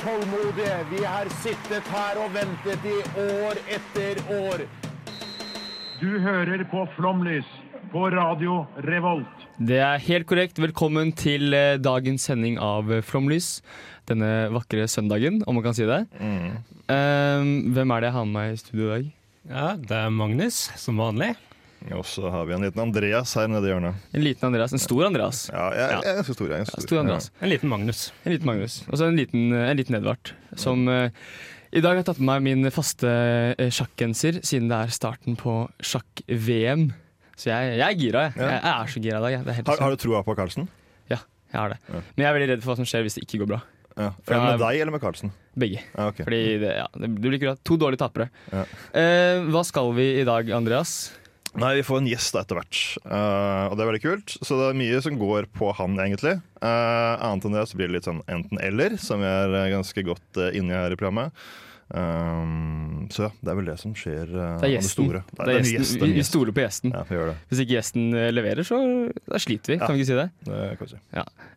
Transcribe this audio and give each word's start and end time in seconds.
tålmodige. 0.00 0.76
Vi 0.90 1.04
har 1.04 1.28
sittet 1.42 1.88
her 1.92 2.20
og 2.22 2.32
ventet 2.34 2.86
i 2.88 2.98
år 3.20 3.60
etter 3.76 4.20
år. 4.36 4.64
Du 6.00 6.08
hører 6.24 6.64
på 6.70 6.86
Flomlys 6.96 7.48
på 7.92 8.06
Radio 8.14 8.62
Revolt. 8.86 9.44
Det 9.60 9.80
er 9.84 10.00
helt 10.00 10.28
korrekt. 10.30 10.60
Velkommen 10.62 11.12
til 11.12 11.52
eh, 11.52 11.76
dagens 11.76 12.24
sending 12.30 12.56
av 12.62 12.88
eh, 12.92 13.04
Flomlys. 13.04 13.58
Denne 14.08 14.48
vakre 14.54 14.88
søndagen, 14.88 15.42
om 15.46 15.58
man 15.58 15.66
kan 15.68 15.76
si 15.76 15.84
det. 15.88 16.00
Eh, 16.16 17.44
hvem 17.76 17.92
er 17.92 18.00
det 18.00 18.10
jeg 18.10 18.16
har 18.16 18.28
med 18.30 18.38
meg 18.38 18.54
i 18.56 18.62
studio 18.62 18.86
i 18.86 18.92
dag? 18.94 19.12
Ja, 19.50 19.68
det 19.76 20.00
er 20.00 20.14
Magnus, 20.14 20.62
som 20.80 21.00
vanlig. 21.00 21.34
Og 21.96 22.04
så 22.06 22.28
har 22.28 22.44
vi 22.48 22.54
en 22.54 22.64
liten 22.64 22.82
Andreas 22.82 23.32
her 23.38 23.48
nede 23.48 23.68
i 23.68 23.72
hjørnet. 23.72 24.08
En 24.12 24.24
liten 24.24 24.46
Andreas. 24.50 24.74
En 24.76 24.82
stor 24.82 25.06
Andreas. 25.06 25.46
Ja, 25.48 25.68
jeg, 25.72 25.86
jeg 25.96 26.10
er 26.12 26.18
ganske 26.20 26.36
stor. 26.36 26.50
Jeg 26.52 26.64
er 26.64 26.68
stor. 26.68 26.82
Ja, 26.82 26.86
stor. 26.86 27.00
Andreas. 27.00 27.28
Ja. 27.30 27.38
En 27.46 27.52
liten 27.54 27.72
Magnus. 27.72 28.02
En 28.24 28.34
liten 28.34 28.50
Magnus. 28.50 28.76
Og 28.88 29.00
så 29.00 29.08
en 29.08 29.16
liten, 29.16 29.46
en 29.56 29.80
liten 29.80 29.96
Edvard. 29.96 30.32
Som 30.60 30.84
uh, 30.92 31.08
i 31.72 31.82
dag 31.84 31.96
har 31.96 32.04
tatt 32.06 32.20
med 32.20 32.28
meg 32.44 32.44
min 32.50 32.74
faste 32.74 33.08
uh, 33.56 33.66
sjakkgenser, 33.72 34.42
siden 34.44 34.68
det 34.70 34.82
er 34.84 34.94
starten 34.94 35.40
på 35.40 35.56
sjakk-VM. 35.80 36.90
Så 37.40 37.48
jeg, 37.48 37.74
jeg 37.80 37.86
er 37.86 37.98
gira, 37.98 38.28
jeg. 38.28 38.36
Ja. 38.36 38.52
Jeg 38.52 38.72
er 38.76 38.92
så 38.92 39.04
gira 39.06 39.20
i 39.20 39.24
dag. 39.24 39.40
Det 39.46 39.52
er 39.54 39.60
helt 39.62 39.72
Har, 39.72 39.84
har 39.86 39.96
du 39.96 40.04
troa 40.04 40.24
på 40.26 40.36
Carlsen? 40.36 40.68
Ja, 41.08 41.22
jeg 41.48 41.62
har 41.62 41.72
det. 41.72 41.80
Ja. 41.88 42.02
Men 42.12 42.26
jeg 42.26 42.30
er 42.30 42.36
veldig 42.36 42.50
redd 42.54 42.64
for 42.64 42.74
hva 42.74 42.82
som 42.82 42.88
skjer 42.90 43.06
hvis 43.08 43.16
det 43.16 43.24
ikke 43.24 43.46
går 43.46 43.54
bra. 43.54 43.62
Ja. 43.96 44.10
For 44.24 44.34
Er 44.34 44.40
det 44.40 44.50
med 44.52 44.62
deg 44.62 44.82
eller 44.82 44.94
med 44.94 45.02
Carlsen? 45.02 45.32
Begge. 45.60 45.80
Ja, 45.94 46.10
okay. 46.10 46.26
Fordi 46.26 46.42
det, 46.62 46.74
ja, 46.76 46.86
det 47.00 47.10
blir 47.16 47.36
ikke 47.36 47.48
bra. 47.50 47.56
To 47.68 47.78
dårlige 47.80 48.02
tapere. 48.02 48.28
Ja. 48.52 48.66
Eh, 48.96 49.48
hva 49.50 49.64
skal 49.66 49.90
vi 49.96 50.06
i 50.20 50.26
dag, 50.28 50.52
Andreas? 50.56 50.94
Nei, 51.58 51.74
Vi 51.80 51.82
får 51.82 51.98
en 51.98 52.08
gjest 52.10 52.36
etter 52.38 52.60
hvert, 52.60 52.80
uh, 53.02 53.66
og 53.70 53.74
det 53.74 53.82
er 53.82 53.88
veldig 53.88 54.02
kult. 54.04 54.34
Så 54.38 54.58
det 54.58 54.68
er 54.68 54.78
mye 54.78 55.00
som 55.02 55.18
går 55.18 55.48
på 55.56 55.72
han, 55.74 55.96
egentlig. 55.98 56.36
Uh, 56.62 57.18
annet 57.18 57.48
enn 57.48 57.56
det 57.58 57.64
så 57.66 57.80
blir 57.80 57.90
det 57.90 57.96
litt 57.96 58.06
sånn 58.06 58.22
enten-eller, 58.30 58.94
som 59.02 59.22
vi 59.22 59.26
er 59.26 59.56
eh, 59.58 59.72
ganske 59.72 60.04
godt 60.06 60.38
uh, 60.38 60.52
inni 60.54 60.76
her 60.76 60.94
i 60.94 60.98
programmet. 61.00 61.34
Um, 61.90 63.08
så 63.10 63.24
ja, 63.24 63.30
det 63.42 63.50
er 63.50 63.56
vel 63.58 63.66
det 63.66 63.74
som 63.80 63.94
skjer 63.98 64.28
uh, 64.30 64.60
Det 64.60 64.68
er 64.68 64.74
gjesten. 64.76 65.08
Det, 65.10 65.22
Det 65.34 65.40
er 65.42 65.48
gjesten. 65.48 65.48
det 65.48 65.54
er 65.56 65.64
Vi, 65.66 65.72
Gjesten. 65.74 66.02
vi 66.04 66.12
vi, 66.14 66.22
stoler 66.28 66.52
på 66.54 66.62
gjesten. 66.62 66.92
Ja, 66.94 67.02
vi 67.08 67.16
gjør 67.16 67.30
det. 67.32 67.36
Hvis 67.50 67.62
ikke 67.64 67.74
gjesten 67.74 68.04
eh, 68.14 68.28
leverer, 68.30 68.62
så 68.68 68.78
da 69.26 69.40
sliter 69.42 69.72
vi. 69.74 69.78
Ja. 69.80 69.86
Kan 69.88 69.96
vi 69.96 70.04
ikke 70.04 70.10
si 70.12 70.18
det? 70.20 70.28
det 70.46 70.60
kan 70.78 70.86
vi 70.86 70.92
si. 70.92 71.00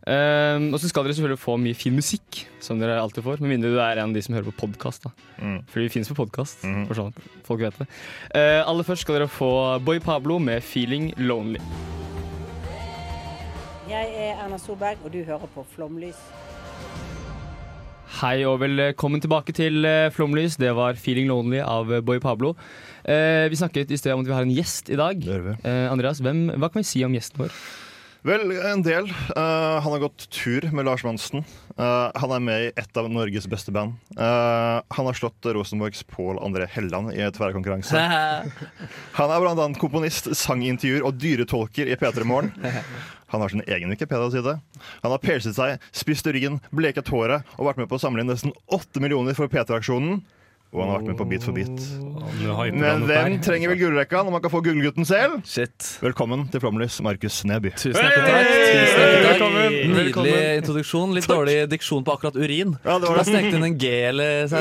Um, 0.09 0.65
og 0.73 0.79
så 0.81 0.89
skal 0.89 1.05
dere 1.05 1.13
selvfølgelig 1.19 1.39
få 1.43 1.57
mye 1.61 1.77
fin 1.77 1.93
musikk, 1.95 2.41
som 2.65 2.81
dere 2.81 2.97
alltid 2.99 3.23
får. 3.27 3.39
Med 3.45 3.53
mindre 3.53 3.69
du 3.75 3.77
er 3.79 4.01
en 4.01 4.09
av 4.09 4.17
de 4.17 4.21
som 4.25 4.33
hører 4.33 4.49
på 4.49 4.55
podkast. 4.65 5.05
Mm. 5.37 5.59
Fordi 5.69 5.85
vi 5.85 5.93
finnes 5.99 6.09
på 6.09 6.17
podkast, 6.23 6.63
Mm. 6.65 6.87
for 6.89 6.95
sånn 6.97 7.13
folk 7.45 7.61
vet 7.61 7.77
det. 7.77 7.87
Eh, 8.33 8.61
aller 8.65 8.83
først 8.83 9.05
skal 9.05 9.19
dere 9.19 9.27
få 9.29 9.79
Boy 9.85 9.99
Pablo 9.99 10.39
med 10.39 10.63
'Feeling 10.63 11.13
Lonely'. 11.17 11.61
Jeg 13.89 14.09
er 14.17 14.39
Erna 14.45 14.57
Solberg, 14.57 14.97
og 15.05 15.11
du 15.13 15.23
hører 15.23 15.45
på 15.53 15.65
Flomlys. 15.75 16.17
Hei 18.13 18.43
og 18.45 18.59
velkommen 18.61 19.21
tilbake 19.23 19.55
til 19.57 19.87
eh, 19.89 20.11
Flomlys. 20.13 20.53
Det 20.61 20.69
var 20.77 20.93
'Feeling 20.93 21.31
Lonely' 21.31 21.63
av 21.65 21.89
eh, 21.89 22.01
Boy 22.05 22.19
Pablo. 22.21 22.53
Eh, 23.01 23.49
vi 23.49 23.57
snakket 23.57 23.89
i 23.89 23.97
sted 23.97 24.13
om 24.13 24.21
at 24.21 24.27
vi 24.27 24.35
har 24.35 24.45
en 24.45 24.53
gjest 24.53 24.91
i 24.93 24.99
dag. 24.99 25.17
Det 25.17 25.33
gjør 25.33 25.47
vi. 25.47 25.55
Eh, 25.65 25.89
Andreas, 25.89 26.21
hvem, 26.21 26.51
hva 26.53 26.69
kan 26.69 26.83
vi 26.83 26.85
si 26.85 27.01
om 27.03 27.15
gjesten 27.17 27.41
vår? 27.41 27.55
Vel, 28.23 28.53
en 28.55 28.83
del. 28.85 29.09
Uh, 29.35 29.81
han 29.83 29.91
har 29.91 29.99
gått 30.05 30.29
tur 30.31 30.63
med 30.71 30.85
Lars 30.87 31.03
Monsen. 31.03 31.41
Uh, 31.75 32.07
han 32.15 32.31
er 32.31 32.39
med 32.39 32.61
i 32.61 32.69
et 32.79 32.99
av 32.99 33.09
Norges 33.11 33.49
beste 33.51 33.73
band. 33.75 33.97
Uh, 34.15 34.79
han 34.95 35.09
har 35.09 35.17
slått 35.17 35.43
Rosenborgs 35.43 36.05
Pål 36.07 36.39
André 36.39 36.69
Helland 36.71 37.11
i 37.11 37.19
et 37.25 37.35
tverrkonkurranse. 37.35 37.99
Han 39.19 39.33
er 39.33 39.43
blant 39.43 39.59
annet 39.59 39.81
komponist, 39.81 40.31
sangintervjuer 40.39 41.03
og 41.03 41.19
dyretolker 41.19 41.91
i 41.91 41.97
P3 41.99 42.23
Morgen. 42.29 42.53
Han 43.33 43.41
har 43.41 43.49
sin 43.49 43.63
egen 43.65 43.89
Wikipedia-side. 43.89 44.55
Han 45.01 45.11
har 45.11 45.21
piercet 45.23 45.57
seg, 45.57 45.81
spist 45.95 46.27
urin, 46.29 46.59
bleket 46.71 47.09
håret 47.09 47.49
og 47.57 47.67
vært 47.67 47.81
med 47.81 47.89
på 47.89 47.97
å 47.97 48.03
samle 48.03 48.21
inn 48.21 48.29
nesten 48.29 48.53
åtte 48.71 49.01
millioner 49.03 49.35
for 49.37 49.49
P3-aksjonen. 49.49 50.21
Og 50.73 50.81
han 50.81 50.89
har 50.89 50.99
vært 51.03 51.11
med 51.11 51.19
på 51.21 51.29
Beat 51.29 51.45
for 51.45 51.53
beat. 51.53 52.13
Men 52.73 53.03
hvem 53.05 53.35
trenger 53.43 53.69
vel 53.73 53.77
gullrekka 53.77 54.23
når 54.25 54.33
man 54.33 54.41
kan 54.41 54.51
få 54.53 54.61
gullgutten 54.65 55.05
selv? 55.05 55.35
Shit. 55.45 55.75
Velkommen 56.01 56.47
til 56.51 56.61
Flomlys, 56.63 56.95
Markus 57.05 57.41
Neby. 57.45 57.73
Tusen 57.77 57.93
hjertelig 57.99 58.23
takk. 58.25 58.47
Tusen 58.47 58.79
hjertelig 58.79 59.11
takk. 59.13 59.27
Velkommen. 59.27 59.75
Nydelig 59.75 60.05
Velkommen. 60.07 60.39
introduksjon. 60.61 61.13
Litt 61.17 61.27
dårlig 61.29 61.55
diksjon 61.73 62.05
på 62.07 62.15
akkurat 62.15 62.39
urin. 62.39 62.73
Ja, 62.87 62.95
det 62.97 63.09
var 63.11 63.19
det. 63.19 63.25
Jeg 63.25 63.29
snekte 63.29 63.59
inn 63.59 63.67
en 63.67 63.77
G 63.83 63.91
eller 64.09 64.55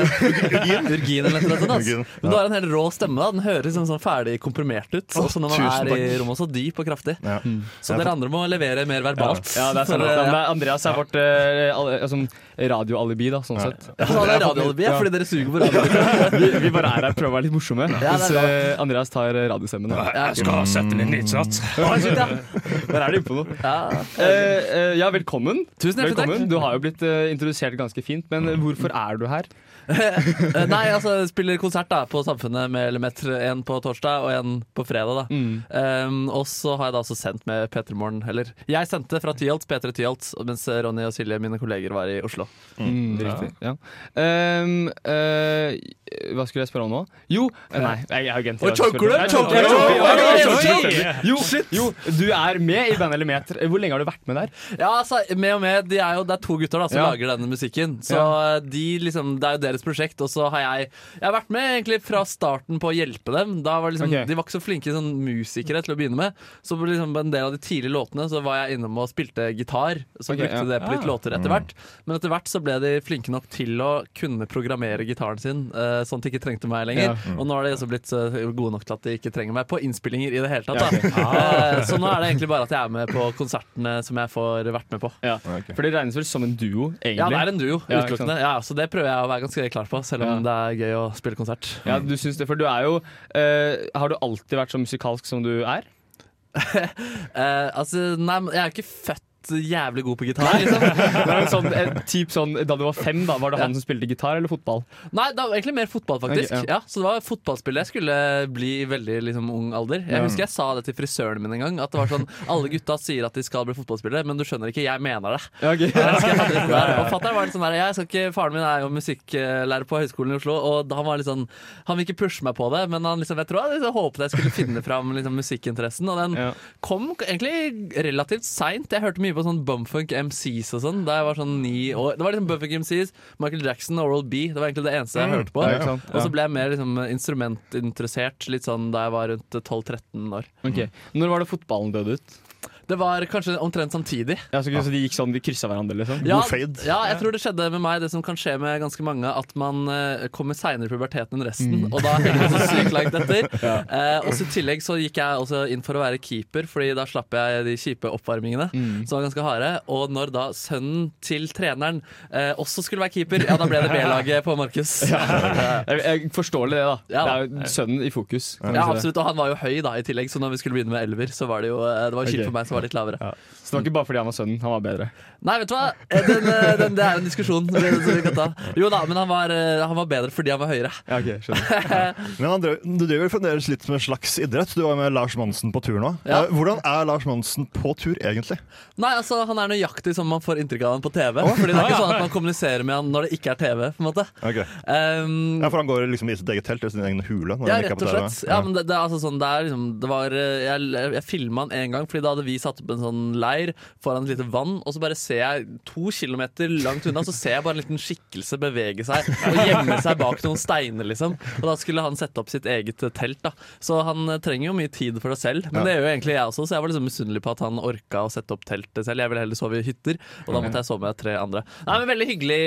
Urgin? 0.53 0.91
Urgin 0.93 1.29
eller 1.31 1.47
noe 1.47 1.59
sånt. 1.63 2.13
Men 2.21 2.29
du 2.29 2.37
har 2.37 2.49
en 2.51 2.57
helt 2.59 2.69
rå 2.75 2.83
stemme. 2.93 3.17
da 3.23 3.31
Den 3.33 3.45
høres 3.47 3.67
liksom 3.71 3.89
sånn 3.89 4.03
ferdig 4.03 4.37
komprimert 4.43 4.93
ut. 4.93 5.17
Også 5.23 5.41
når 5.41 5.55
man 5.55 5.65
tusen 5.65 5.91
er 5.97 6.05
i 6.13 6.21
rommet, 6.21 6.41
så 6.43 6.49
dyp 6.59 6.83
og 6.83 6.89
kraftig. 6.91 7.17
Ja. 7.25 7.39
Så 7.81 7.97
dere 7.97 8.13
andre 8.13 8.29
må 8.33 8.43
levere 8.51 8.85
mer 8.89 9.01
verbalt. 9.09 9.49
Ja, 9.57 9.71
det 9.73 9.87
er 9.87 9.91
sant. 9.95 10.03
Eh, 10.03 10.13
det 10.13 10.29
er 10.29 10.51
Andreas 10.51 10.85
er 10.89 10.99
vårt 10.99 11.17
eh, 11.17 11.73
altså, 11.73 12.21
radioalibi, 12.69 13.31
da, 13.33 13.41
sånn 13.45 13.61
sett. 13.63 13.89
ja, 13.97 14.05
det 14.05 14.37
er 14.37 14.45
radioalibi, 14.45 14.85
ja, 14.85 14.93
fordi 14.99 15.13
dere 15.17 15.25
suger 15.27 15.49
på 15.49 15.63
radioalibi. 15.63 16.02
Vi, 16.33 16.49
vi 16.65 16.71
bare 16.73 16.91
er 16.97 17.07
her 17.07 17.15
prøver 17.17 17.31
å 17.31 17.35
være 17.37 17.45
litt 17.47 17.55
morsomme, 17.55 17.87
Ja, 17.91 18.13
mens 18.15 18.29
bra. 18.31 18.43
eh, 18.47 18.81
Andreas 18.81 19.11
tar 19.13 19.37
eh, 19.37 19.47
radiostemmen. 19.51 19.93
da. 19.93 20.05
Jeg 20.17 20.43
skal 20.43 20.67
sette 20.69 20.97
inn 20.97 21.13
litt 21.13 21.31
sats. 21.31 21.61
Der 21.77 22.99
er 23.01 23.13
du 23.13 23.19
inne 23.19 23.27
på 23.27 23.37
noe. 23.37 23.59
Ja. 23.63 23.75
uh, 23.91 24.23
eh, 24.23 24.95
ja, 24.99 25.09
velkommen. 25.13 25.63
Tusen 25.81 26.03
hjertelig 26.03 26.19
takk. 26.19 26.49
Du 26.51 26.57
har 26.63 26.77
jo 26.77 26.83
blitt 26.87 27.03
introdusert 27.03 27.77
ganske 27.79 28.05
fint, 28.05 28.27
men 28.33 28.55
hvorfor 28.63 28.93
er 28.93 29.21
du 29.21 29.27
her? 29.31 29.49
Nei, 30.73 30.85
altså 30.93 31.17
jeg 31.19 31.29
spiller 31.33 31.59
konsert 31.59 31.89
da 31.91 32.03
på 32.09 32.21
Samfunnet 32.23 32.71
med 32.71 32.93
Lemetre. 32.95 33.35
En 33.49 33.63
på 33.67 33.79
torsdag 33.83 34.23
og 34.23 34.31
en 34.31 34.53
på 34.75 34.85
fredag. 34.87 35.23
da 35.23 36.05
um, 36.07 36.21
Og 36.31 36.45
så 36.49 36.77
har 36.79 36.89
jeg 36.89 36.95
da 36.95 37.01
også 37.03 37.17
sendt 37.19 37.43
med 37.49 37.67
P3 37.73 37.97
Morgen. 37.99 38.21
Eller 38.29 38.53
jeg 38.69 38.89
sendte 38.89 39.19
fra 39.23 39.35
Tyholt, 39.37 39.67
P3 39.67 39.91
Tyholt, 39.97 40.29
mens 40.47 40.63
Ronny 40.67 41.07
og 41.07 41.15
Silje, 41.15 41.39
mine 41.43 41.59
kolleger, 41.61 41.95
var 41.95 42.11
i 42.11 42.21
Oslo. 42.23 42.47
Mm, 42.79 43.19
riktig. 43.19 43.51
Ja. 43.63 43.75
Um, 44.15 44.87
eh, 45.03 45.75
hva 46.33 46.45
skulle 46.47 46.63
jeg 46.63 46.69
spørre 46.69 46.85
om 46.87 46.91
nå? 46.93 47.01
Jo, 47.31 47.47
eh, 47.73 47.81
nei, 47.81 47.95
jeg 48.09 48.33
har 48.33 48.43
glemt 48.45 48.61
det. 48.61 48.67
Jo, 51.27 51.37
jo, 51.73 51.85
du 52.19 52.25
er 52.35 52.59
med 52.61 52.91
i 52.93 52.97
bandet 52.99 53.17
Elimeter. 53.17 53.59
Hvor 53.71 53.81
lenge 53.81 53.95
har 53.95 54.03
du 54.03 54.07
vært 54.07 54.27
med 54.29 54.39
der? 54.39 54.53
Ja, 54.77 54.89
altså, 54.99 55.21
med 55.35 55.55
og 55.55 55.61
med, 55.63 55.87
de 55.89 55.99
er 56.03 56.19
jo, 56.19 56.23
Det 56.27 56.35
er 56.37 56.43
to 56.43 56.57
gutter 56.59 56.79
da 56.83 56.87
som 56.91 56.99
Ja. 56.99 57.07
lager 57.11 57.27
denne 57.33 57.49
musikken. 57.49 57.97
Så 58.03 58.19
de 58.63 58.99
liksom, 58.99 59.39
Det 59.39 59.47
er 59.47 59.53
jo 59.57 59.63
deres 59.65 59.83
prosjekt. 59.83 60.21
Og 60.21 60.29
så 60.29 60.49
har 60.49 60.59
jeg 60.59 60.89
Jeg 61.19 61.23
har 61.23 61.33
vært 61.33 61.49
med 61.49 61.83
egentlig 61.83 62.01
fra 62.03 62.23
starten 62.25 62.79
på 62.79 62.91
å 62.91 62.95
hjelpe 62.95 63.31
dem. 63.31 63.63
Da 63.63 63.79
var 63.81 63.91
liksom, 63.91 64.09
okay. 64.09 64.25
De 64.25 64.35
var 64.35 64.43
ikke 64.43 64.59
så 64.59 64.63
flinke 64.63 64.91
sånn, 64.93 65.13
musikere 65.23 65.83
til 65.83 65.93
å 65.95 65.97
begynne 65.97 66.15
med. 66.19 66.33
Så 66.61 66.77
på 66.77 66.87
liksom, 66.87 67.15
en 67.17 67.31
del 67.31 67.45
av 67.45 67.51
de 67.51 67.57
tidlige 67.57 67.93
låtene 67.93 68.29
Så 68.29 68.41
var 68.43 68.67
jeg 68.67 68.77
innom 68.77 68.97
og 68.97 69.09
spilte 69.09 69.55
gitar. 69.55 70.05
Så 70.19 70.33
okay, 70.33 70.45
brukte 70.45 70.63
ja. 70.63 70.69
det 70.73 70.81
på 70.85 70.93
litt 70.93 71.05
låter 71.07 71.33
etter 71.33 71.49
hvert. 71.49 71.73
Men 72.05 72.17
etter 72.17 72.29
hvert 72.29 72.47
så 72.47 72.61
ble 72.63 72.79
de 72.79 73.01
flinke 73.01 73.31
nok 73.31 73.47
til 73.49 73.79
å 73.81 74.05
kunne 74.13 74.47
programmere 74.49 75.05
gitaren 75.07 75.39
sin, 75.39 75.71
eh, 75.73 76.01
sånn 76.07 76.21
at 76.21 76.25
de 76.25 76.31
ikke 76.31 76.43
trengte 76.43 76.69
meg 76.71 76.87
lenger. 76.89 77.17
Og 77.35 77.47
nå 77.47 77.57
har 77.57 77.67
de 77.67 77.73
også 77.75 77.87
blitt 77.89 78.09
uh, 78.15 78.37
gode 78.55 78.73
nok 78.75 78.85
til 78.87 78.95
at 78.95 79.07
de 79.07 79.15
ikke 79.17 79.31
trenger 79.33 79.55
meg 79.57 79.67
på 79.69 79.79
innspillinger 79.83 80.35
i 80.35 80.41
det 80.43 80.51
hele 80.51 80.67
tatt. 80.67 80.81
Da. 80.83 81.23
Eh, 81.43 81.79
så 81.87 81.97
nå 81.99 82.07
er 82.07 82.21
det 82.21 82.27
egentlig 82.29 82.47
bare 82.49 82.65
at 82.65 82.73
jeg 82.73 82.79
er 82.79 82.91
med 82.93 83.09
på 83.11 83.23
konsertene 83.37 83.93
som 84.05 84.17
jeg 84.19 84.31
får 84.31 84.69
vært 84.75 84.93
med 84.93 85.01
på. 85.01 85.09
Ja. 85.25 85.35
For 85.41 85.85
det 85.85 85.91
regnes 85.95 86.17
vel 86.17 86.25
som 86.27 86.45
en 86.45 86.53
duo, 86.59 86.91
egentlig? 86.99 87.19
Ja, 87.19 87.29
det 87.31 87.39
er 87.39 87.51
en 87.51 87.59
duo, 87.59 87.77
Ja, 87.87 88.03
utelukkende. 88.03 88.37
Ja, 88.41 88.53
så 88.65 88.77
det 88.77 88.87
prøver 88.93 89.09
jeg 89.09 89.25
å 89.25 89.31
være 89.31 89.45
ganske 89.45 89.67
klar 89.73 89.89
på, 89.89 90.01
selv 90.07 90.27
om 90.27 90.45
det 90.45 90.53
er 90.53 90.77
gøy 90.83 90.95
å 90.99 91.03
spille 91.17 91.39
konsert. 91.39 91.69
Ja, 91.89 91.99
du 92.03 92.13
syns 92.19 92.39
det, 92.39 92.47
for 92.49 92.59
du 92.59 92.65
er 92.69 92.87
jo 92.87 92.95
uh, 92.99 93.73
Har 93.97 94.13
du 94.13 94.17
alltid 94.19 94.59
vært 94.59 94.73
så 94.73 94.81
musikalsk 94.81 95.29
som 95.29 95.43
du 95.45 95.53
er? 95.61 95.87
uh, 96.53 97.69
altså, 97.79 98.13
nei, 98.19 98.39
jeg 98.53 98.61
er 98.63 98.73
ikke 98.75 98.89
født 98.89 99.29
jævlig 99.51 100.03
god 100.07 100.17
på 100.21 100.25
gitar, 100.29 100.53
liksom. 100.61 100.83
En 101.33 101.47
sånn, 101.51 101.67
typ 102.09 102.31
sånn, 102.33 102.53
da 102.65 102.75
du 102.79 102.83
var 102.85 102.93
fem, 102.97 103.25
da, 103.27 103.35
var 103.41 103.51
det 103.55 103.59
han 103.61 103.73
som 103.75 103.83
spilte 103.83 104.07
gitar 104.09 104.37
eller 104.39 104.47
fotball? 104.51 104.83
Nei, 105.11 105.29
det 105.33 105.41
var 105.43 105.53
egentlig 105.57 105.75
mer 105.81 105.89
fotball, 105.91 106.19
faktisk. 106.23 106.51
Okay, 106.53 106.67
ja. 106.69 106.77
ja. 106.77 106.79
Så 106.87 107.01
det 107.01 107.07
var 107.09 107.23
fotballspillet 107.25 107.83
jeg 107.83 107.91
skulle 107.91 108.17
bli 108.53 108.71
i 108.83 108.85
veldig 108.89 109.17
liksom, 109.29 109.49
ung 109.53 109.73
alder. 109.77 110.03
Jeg 110.05 110.19
Ja. 110.19 110.23
husker 110.25 110.45
jeg 110.45 110.53
sa 110.53 110.67
det 110.77 110.85
til 110.87 110.95
frisøren 110.97 111.41
min 111.43 111.53
en 111.57 111.63
gang. 111.65 111.79
At 111.83 111.91
det 111.91 111.99
var 112.01 112.07
sånn 112.11 112.27
Alle 112.47 112.69
gutta 112.71 112.97
sier 113.01 113.25
at 113.27 113.33
de 113.35 113.43
skal 113.43 113.65
bli 113.67 113.75
fotballspillere, 113.77 114.23
men 114.27 114.37
du 114.39 114.43
skjønner 114.47 114.71
ikke, 114.71 114.83
jeg 114.85 115.01
mener 115.03 115.37
det. 115.37 115.41
Ja, 115.63 115.73
ok. 115.73 115.83
Jeg 115.83 116.67
det. 116.69 116.97
Og 117.01 117.09
fatteren 117.11 117.35
var 117.35 117.45
litt 117.47 117.55
sånn 117.55 117.65
der 117.65 117.77
jeg 117.79 117.97
skal 117.97 118.07
ikke, 118.07 118.25
Faren 118.35 118.53
min 118.55 118.63
er 118.65 118.83
jo 118.85 118.89
musikklærer 118.93 119.85
på 119.89 119.99
Høgskolen 120.01 120.33
i 120.33 120.37
Oslo, 120.39 120.55
og 120.57 120.91
han 120.93 121.05
var 121.07 121.19
litt 121.19 121.27
sånn 121.29 121.45
Han 121.87 121.97
vil 121.99 122.05
ikke 122.07 122.17
pushe 122.23 122.45
meg 122.45 122.55
på 122.57 122.69
det, 122.73 122.83
men 122.91 123.05
han 123.07 123.19
liksom, 123.21 123.39
jeg 123.41 123.49
tror 123.49 123.63
jeg 123.67 123.79
liksom 123.79 123.95
håpet 123.97 124.25
jeg 124.25 124.33
skulle 124.35 124.53
finne 124.55 124.83
fram 124.85 125.11
liksom, 125.17 125.35
musikkinteressen. 125.39 126.09
Og 126.13 126.19
den 126.21 126.37
Ja. 126.39 126.49
kom 126.85 127.11
egentlig 127.21 127.93
relativt 128.05 128.45
seint. 128.47 128.89
Jeg 128.91 129.01
hørte 129.03 129.21
mye 129.23 129.32
mye 129.33 129.39
på 129.39 129.45
sånn 129.47 129.61
bumfunk 129.67 130.13
MCs 130.29 130.71
og 130.77 130.83
sånn 130.85 131.01
da 131.07 131.17
jeg 131.19 131.27
var 131.27 131.39
sånn 131.41 131.55
ni 131.63 131.75
år. 131.97 132.17
Det 132.17 132.25
var 132.25 132.35
liksom 132.35 132.49
bumfunk 132.51 132.77
MCs, 132.83 133.13
Michael 133.41 133.65
Jackson 133.65 133.99
og 133.99 134.07
Oral 134.07 134.25
B. 134.29 134.45
Det 134.53 134.61
var 134.61 134.69
egentlig 134.69 134.85
det 134.87 134.95
eneste 134.99 135.21
jeg 135.23 135.33
hørte 135.33 135.55
på. 135.55 135.65
Ja? 135.65 135.97
Og 135.97 136.17
så 136.21 136.31
ble 136.33 136.45
jeg 136.45 136.55
mer 136.59 136.73
liksom, 136.73 136.95
instrumentinteressert 137.09 138.49
litt 138.53 138.69
sånn 138.69 138.91
da 138.93 139.07
jeg 139.07 139.15
var 139.17 139.33
rundt 139.33 139.59
12-13 139.59 140.39
år. 140.39 140.49
Okay. 140.69 140.89
Når 141.17 141.33
var 141.33 141.43
det 141.43 141.51
fotballen 141.51 141.93
døde 141.95 142.17
ut? 142.19 142.39
Det 142.87 142.97
var 142.99 143.23
kanskje 143.31 143.55
omtrent 143.63 143.93
samtidig. 143.95 144.37
Ja, 144.51 144.61
så, 144.63 144.71
så 144.83 144.91
de 144.91 145.01
gikk 145.05 145.15
sånn, 145.15 145.33
de 145.35 145.41
kryssa 145.43 145.69
hverandre, 145.71 145.95
liksom? 146.01 146.23
Ja, 146.27 146.41
God 146.43 146.81
ja, 146.83 146.97
jeg 147.09 147.19
tror 147.21 147.35
det 147.35 147.41
skjedde 147.43 147.67
med 147.73 147.81
meg, 147.83 148.01
det 148.03 148.09
som 148.11 148.23
kan 148.25 148.37
skje 148.39 148.55
med 148.61 148.81
ganske 148.83 149.05
mange, 149.05 149.29
at 149.29 149.53
man 149.59 149.85
uh, 149.87 150.25
kommer 150.35 150.57
seinere 150.57 150.89
i 150.89 150.91
puberteten 150.91 151.39
enn 151.39 151.47
resten, 151.47 151.87
og 151.89 151.99
da 152.03 152.17
henger 152.17 152.41
det 152.41 152.49
så 152.51 152.67
sykt 152.73 152.95
langt 152.95 153.17
etter. 153.17 153.47
Eh, 153.63 154.19
og 154.23 154.33
så 154.35 154.45
I 154.45 154.51
tillegg 154.53 154.83
så 154.83 154.97
gikk 154.99 155.19
jeg 155.21 155.43
også 155.43 155.63
inn 155.71 155.83
for 155.85 155.97
å 155.97 156.03
være 156.03 156.19
keeper, 156.23 156.67
Fordi 156.69 156.91
da 156.97 157.05
slapp 157.09 157.35
jeg 157.35 157.63
de 157.67 157.75
kjipe 157.79 158.11
oppvarmingene, 158.11 158.69
som 159.07 159.17
var 159.17 159.27
ganske 159.27 159.45
harde. 159.45 159.71
Og 159.93 160.13
når 160.13 160.33
da 160.33 160.45
sønnen 160.57 161.09
til 161.23 161.47
treneren 161.55 162.01
uh, 162.33 162.53
også 162.61 162.83
skulle 162.85 163.05
være 163.05 163.15
keeper, 163.17 163.45
ja, 163.47 163.57
da 163.59 163.67
ble 163.69 163.83
det 163.85 163.91
B-laget 163.93 164.45
på 164.45 164.57
Markus. 164.59 164.95
Ja, 165.13 165.83
Jeg, 165.85 165.99
jeg 166.01 166.29
forstår 166.33 166.71
det, 166.71 166.79
da. 166.81 166.93
Ja. 167.13 167.23
Det 167.23 167.33
er 167.33 167.43
jo 167.43 167.69
sønnen 167.69 168.01
i 168.05 168.09
fokus. 168.13 168.55
det. 168.63 168.79
absolutt, 168.81 169.19
Og 169.21 169.27
han 169.27 169.37
var 169.37 169.51
jo 169.51 169.57
høy 169.61 169.75
da 169.85 169.93
i 169.99 170.05
tillegg, 170.05 170.31
så 170.31 170.41
når 170.41 170.55
vi 170.55 170.61
skulle 170.61 170.79
begynne 170.79 170.95
med 170.95 171.05
elver, 171.05 171.31
så 171.35 171.45
var 171.49 171.61
det 171.63 171.69
jo 171.69 171.77
Det 171.83 172.17
var 172.17 172.29
kjipt 172.29 172.41
okay. 172.41 172.49
for 172.49 172.55
meg 172.57 172.72
var 172.73 172.85
litt 172.85 172.93
lavere. 172.97 173.33
Så 173.63 173.71
det 173.71 173.77
var 173.77 173.85
ikke 173.85 173.95
bare 173.95 174.07
fordi 174.09 174.19
han 174.19 174.27
var 174.27 174.35
sønnen, 174.35 174.59
han 174.59 174.73
var 174.75 174.81
bedre. 174.83 175.05
Nei, 175.43 175.55
vet 175.59 175.69
du 175.71 175.73
hva? 175.75 175.85
Eh, 176.07 176.25
Den, 176.27 176.47
eh, 176.51 176.73
den, 176.79 176.95
det 176.97 177.03
er 177.03 177.19
en 177.19 177.25
diskusjon 177.25 177.67
som 177.67 178.15
vi 178.15 178.23
kan 178.25 178.35
ta. 178.35 178.45
Jo 178.79 178.89
da, 178.91 179.01
men 179.07 179.17
han 179.19 179.29
var, 179.29 179.51
eh, 179.51 179.81
han 179.83 179.95
var 179.97 180.07
bedre 180.11 180.31
fordi 180.35 180.51
han 180.51 180.59
var 180.61 180.71
høyere. 180.71 180.91
Ja, 181.07 181.19
ok, 181.19 181.29
skjønner 181.43 182.19
Men 182.41 182.47
han 182.47 182.63
drev, 182.63 182.77
du 182.83 183.05
driver 183.07 183.31
fremdeles 183.31 183.67
litt 183.71 183.83
med 183.87 183.97
en 183.99 184.03
slags 184.03 184.35
idrett. 184.43 184.71
Du 184.75 184.83
var 184.83 184.97
med 184.99 185.15
Lars 185.15 185.35
Monsen 185.39 185.71
på 185.75 185.81
tur 185.83 185.99
nå. 186.03 186.13
Ja. 186.27 186.43
Hvordan 186.51 186.79
er 186.87 187.07
Lars 187.07 187.27
Monsen 187.27 187.67
på 187.71 187.93
tur, 187.99 188.15
egentlig? 188.19 188.59
Nei, 188.99 189.13
altså 189.17 189.41
Han 189.47 189.59
er 189.63 189.71
nøyaktig 189.73 190.15
som 190.17 190.27
man 190.31 190.43
får 190.43 190.61
inntrykk 190.63 190.85
av 190.87 190.97
han 190.97 191.03
på 191.03 191.11
TV. 191.15 191.39
Fordi 191.43 191.71
det 191.71 191.79
er 191.79 191.91
ikke 191.91 192.01
sånn 192.03 192.15
at 192.15 192.23
man 192.25 192.33
kommuniserer 192.33 192.87
med 192.87 192.99
han 192.99 193.11
når 193.15 193.27
det 193.27 193.39
ikke 193.39 193.53
er 193.55 193.61
TV. 193.63 193.83
på 193.95 194.03
en 194.03 194.09
måte 194.09 194.27
okay. 194.41 194.67
um, 194.87 195.63
Ja, 195.63 195.69
For 195.69 195.79
han 195.79 195.91
går 195.91 196.07
liksom 196.11 196.31
i 196.31 196.37
sitt 196.39 196.51
eget 196.55 196.67
telt, 196.67 196.83
i 196.83 196.91
sin 196.93 197.03
egen 197.03 197.23
hule? 197.27 197.57
Når 197.59 197.71
Ja, 197.71 197.79
rett 197.87 197.95
og 197.95 198.11
slett. 198.11 198.39
Ja, 198.47 198.59
men 198.65 198.75
det, 198.75 198.85
det, 198.89 198.95
er 198.95 199.07
altså 199.07 199.21
sånn, 199.23 199.39
det 199.41 199.49
er 199.49 199.67
liksom 199.67 199.87
det 200.03 200.11
var, 200.11 200.35
Jeg, 200.35 200.91
jeg 201.17 201.25
filma 201.27 201.67
han 201.67 201.75
en 201.77 201.97
gang, 201.97 202.09
Fordi 202.09 202.23
da 202.25 202.33
hadde 202.35 202.47
vi 202.47 202.59
satt 202.61 202.83
opp 202.83 202.93
en 202.95 203.03
sånn 203.03 203.23
leir 203.39 203.62
foran 204.03 204.25
et 204.27 204.33
lite 204.33 204.47
vann. 204.53 204.75
Og 204.83 204.95
så 204.95 205.01
bare 205.03 205.17
ser 205.19 205.39
jeg 205.41 205.67
to 205.89 206.11
kilometer 206.13 206.71
langt 206.83 207.05
unna 207.09 207.23
Så 207.25 207.33
ser 207.35 207.55
jeg 207.57 207.63
bare 207.65 207.77
en 207.77 207.81
liten 207.83 208.01
skikkelse 208.01 208.59
bevege 208.61 209.05
seg 209.07 209.29
og 209.49 209.59
gjemme 209.69 209.97
seg 210.03 210.19
bak 210.19 210.43
noen 210.45 210.59
steiner. 210.59 211.07
liksom 211.09 211.37
Og 211.61 211.67
da 211.69 211.75
skulle 211.79 212.03
han 212.05 212.17
sette 212.19 212.41
opp 212.41 212.51
sitt 212.51 212.67
eget 212.69 213.03
eh, 213.07 213.13
telt. 213.15 213.41
da 213.45 213.53
Så 213.83 214.01
han 214.07 214.27
eh, 214.35 214.41
trenger 214.43 214.69
jo 214.71 214.75
mye 214.77 214.91
tid 214.93 215.21
for 215.23 215.33
det 215.33 215.39
selv. 215.41 215.69
Men 215.71 215.81
Ja. 215.81 215.85
det 215.87 215.95
gjør 215.97 216.05
jo 216.07 216.11
egentlig 216.13 216.35
jeg 216.37 216.47
også, 216.51 216.67
så 216.67 216.75
jeg 216.77 216.83
var 216.85 216.91
liksom 216.93 217.07
misunnelig 217.07 217.43
på 217.45 217.51
at 217.55 217.63
han 217.65 217.79
orka 217.83 218.25
å 218.27 218.31
sette 218.33 218.55
opp 218.55 218.65
teltet 218.69 219.05
selv. 219.07 219.23
Jeg 219.23 219.31
ville 219.33 219.43
heller 219.45 219.59
sove 219.59 219.79
i 219.79 219.85
hytter, 219.85 220.19
og 220.47 220.53
da 220.55 220.61
måtte 220.63 220.81
jeg 220.81 220.89
sove 220.89 221.05
med 221.07 221.17
tre 221.19 221.37
andre. 221.39 221.63
Nei, 221.87 221.97
men 222.01 222.09
Veldig 222.13 222.27
hyggelig, 222.29 222.59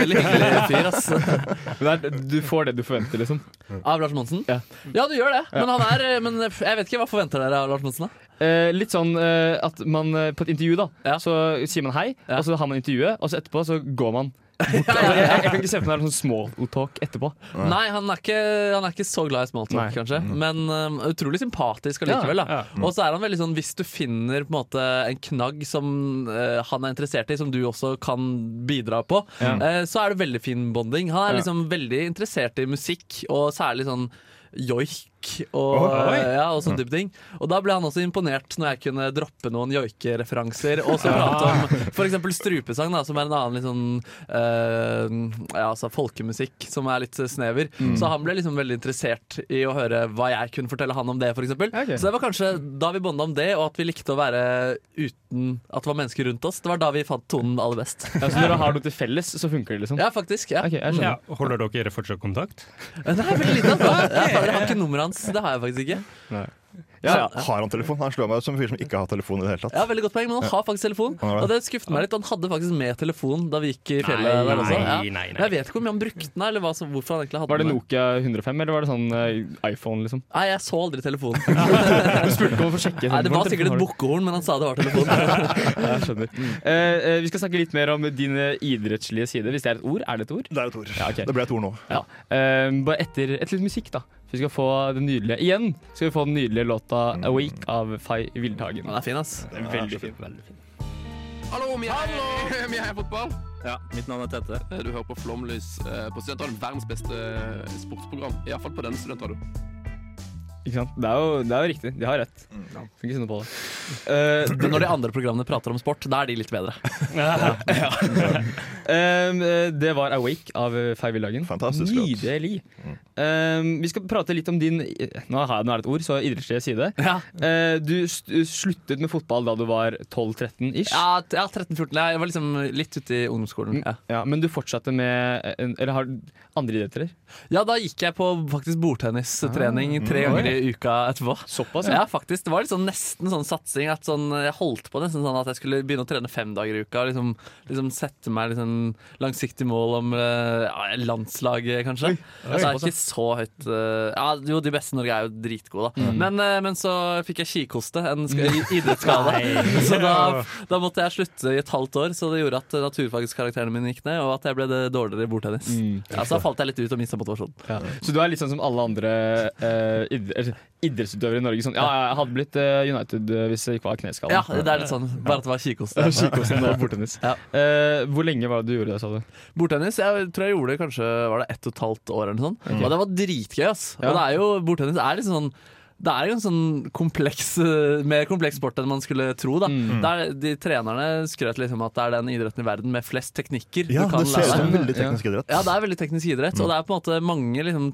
veldig 0.00 0.16
hyggelig 0.22 0.62
fyr, 0.70 0.86
ass. 0.90 1.08
Men 1.80 1.88
er, 1.92 2.14
du 2.30 2.36
får 2.46 2.68
det 2.70 2.74
du 2.78 2.82
forventer, 2.86 3.20
liksom. 3.20 3.40
Av 3.84 4.00
Lars 4.00 4.14
Monsen? 4.16 4.44
Ja. 4.48 4.58
Ja, 4.94 5.04
du 5.10 5.14
gjør 5.16 5.32
det. 5.34 5.42
Men, 5.52 5.68
han 5.74 5.82
er, 5.88 6.04
men 6.24 6.38
jeg 6.44 6.78
vet 6.78 6.86
ikke, 6.88 7.00
hva 7.02 7.08
forventer 7.10 7.42
dere 7.42 7.62
av 7.64 7.70
Lars 7.72 7.84
Monsen? 7.84 8.06
da? 8.08 8.23
Eh, 8.40 8.72
litt 8.74 8.90
sånn 8.90 9.14
eh, 9.16 9.58
at 9.62 9.78
man 9.86 10.14
eh, 10.14 10.32
på 10.32 10.42
et 10.42 10.54
intervju, 10.56 10.76
da, 10.76 10.88
Ja. 11.04 11.18
så 11.22 11.34
sier 11.70 11.82
man 11.86 11.92
hei, 11.94 12.14
Ja. 12.28 12.38
og 12.38 12.44
så 12.44 12.56
har 12.58 12.66
man 12.66 12.80
intervjuet, 12.80 13.16
og 13.20 13.30
så 13.30 13.38
etterpå 13.40 13.62
så 13.64 13.78
går 13.94 14.12
man. 14.12 14.32
Bort. 14.32 14.40
Altså, 14.64 15.14
jeg, 15.18 15.26
jeg 15.28 15.42
kan 15.50 15.54
ikke 15.58 15.68
se 15.72 15.78
for 15.82 15.90
meg 15.90 16.02
sånn 16.04 16.12
small 16.14 16.68
talk 16.70 16.98
etterpå. 17.02 17.30
Nei, 17.58 17.88
han 17.90 18.06
er, 18.10 18.20
ikke, 18.22 18.36
han 18.76 18.84
er 18.86 18.92
ikke 18.94 19.06
så 19.06 19.24
glad 19.28 19.48
i 19.48 19.50
smalltalk, 19.50 19.80
Nei. 19.80 19.94
kanskje. 19.96 20.20
Men 20.30 20.60
um, 20.70 21.00
utrolig 21.10 21.40
sympatisk 21.42 22.04
allikevel. 22.06 22.38
Ja, 22.38 22.60
da 22.70 22.82
Og 22.86 22.94
så 22.94 23.02
er 23.02 23.16
han 23.16 23.20
veldig 23.24 23.40
sånn 23.40 23.54
hvis 23.56 23.72
du 23.74 23.82
finner 23.82 24.46
på 24.46 24.54
en 24.54 24.58
måte 24.60 24.84
en 25.10 25.18
knagg 25.26 25.64
som 25.66 26.28
eh, 26.30 26.60
han 26.70 26.84
er 26.86 26.94
interessert 26.94 27.30
i, 27.34 27.36
som 27.40 27.50
du 27.50 27.58
også 27.66 27.96
kan 28.00 28.28
bidra 28.70 29.02
på, 29.02 29.24
Ja. 29.42 29.56
eh, 29.58 29.80
så 29.90 30.04
er 30.04 30.14
det 30.14 30.22
veldig 30.22 30.40
fin 30.46 30.68
bonding. 30.72 31.10
Han 31.10 31.26
er 31.30 31.34
Ja. 31.34 31.40
liksom 31.42 31.66
veldig 31.68 32.04
interessert 32.14 32.58
i 32.62 32.66
musikk, 32.70 33.24
og 33.28 33.50
særlig 33.58 33.86
sånn 33.90 34.06
joik 34.54 35.08
og, 35.52 35.84
Oi. 35.84 36.18
eh, 36.18 36.34
ja, 36.36 36.46
og 36.54 36.62
sånne 36.64 36.82
type 36.82 36.94
ting. 36.94 37.10
Og 37.40 37.50
da 37.50 37.60
ble 37.64 37.76
han 37.76 37.86
også 37.86 38.02
imponert 38.04 38.56
når 38.60 38.74
jeg 38.74 38.82
kunne 38.88 39.08
droppe 39.16 39.52
noen 39.54 39.74
joikereferanser. 39.74 40.84
Og 40.84 41.00
så 41.02 41.12
prate 41.14 41.50
om 41.50 41.92
f.eks. 41.94 42.18
strupesang, 42.38 42.94
da, 42.94 43.02
som 43.06 43.18
er 43.20 43.28
en 43.28 43.36
annen 43.38 43.58
litt 43.58 43.66
sånn 43.66 43.84
eh, 44.28 45.16
ja, 45.54 45.68
altså 45.70 45.90
folkemusikk 45.92 46.68
som 46.70 46.88
er 46.92 47.04
litt 47.06 47.18
snever. 47.30 47.70
Så 47.98 48.10
han 48.10 48.24
ble 48.26 48.38
liksom 48.38 48.58
veldig 48.58 48.78
interessert 48.80 49.40
i 49.48 49.64
å 49.68 49.74
høre 49.76 50.04
hva 50.14 50.30
jeg 50.32 50.54
kunne 50.58 50.72
fortelle 50.72 50.96
han 50.96 51.14
om 51.14 51.20
det, 51.20 51.32
f.eks. 51.34 51.56
Okay. 51.64 51.96
Så 51.98 52.08
det 52.08 52.14
var 52.16 52.24
kanskje 52.24 52.54
da 52.80 52.92
vi 52.94 53.02
bonda 53.04 53.28
om 53.28 53.36
det, 53.36 53.50
og 53.58 53.68
at 53.70 53.80
vi 53.80 53.88
likte 53.88 54.14
å 54.14 54.18
være 54.18 54.44
uten 54.98 55.58
at 55.70 55.82
det 55.82 55.90
var 55.90 55.98
mennesker 55.98 56.28
rundt 56.30 56.46
oss. 56.48 56.60
Det 56.64 56.70
var 56.70 56.80
da 56.82 56.90
vi 56.94 57.04
fant 57.06 57.24
tonen 57.30 57.58
aller 57.62 57.80
best. 57.82 58.06
Ja, 58.14 58.28
så 58.28 58.36
når 58.36 58.46
dere 58.48 58.58
har 58.60 58.76
noe 58.76 58.84
til 58.84 58.94
felles, 58.94 59.32
så 59.40 59.50
funker 59.50 59.76
det, 59.76 59.84
liksom? 59.84 60.00
Ja, 60.00 60.10
faktisk. 60.14 60.54
ja 60.54 60.64
Okay, 60.64 60.80
jeg. 60.80 61.02
Ja, 61.02 61.16
holder 61.38 61.60
dere 61.74 61.92
fortsatt 61.92 62.20
kontakt? 62.22 62.66
Nei, 63.04 63.14
veldig 63.14 63.56
lite. 63.58 63.74
Altså. 63.74 63.90
Jeg 64.14 64.54
har 64.54 64.66
ikke 64.66 64.78
nummeret 64.78 65.04
hans. 65.14 65.32
Det 65.34 65.46
har 65.46 65.56
jeg 65.56 65.64
faktisk 65.64 65.86
ikke. 65.86 66.44
Ja, 67.04 67.14
ja. 67.20 67.40
Har 67.46 67.60
han 67.60 67.70
telefon? 67.70 67.98
Han 68.00 68.12
slår 68.14 68.28
meg 68.30 68.40
ut 68.40 68.46
som 68.46 68.54
en 68.56 68.60
fyr 68.62 68.70
som 68.72 68.78
ikke 68.80 68.96
har 68.96 69.08
telefon 69.10 69.42
i 69.42 69.44
det 69.44 69.50
hele 69.52 69.62
tatt. 69.62 69.74
Ja, 69.76 69.84
veldig 69.88 70.06
godt 70.06 70.14
poeng, 70.16 70.28
Men 70.30 70.38
han 70.40 70.48
har 70.48 70.62
faktisk 70.66 70.86
telefon. 70.86 71.16
Det. 71.20 71.32
Og 71.44 71.48
det 71.50 71.58
skuffet 71.66 71.92
meg 71.92 72.06
litt. 72.06 72.14
Han 72.16 72.24
hadde 72.30 72.50
faktisk 72.50 72.76
med 72.80 72.96
telefon 73.02 73.44
da 73.52 73.60
vi 73.62 73.72
gikk 73.74 73.92
i 73.92 73.98
fjellet. 74.06 74.24
Nei, 74.24 74.46
der 74.48 74.62
også. 74.62 74.78
Ja. 74.78 74.80
nei, 74.80 75.10
nei, 75.12 75.24
Men 75.28 75.36
nei. 75.36 75.42
Jeg 75.44 75.52
vet 75.54 75.70
ikke 75.70 75.82
mye 75.84 75.92
han 75.92 76.00
brukte 76.00 76.30
den, 76.30 76.44
eller 76.48 76.64
hva, 76.64 76.72
som- 76.74 76.90
hvorfor 76.94 77.14
han 77.18 77.26
egentlig 77.26 77.42
hadde 77.42 77.52
Var 77.52 77.62
det 77.62 77.68
Nokia 77.68 78.04
105, 78.24 78.64
eller 78.64 78.72
var 78.72 78.86
det 78.86 78.90
sånn 78.90 79.06
eh, 79.12 79.70
iPhone, 79.70 80.06
liksom? 80.06 80.22
Nei, 80.34 80.46
jeg 80.48 80.64
så 80.64 80.80
aldri 80.80 81.04
telefonen. 81.04 81.44
Du 82.24 82.32
spurte 82.32 82.56
ikke 82.56 82.64
om 82.64 82.72
å 82.72 82.74
få 82.74 82.82
sjekke. 82.86 83.12
Nei, 83.12 83.22
Det 83.22 83.34
var 83.36 83.52
sikkert 83.52 83.72
et 83.74 83.84
bukkehorn, 83.84 84.24
men 84.24 84.38
han 84.38 84.46
sa 84.48 84.58
det 84.58 84.72
var 84.72 84.80
telefon. 84.80 85.06
Jeg 85.84 86.02
skjønner. 86.08 86.28
Eh, 86.64 86.96
uh, 87.04 87.20
vi 87.20 87.28
skal 87.30 87.44
snakke 87.44 87.60
litt 87.60 87.76
mer 87.76 87.92
om 87.94 88.08
din 88.16 88.40
idrettslige 88.64 89.28
side, 89.28 89.52
hvis 89.52 89.66
det 89.66 89.74
er 89.74 89.80
et 89.82 89.84
ord. 89.84 90.02
Er 90.08 90.16
det 90.18 90.30
et 90.30 90.36
ord? 90.38 90.48
Det 90.48 90.60
er 90.62 90.72
et 90.72 90.80
ord. 90.80 90.90
Ja, 90.96 91.12
okay. 91.12 91.28
Det 91.28 91.36
ble 91.36 91.44
et 91.44 91.52
ord 91.54 91.64
nå. 91.68 91.72
Ja. 91.92 92.02
Eh, 92.32 92.70
bare 92.88 93.02
etter, 93.04 93.36
etter 93.38 93.58
litt 93.58 93.68
musikk, 93.68 93.92
da. 93.94 94.06
Vi 94.34 94.38
skal 94.38 94.50
få 94.50 94.92
den 94.92 95.04
nydelige 95.06 95.38
Igjen 95.38 95.74
skal 95.92 96.08
vi 96.08 96.10
få 96.10 96.24
den 96.24 96.34
nydelige 96.34 96.64
låta 96.66 97.14
'Awake' 97.14 97.68
av 97.70 97.98
Fay 97.98 98.28
Vildhagen. 98.34 98.82
Den 98.86 98.96
er 98.98 99.00
fin, 99.00 99.16
ass. 99.16 99.46
Det 99.50 99.60
er 99.62 99.70
veldig 99.70 100.00
fin. 100.00 100.14
Hallo, 101.52 101.76
vi 101.78 101.86
er, 101.86 102.10
vi 102.66 102.76
er 102.82 102.94
fotball. 102.94 103.30
Ja, 103.64 103.76
mitt 103.94 104.08
navn 104.10 104.26
er 104.26 104.32
Tete. 104.32 104.58
Du 104.82 104.90
hører 104.90 105.06
på 105.06 105.14
Flomlys 105.22 105.78
eh, 105.86 106.08
på 106.10 106.24
Studentradioen. 106.24 106.58
Verdens 106.60 106.88
beste 106.90 107.14
eh, 107.14 107.78
sportsprogram. 107.84 108.34
Iallfall 108.50 108.74
på 108.74 108.82
denne 108.88 108.98
studentradioen. 108.98 109.54
Ikke 110.64 110.80
sant? 110.80 110.94
Det 110.96 111.08
er 111.08 111.20
jo, 111.20 111.32
det 111.44 111.54
er 111.54 111.62
jo 111.62 111.70
riktig. 111.74 111.90
De 112.00 112.06
har 112.08 112.20
rett. 112.22 112.44
Skal 112.48 113.08
ikke 113.10 113.16
si 113.18 113.26
på 113.28 113.38
det. 113.38 113.48
Uh, 114.08 114.54
Men 114.62 114.70
når 114.72 114.84
de 114.84 114.88
andre 114.94 115.10
programmene 115.12 115.44
prater 115.48 115.74
om 115.74 115.80
sport, 115.80 116.06
da 116.08 116.22
er 116.24 116.32
de 116.32 116.38
litt 116.40 116.52
bedre. 116.52 116.74
Um, 118.84 119.38
eh, 119.44 119.70
det 119.72 119.94
var 119.96 120.12
'Awake' 120.12 120.52
av 120.60 120.74
Feivillagen. 121.00 121.46
Nydelig. 121.48 122.58
Wildhagen. 122.60 122.98
Um, 123.14 123.68
vi 123.82 123.88
skal 123.92 124.06
prate 124.10 124.34
litt 124.34 124.48
om 124.50 124.56
din 124.58 124.80
Nå 124.80 125.42
har 125.46 125.60
jeg 125.60 125.66
nå 125.68 125.72
er 125.74 125.80
det 125.80 125.84
et 125.84 125.90
ord, 125.92 126.02
så 126.02 126.16
idrettslige 126.18 126.62
side. 126.64 126.90
Ja, 126.98 127.20
Uh, 127.34 127.76
du 127.82 128.06
sluttet 128.08 129.00
med 129.02 129.10
fotball 129.12 129.44
da 129.46 129.54
du 129.58 129.64
var 129.68 129.94
12-13 130.08 130.72
ish. 130.82 130.92
ja, 130.92 131.20
ja 131.34 131.44
13-14. 131.46 131.94
Jeg 131.94 132.20
var 132.20 132.30
liksom 132.30 132.48
litt 132.74 132.96
ute 132.98 133.14
i 133.16 133.24
ungdomsskolen. 133.28 133.82
Ja. 133.84 133.94
Ja, 134.10 134.22
men 134.28 134.40
du 134.42 134.48
fortsatte 134.52 134.92
med 134.94 135.44
Eller 135.58 135.92
har 135.96 136.08
andre 136.58 136.78
idretter? 136.80 137.08
ja, 137.50 137.64
da 137.66 137.74
gikk 137.82 137.98
jeg 138.04 138.14
på 138.14 138.26
faktisk 138.52 138.78
bordtennistrening 138.82 139.96
tre 140.06 140.22
ganger 140.26 140.46
i 140.50 140.70
uka 140.70 140.92
etterpå. 141.10 141.34
Såpass, 141.50 141.88
Ja, 141.90 142.04
faktisk. 142.10 142.44
Det 142.46 142.52
var 142.52 142.62
liksom 142.62 142.84
nesten 142.86 143.30
sånn 143.32 143.46
satsing 143.46 143.90
at 143.90 144.06
sånn, 144.06 144.28
jeg 144.44 144.54
holdt 144.60 144.90
på 144.92 145.02
nesten 145.02 145.24
sånn 145.24 145.38
at 145.40 145.50
jeg 145.50 145.58
skulle 145.58 145.82
begynne 145.86 146.04
å 146.06 146.08
trene 146.10 146.30
fem 146.30 146.54
dager 146.56 146.78
i 146.78 146.84
uka. 146.86 147.04
Liksom, 147.10 147.34
liksom 147.70 147.90
sette 147.94 148.30
meg 148.34 148.52
liksom 148.54 148.94
langsiktig 149.22 149.66
mål 149.66 149.98
om 150.00 150.14
eh, 150.14 150.66
ja, 150.68 150.86
landslaget, 151.02 151.82
kanskje. 151.88 152.14
altså, 152.46 152.60
jeg 152.60 152.70
er 152.70 152.80
ikke 152.84 153.03
så 153.04 153.24
høyt 153.38 153.66
eh, 153.68 154.08
Ja, 154.16 154.26
Jo, 154.48 154.58
de 154.64 154.72
beste 154.74 154.96
i 154.96 154.98
Norge 154.98 155.14
er 155.18 155.26
jo 155.28 155.32
dritgode, 155.44 155.90
da. 155.94 156.10
Men, 156.24 156.40
eh, 156.42 156.56
men 156.64 156.78
så 156.78 156.92
fikk 157.28 157.42
jeg 157.44 157.50
kikoste, 157.52 158.02
en 158.10 158.24
sk- 158.30 158.72
idrettsskade. 158.78 159.34
så 159.88 160.00
da, 160.02 160.14
da 160.70 160.80
måtte 160.82 161.04
jeg 161.04 161.16
slutte 161.18 161.54
i 161.54 161.60
et 161.62 161.72
halvt 161.74 162.00
år, 162.02 162.16
så 162.16 162.30
det 162.32 162.42
gjorde 162.42 162.62
at 162.64 162.78
naturfagskarakterene 162.88 163.74
mine 163.74 163.92
gikk 163.92 164.04
ned, 164.08 164.20
og 164.24 164.34
at 164.38 164.48
jeg 164.50 164.58
ble 164.58 164.68
det 164.72 164.82
dårligere 164.94 165.28
i 165.28 165.32
bordtennis. 165.34 165.70
Ja, 166.10 166.24
så 166.24 166.36
da 166.38 166.42
falt 166.44 166.62
jeg 166.64 166.72
litt 166.72 166.82
ut 166.84 166.96
og 166.96 167.02
mista 167.04 167.20
motivasjonen. 167.20 167.54
Ja. 167.70 167.80
Så 168.04 168.14
du 168.16 168.20
er 168.24 168.32
litt 168.32 168.42
sånn 168.42 168.52
som 168.56 168.62
alle 168.64 168.88
andre 168.90 169.14
eller 169.60 170.54
idrettsutøvere 170.88 171.40
i 171.40 171.44
Norge? 171.44 171.64
Sånn, 171.66 171.76
ja, 171.78 171.84
jeg 172.08 172.18
hadde 172.20 172.36
blitt 172.38 172.58
eh, 172.60 172.90
United 172.90 173.32
eh, 173.34 173.44
hvis 173.52 173.66
jeg 173.68 173.80
ikke 173.80 173.90
var 173.90 174.00
kneskada. 174.00 174.38
Ja, 174.38 174.42
det 174.60 174.72
er 174.74 174.82
litt 174.82 174.92
sånn, 174.92 175.06
bare 175.24 175.40
at 175.40 175.46
det 175.46 175.52
var 175.52 175.62
kikost 175.64 176.00
Kikosten 176.20 176.64
og 176.64 176.80
bordtennis. 176.80 177.18
Ja. 177.24 177.34
Uh, 177.54 178.00
hvor 178.14 178.26
lenge 178.26 178.50
var 178.50 178.64
det 178.64 178.72
du 178.72 178.78
gjorde 178.78 178.94
det, 178.94 179.00
sa 179.02 179.12
du? 179.14 179.38
Bordtennis 179.58 180.00
jeg 180.00 180.28
tror 180.34 180.46
jeg 180.46 180.56
gjorde 180.56 180.74
det 180.74 180.80
kanskje 180.82 181.12
var 181.32 181.44
det 181.44 181.48
ett 181.54 181.68
og 181.68 181.74
et 181.74 181.84
halvt 181.84 182.14
år. 182.14 182.24
eller 182.24 182.38
noe 182.40 182.50
sånt 182.50 182.72
Og 182.74 182.90
det 182.92 183.00
var 183.04 183.14
dritgøy. 183.22 183.64
ass 183.70 183.86
Ja. 184.00 184.10
Og 184.10 184.18
det 184.18 184.24
er 184.24 184.36
jo, 184.38 184.50
Bordtennis 184.68 185.00
er 185.00 185.20
liksom 185.20 185.38
sånn 185.38 185.50
det 186.04 186.10
er 186.12 186.28
jo 186.28 186.34
en 186.34 186.42
sånn 186.42 186.62
kompleks, 186.94 187.54
eh, 187.62 188.02
mer 188.06 188.26
kompleks 188.28 188.58
sport 188.58 188.78
enn 188.80 188.88
man 188.90 189.02
skulle 189.04 189.28
tro. 189.38 189.58
da. 189.62 189.68
Mm. 189.70 190.00
Det 190.02 190.10
er, 190.10 190.32
de 190.42 190.54
Trenerne 190.60 191.06
skrøt 191.30 191.60
liksom 191.60 191.84
at 191.86 191.94
det 191.94 192.02
er 192.02 192.14
den 192.16 192.32
idretten 192.34 192.64
i 192.64 192.66
verden 192.66 192.92
med 192.92 193.06
flest 193.06 193.34
teknikker 193.38 193.92
Ja, 193.92 194.04
du 194.04 194.10
kan 194.10 194.24
det 194.24 194.32
ser 194.32 194.42
ut 194.42 194.50
lære. 194.50 194.58
som 194.58 194.74
veldig 194.74 194.96
teknisk 194.98 195.28
idrett. 195.30 195.54
Ja, 195.54 195.62
det 195.62 195.72
er 195.74 195.84
veldig 195.86 196.00
teknisk 196.00 196.26
idrett, 196.34 196.60
og 196.60 196.68
det 196.72 196.76
er 196.76 196.88
på 196.88 196.94
en 196.94 197.00
måte 197.00 197.20
mange 197.24 197.66
liksom, 197.68 197.88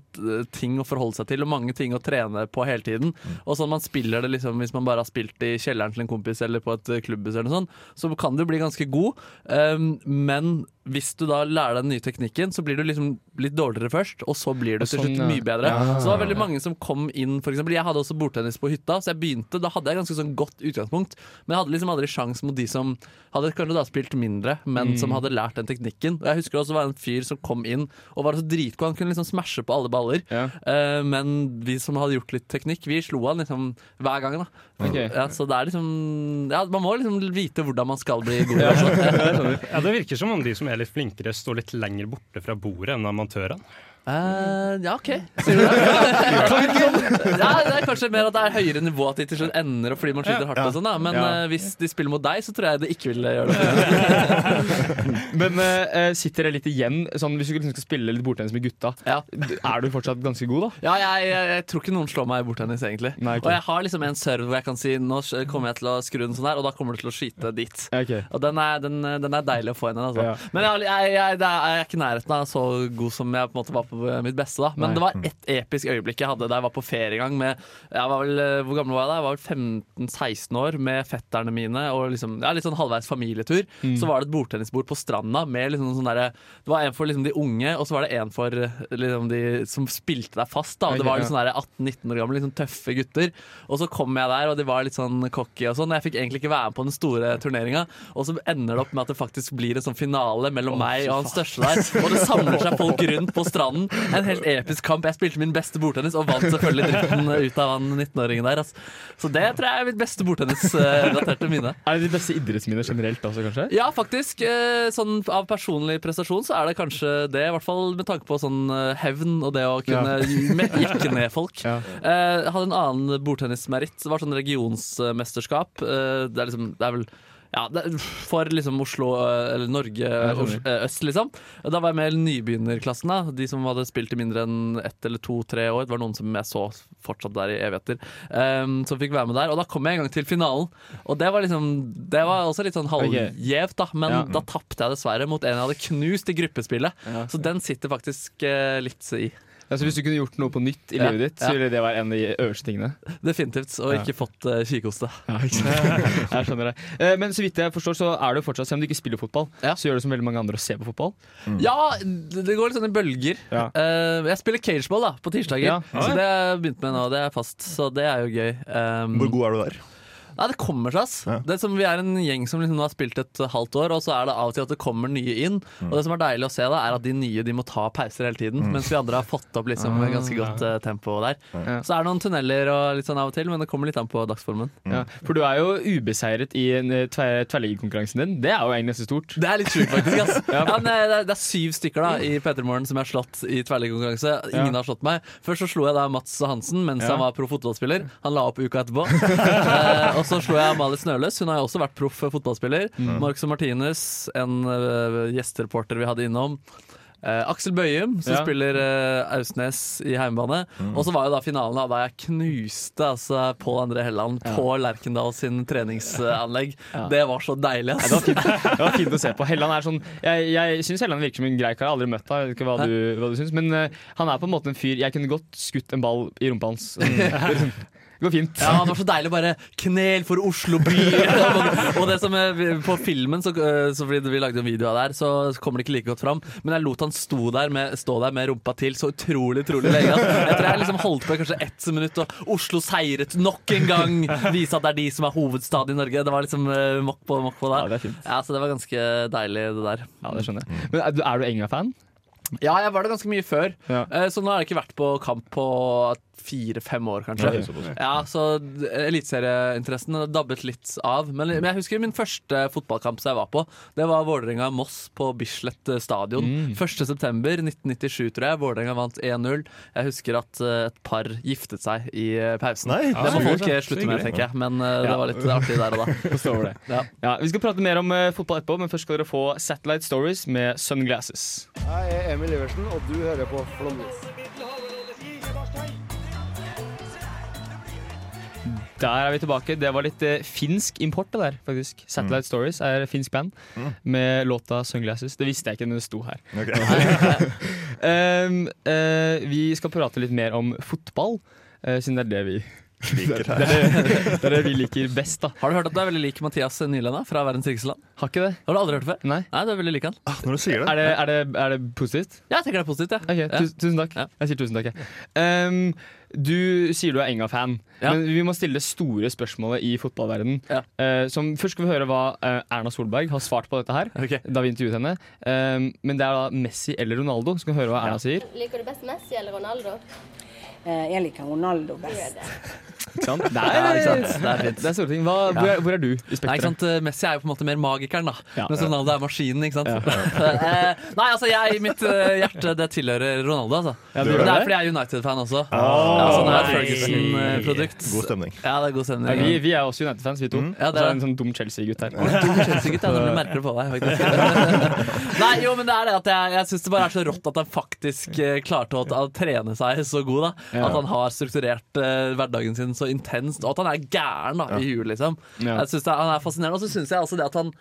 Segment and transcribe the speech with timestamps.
[0.56, 3.14] ting å forholde seg til, og mange ting å trene på hele tiden.
[3.44, 6.10] Og sånn man spiller det liksom, Hvis man bare har spilt i kjelleren til en
[6.10, 9.98] kompis eller på et klubbhus, eller noe sånt, så kan du bli ganske god, um,
[10.04, 13.88] men hvis du da lærer deg den nye teknikken, så blir du liksom litt dårligere
[13.92, 15.70] først, og så blir du til Sånn, slutt mye bedre.
[15.70, 15.94] Ja.
[16.00, 17.74] Så det var veldig mange som kom inn, for eksempel.
[17.76, 20.58] Jeg hadde også bordtennis på hytta, så jeg begynte, da hadde jeg ganske sånn godt
[20.60, 21.14] utgangspunkt,
[21.46, 22.96] men jeg hadde liksom aldri sjans mot de som
[23.32, 24.98] hadde kanskje da spilt mindre, men Mm.
[24.98, 26.18] som hadde lært den teknikken.
[26.20, 28.88] Og jeg husker også det var en fyr som kom inn og var så dritgod,
[28.90, 30.22] han kunne liksom smashe på alle baller.
[30.30, 30.48] Ja.
[30.66, 34.38] Eh, men vi som hadde gjort litt teknikk, vi slo han liksom hver gang.
[34.42, 34.46] da
[34.80, 35.10] Okay.
[35.12, 38.62] ja, Så det er liksom Ja, man må liksom vite hvordan man skal bli god.
[38.70, 39.58] altså.
[39.72, 42.56] Ja, Det virker som om de som er litt flinkere, står litt lenger borte fra
[42.56, 43.62] bordet enn amatørene.
[44.08, 45.10] Eh, ja, OK.
[45.44, 45.70] Sier du det?
[47.42, 49.94] ja, det er kanskje mer at det er høyere nivå at de til slutt ender
[50.00, 50.62] fordi man skyter hardt.
[50.64, 53.12] og sånn da Men eh, hvis de spiller mot deg, så tror jeg det ikke
[53.12, 53.60] vil gjøre det.
[55.40, 58.64] Men uh, sitter det litt igjen sånn, Hvis du liksom skal spille litt bordtennis med
[58.64, 59.20] gutta, Ja.
[59.30, 60.70] er du fortsatt ganske god, da?
[60.88, 63.12] Ja, jeg, jeg, jeg tror ikke noen slår meg i bordtennis, egentlig.
[63.20, 63.48] Nei, okay.
[63.48, 65.96] Og jeg har liksom en serve hvor jeg kan si nå kommer jeg til å
[66.04, 67.86] skru den sånn her, og da kommer du til å skyte dit.
[67.92, 68.24] Okay.
[68.30, 70.26] Og den er, den, den er deilig å få inn igjen, altså.
[70.30, 70.50] Ja.
[70.56, 72.64] Men jeg, jeg, jeg, det jeg er ikke i nærheten av så
[73.02, 74.62] god som jeg på en måte var på mitt beste.
[74.62, 74.94] da Men Nei.
[74.96, 78.24] det var ett episk øyeblikk jeg hadde da jeg var på feriegang med jeg var
[78.24, 79.18] vel, eh, Hvor gammel var jeg da?
[79.18, 79.44] Jeg var vel
[80.06, 83.64] 15-16 år med fetterne mine og liksom, ja, litt sånn halvveis familietur.
[83.82, 83.96] Mm.
[84.00, 87.10] Så var det et bordtennisbord på stranda med liksom sånn derre Det var en for
[87.10, 90.50] liksom de unge, og så var det en for eh, liksom de som spilte deg
[90.50, 90.78] fast.
[90.82, 93.32] da Det var litt sånn 18-19 år gamle, liksom tøffe gutter.
[93.68, 95.94] Og så kom jeg der, og de var litt sånn cocky og sånn.
[95.96, 98.94] Jeg fikk egentlig ikke være med på den store turneringa, og så ender det opp
[98.94, 101.82] med at det faktisk blir en sånn finale mellom meg og han største der.
[102.04, 103.79] Og det samler seg folk rundt på stranden.
[103.88, 105.04] En helt episk kamp.
[105.08, 108.60] Jeg spilte min beste bordtennis og vant selvfølgelig dritten ut av han 19-åringen der.
[108.64, 108.74] Altså.
[109.20, 111.72] Så det tror jeg er mitt beste bordtennisrelaterte minne.
[111.86, 113.68] Er det de beste idrettsminner generelt også, kanskje?
[113.76, 114.42] Ja, faktisk.
[114.46, 117.46] eh, Sånn av personlig prestasjon så er det kanskje det.
[117.48, 120.68] I hvert fall med tanke på sånn eh, hevn og det å kunne ja.
[120.84, 121.62] jekke ned folk.
[121.64, 121.78] Ja.
[122.00, 123.96] Eh, Jeg hadde en annen bordtennismeritt.
[124.02, 125.82] Det var sånn regionsmesterskap.
[125.82, 127.06] Eh, Det er liksom Det er vel
[127.50, 127.64] ja,
[128.30, 130.42] for liksom Oslo, eller Norge eh,
[130.84, 131.32] øst, liksom.
[131.64, 133.10] Da var jeg med i nybegynnerklassen.
[133.10, 135.84] da De som hadde spilt i mindre enn ett eller to-tre år.
[135.88, 136.62] Det var noen som jeg så
[137.02, 137.98] fortsatt der i evigheter.
[138.30, 139.50] Um, som fikk være med der.
[139.50, 140.70] Og da kom jeg en gang til finalen.
[141.04, 141.68] Og det var liksom
[142.10, 143.88] Det var også litt sånn halvgjevt, da.
[143.94, 144.22] Men Ja.
[144.38, 147.06] da tapte jeg dessverre mot en jeg hadde knust i gruppespillet.
[147.06, 147.26] Ja.
[147.26, 149.32] Så den sitter faktisk uh, litt i.
[149.70, 151.78] Altså, hvis du kunne gjort noe på nytt i Ja, livet ditt, så ville det
[151.84, 152.88] være en av de øverste tingene.
[153.22, 153.70] Definitivt.
[153.78, 154.00] Og Ja.
[154.02, 155.06] ikke fått uh, kikhoste.
[155.30, 156.74] jeg skjønner det.
[156.98, 159.20] Uh, Men så vidt jeg forstår, så er du fortsatt, selv om du ikke spiller
[159.20, 159.74] fotball, Ja.
[159.78, 161.14] så gjør du som veldig mange andre og ser på fotball.
[161.62, 163.38] Ja, det det går litt sånn i bølger.
[163.52, 163.68] Ja.
[163.74, 165.78] Eh, jeg spiller cageball da, på tirsdager, Ja.
[165.94, 167.06] så det har jeg begynt med nå.
[167.14, 168.50] Det er fast, så det er jo gøy.
[168.66, 169.80] Um, Hvor god er du der?
[170.38, 171.16] Nei, det kommer seg, ass.
[171.26, 171.38] Ja.
[171.46, 174.02] Det er som Vi er en gjeng som liksom har spilt et halvt år, og
[174.04, 175.60] så er det av og til at det kommer nye inn.
[175.88, 177.88] Og det som er deilig å se, da er at de nye de må ta
[177.94, 181.38] pauser hele tiden, mens vi andre har fått opp liksom ganske godt eh, tempo der.
[181.84, 183.98] Så er det noen tunneler og litt sånn av og til, men det kommer litt
[184.00, 184.70] an på dagsformen.
[184.90, 185.04] Ja.
[185.26, 188.36] For du er jo ubeseiret i en, eh, tver tverrliggerkonkurransen din.
[188.44, 189.36] Det er jo egentlig ganske stort.
[189.40, 190.20] Det er litt sjukt, faktisk.
[190.24, 190.64] ass ja.
[190.68, 193.42] men det, er, det er syv stykker da i P3 Morgen som jeg har slått
[193.48, 194.36] i tverrliggerkonkurranse.
[194.52, 194.80] Ingen Ja.
[194.82, 195.26] har slått meg.
[195.46, 197.14] Først så slo jeg da Mats Hansen mens Ja.
[197.14, 198.08] han var pro fotballspiller.
[198.24, 199.06] Han la opp uka etterpå.
[199.44, 201.40] eh, og så slo jeg Amalie Snøløs.
[201.42, 202.88] Hun har jo også vært proff fotballspiller.
[203.20, 204.04] Marcus Martinez,
[204.38, 206.60] en uh, gjestereporter vi hadde innom.
[207.20, 208.38] Uh, Aksel Bøyum, som Ja.
[208.40, 210.62] spiller uh, Ausnes i heimebane.
[210.94, 215.34] Og så var jo da finalen da, jeg knuste altså, Pål André Helland på Lerkendal
[215.36, 216.72] sin treningsanlegg.
[216.96, 217.04] Ja.
[217.12, 218.08] Det var så deilig, ass.
[218.08, 219.44] Det var, fint, det var fint å se på.
[219.46, 221.84] Helland er sånn Jeg, jeg syns Helland virker som en grei kar.
[221.84, 223.52] Jeg har aldri møtt deg, jeg vet ikke hva du, hva du syns.
[223.60, 226.30] Men uh, han er på en måte en fyr Jeg kunne godt skutt en ball
[226.40, 226.94] i rumpa hans.
[228.20, 228.58] Det går fint.
[228.60, 229.50] Ja, det var så deilig å bare
[229.80, 231.04] knel for Oslo by.
[232.02, 234.98] og det som er, På filmen, så, øh, så fordi vi lagde en video av
[234.98, 235.30] det her, så
[235.64, 236.42] kommer det ikke like godt fram.
[236.60, 239.94] Men jeg lot han stå der med, stå der med rumpa til så utrolig utrolig
[239.94, 240.18] lenge.
[240.20, 243.88] Jeg tror jeg liksom holdt på i kanskje ett minutt, og Oslo seiret nok en
[243.88, 244.20] gang.
[244.52, 246.26] Vise at det er de som er hovedstad i Norge.
[246.28, 248.20] Det var liksom øh, mokk på mokk på Ja, det er fint.
[248.28, 250.06] Ja, Så det var ganske deilig, det der.
[250.20, 250.84] Ja, det skjønner jeg.
[250.92, 251.92] Men er du, er du Enga-fan?
[252.58, 253.72] Ja, jeg var det ganske mye før.
[253.86, 254.02] Ja.
[254.10, 255.64] Eh, Så nå har jeg ikke vært på kamp på
[256.40, 257.52] fire-fem år, kanskje.
[257.60, 258.44] Ja, Ja, så
[258.90, 261.28] eliteserieinteressen har dabbet litt av.
[261.32, 263.64] Men, men jeg husker min første fotballkamp som jeg var på.
[263.98, 266.44] Det var Vålerenga-Moss på Bislett eh, stadion.
[266.44, 266.74] Mm.
[266.78, 268.60] 1.9.1997, tror jeg.
[268.62, 269.64] Vålerenga vant 1-0.
[269.96, 272.92] Jeg husker at eh, et par giftet seg i eh, pausen.
[272.92, 274.60] Nei, det må folk slutte med, tenker jeg.
[274.64, 276.18] Men eh, det var litt artig der og da.
[276.34, 276.74] Forstår det.
[276.90, 277.04] Ja.
[277.26, 280.46] Ja, vi skal prate mer om fotball etterpå, men først skal dere få Satellite Stories
[280.50, 281.46] med Sunglasses.
[281.80, 284.59] Jeg er Emil Iversen, og du hører på Flåmlys.
[289.00, 289.76] Der er vi tilbake.
[289.80, 292.02] Det var litt eh, finsk import, det der, faktisk.
[292.10, 293.52] Satellite Stories er finsk band
[294.04, 295.38] med låta 'Sunglasses'.
[295.40, 296.36] Det visste jeg ikke, men det sto her.
[296.52, 296.70] Ok.
[298.04, 301.40] Um, eh, vi skal prate litt mer om fotball,
[301.84, 302.60] eh, siden det er det vi
[303.16, 303.60] Liker det, er
[304.04, 305.48] det, det er det vi liker best, da.
[305.62, 308.02] Har du hørt at du er veldig lik Mathias Nyland fra Verdens rikeste land?
[308.20, 308.50] Har ikke det?
[308.66, 309.22] Har du aldri hørt det før?
[309.30, 309.38] Nei.
[309.54, 310.18] Nei, du er veldig lik han.
[310.28, 310.88] Ah, Når du sier det.
[310.92, 312.42] Er det, er det, er det positivt?
[312.52, 313.20] Ja, jeg tenker det er positivt, ja.
[313.24, 313.48] Ok, Ja.
[313.56, 314.18] tu, Tusen takk.
[314.20, 314.26] Ja.
[314.42, 314.90] Jeg sier tusen takk.
[314.92, 315.08] jeg.
[315.40, 315.94] Um,
[316.34, 318.12] du sier du er Enga-fan, Ja.
[318.14, 320.60] men vi må stille det store spørsmålet i fotballverdenen.
[320.70, 320.80] Ja.
[321.00, 324.10] Uh, som, først skal vi høre hva eh, Erna Solberg har svart på dette her.
[324.14, 324.38] okay.
[324.46, 327.56] Da vi intervjuet henne Uh, Men det er da Messi eller Ronaldo.
[327.58, 328.44] Skal vi høre hva Erna sier.
[328.54, 329.96] Liker du best Messi eller Ronaldo?
[330.86, 332.38] Uh, Jeg liker Ronaldo best.
[333.14, 333.42] Ikke sant?
[333.50, 334.42] Det er, Ja, ikke sant?
[334.42, 334.80] Det er fint.
[334.80, 335.22] det er store ting.
[335.26, 336.66] Hva, hvor, er, hvor er du i Nei, ikke spekteret?
[336.66, 336.82] sant?
[336.86, 338.34] Eh, Messi er jo på en måte mer magikeren, da.
[338.56, 338.66] Ja.
[338.70, 339.66] Mens Ronaldo er maskinen.
[339.68, 339.90] ikke sant?
[340.60, 343.76] Eh, Nei, altså, jeg, mitt eh, hjerte det tilhører Ronaldo.
[343.80, 343.92] altså.
[344.14, 345.62] Ja, det, det er fordi jeg er United-fan også.
[345.70, 346.70] Oh, altså, det er.
[346.70, 348.06] Ferguson-produkt.
[348.12, 348.54] God stemning.
[348.62, 350.62] Ja, det er god Ja, vi, vi er også United-fans, vi to.
[350.78, 352.16] Ja, Og det er en sånn dum Chelsea-gutt her.
[352.44, 353.12] Dum Chelsea-gutt, ja.
[353.14, 354.20] Du merker det på deg, faktisk.
[355.42, 357.50] Nei, jo, men det er det at jeg, jeg syns det bare er så rått
[357.52, 360.48] at han faktisk klarte å, å trene seg så god.
[360.50, 364.62] da At han har strukturert uh, hverdagen sin så intenst, og at han er gæren
[364.62, 365.38] da i huet, liksom.
[365.58, 365.80] Ja.
[365.82, 366.78] Jeg synes det, Han er fascinerende.
[366.78, 367.72] Og så syns jeg også det at han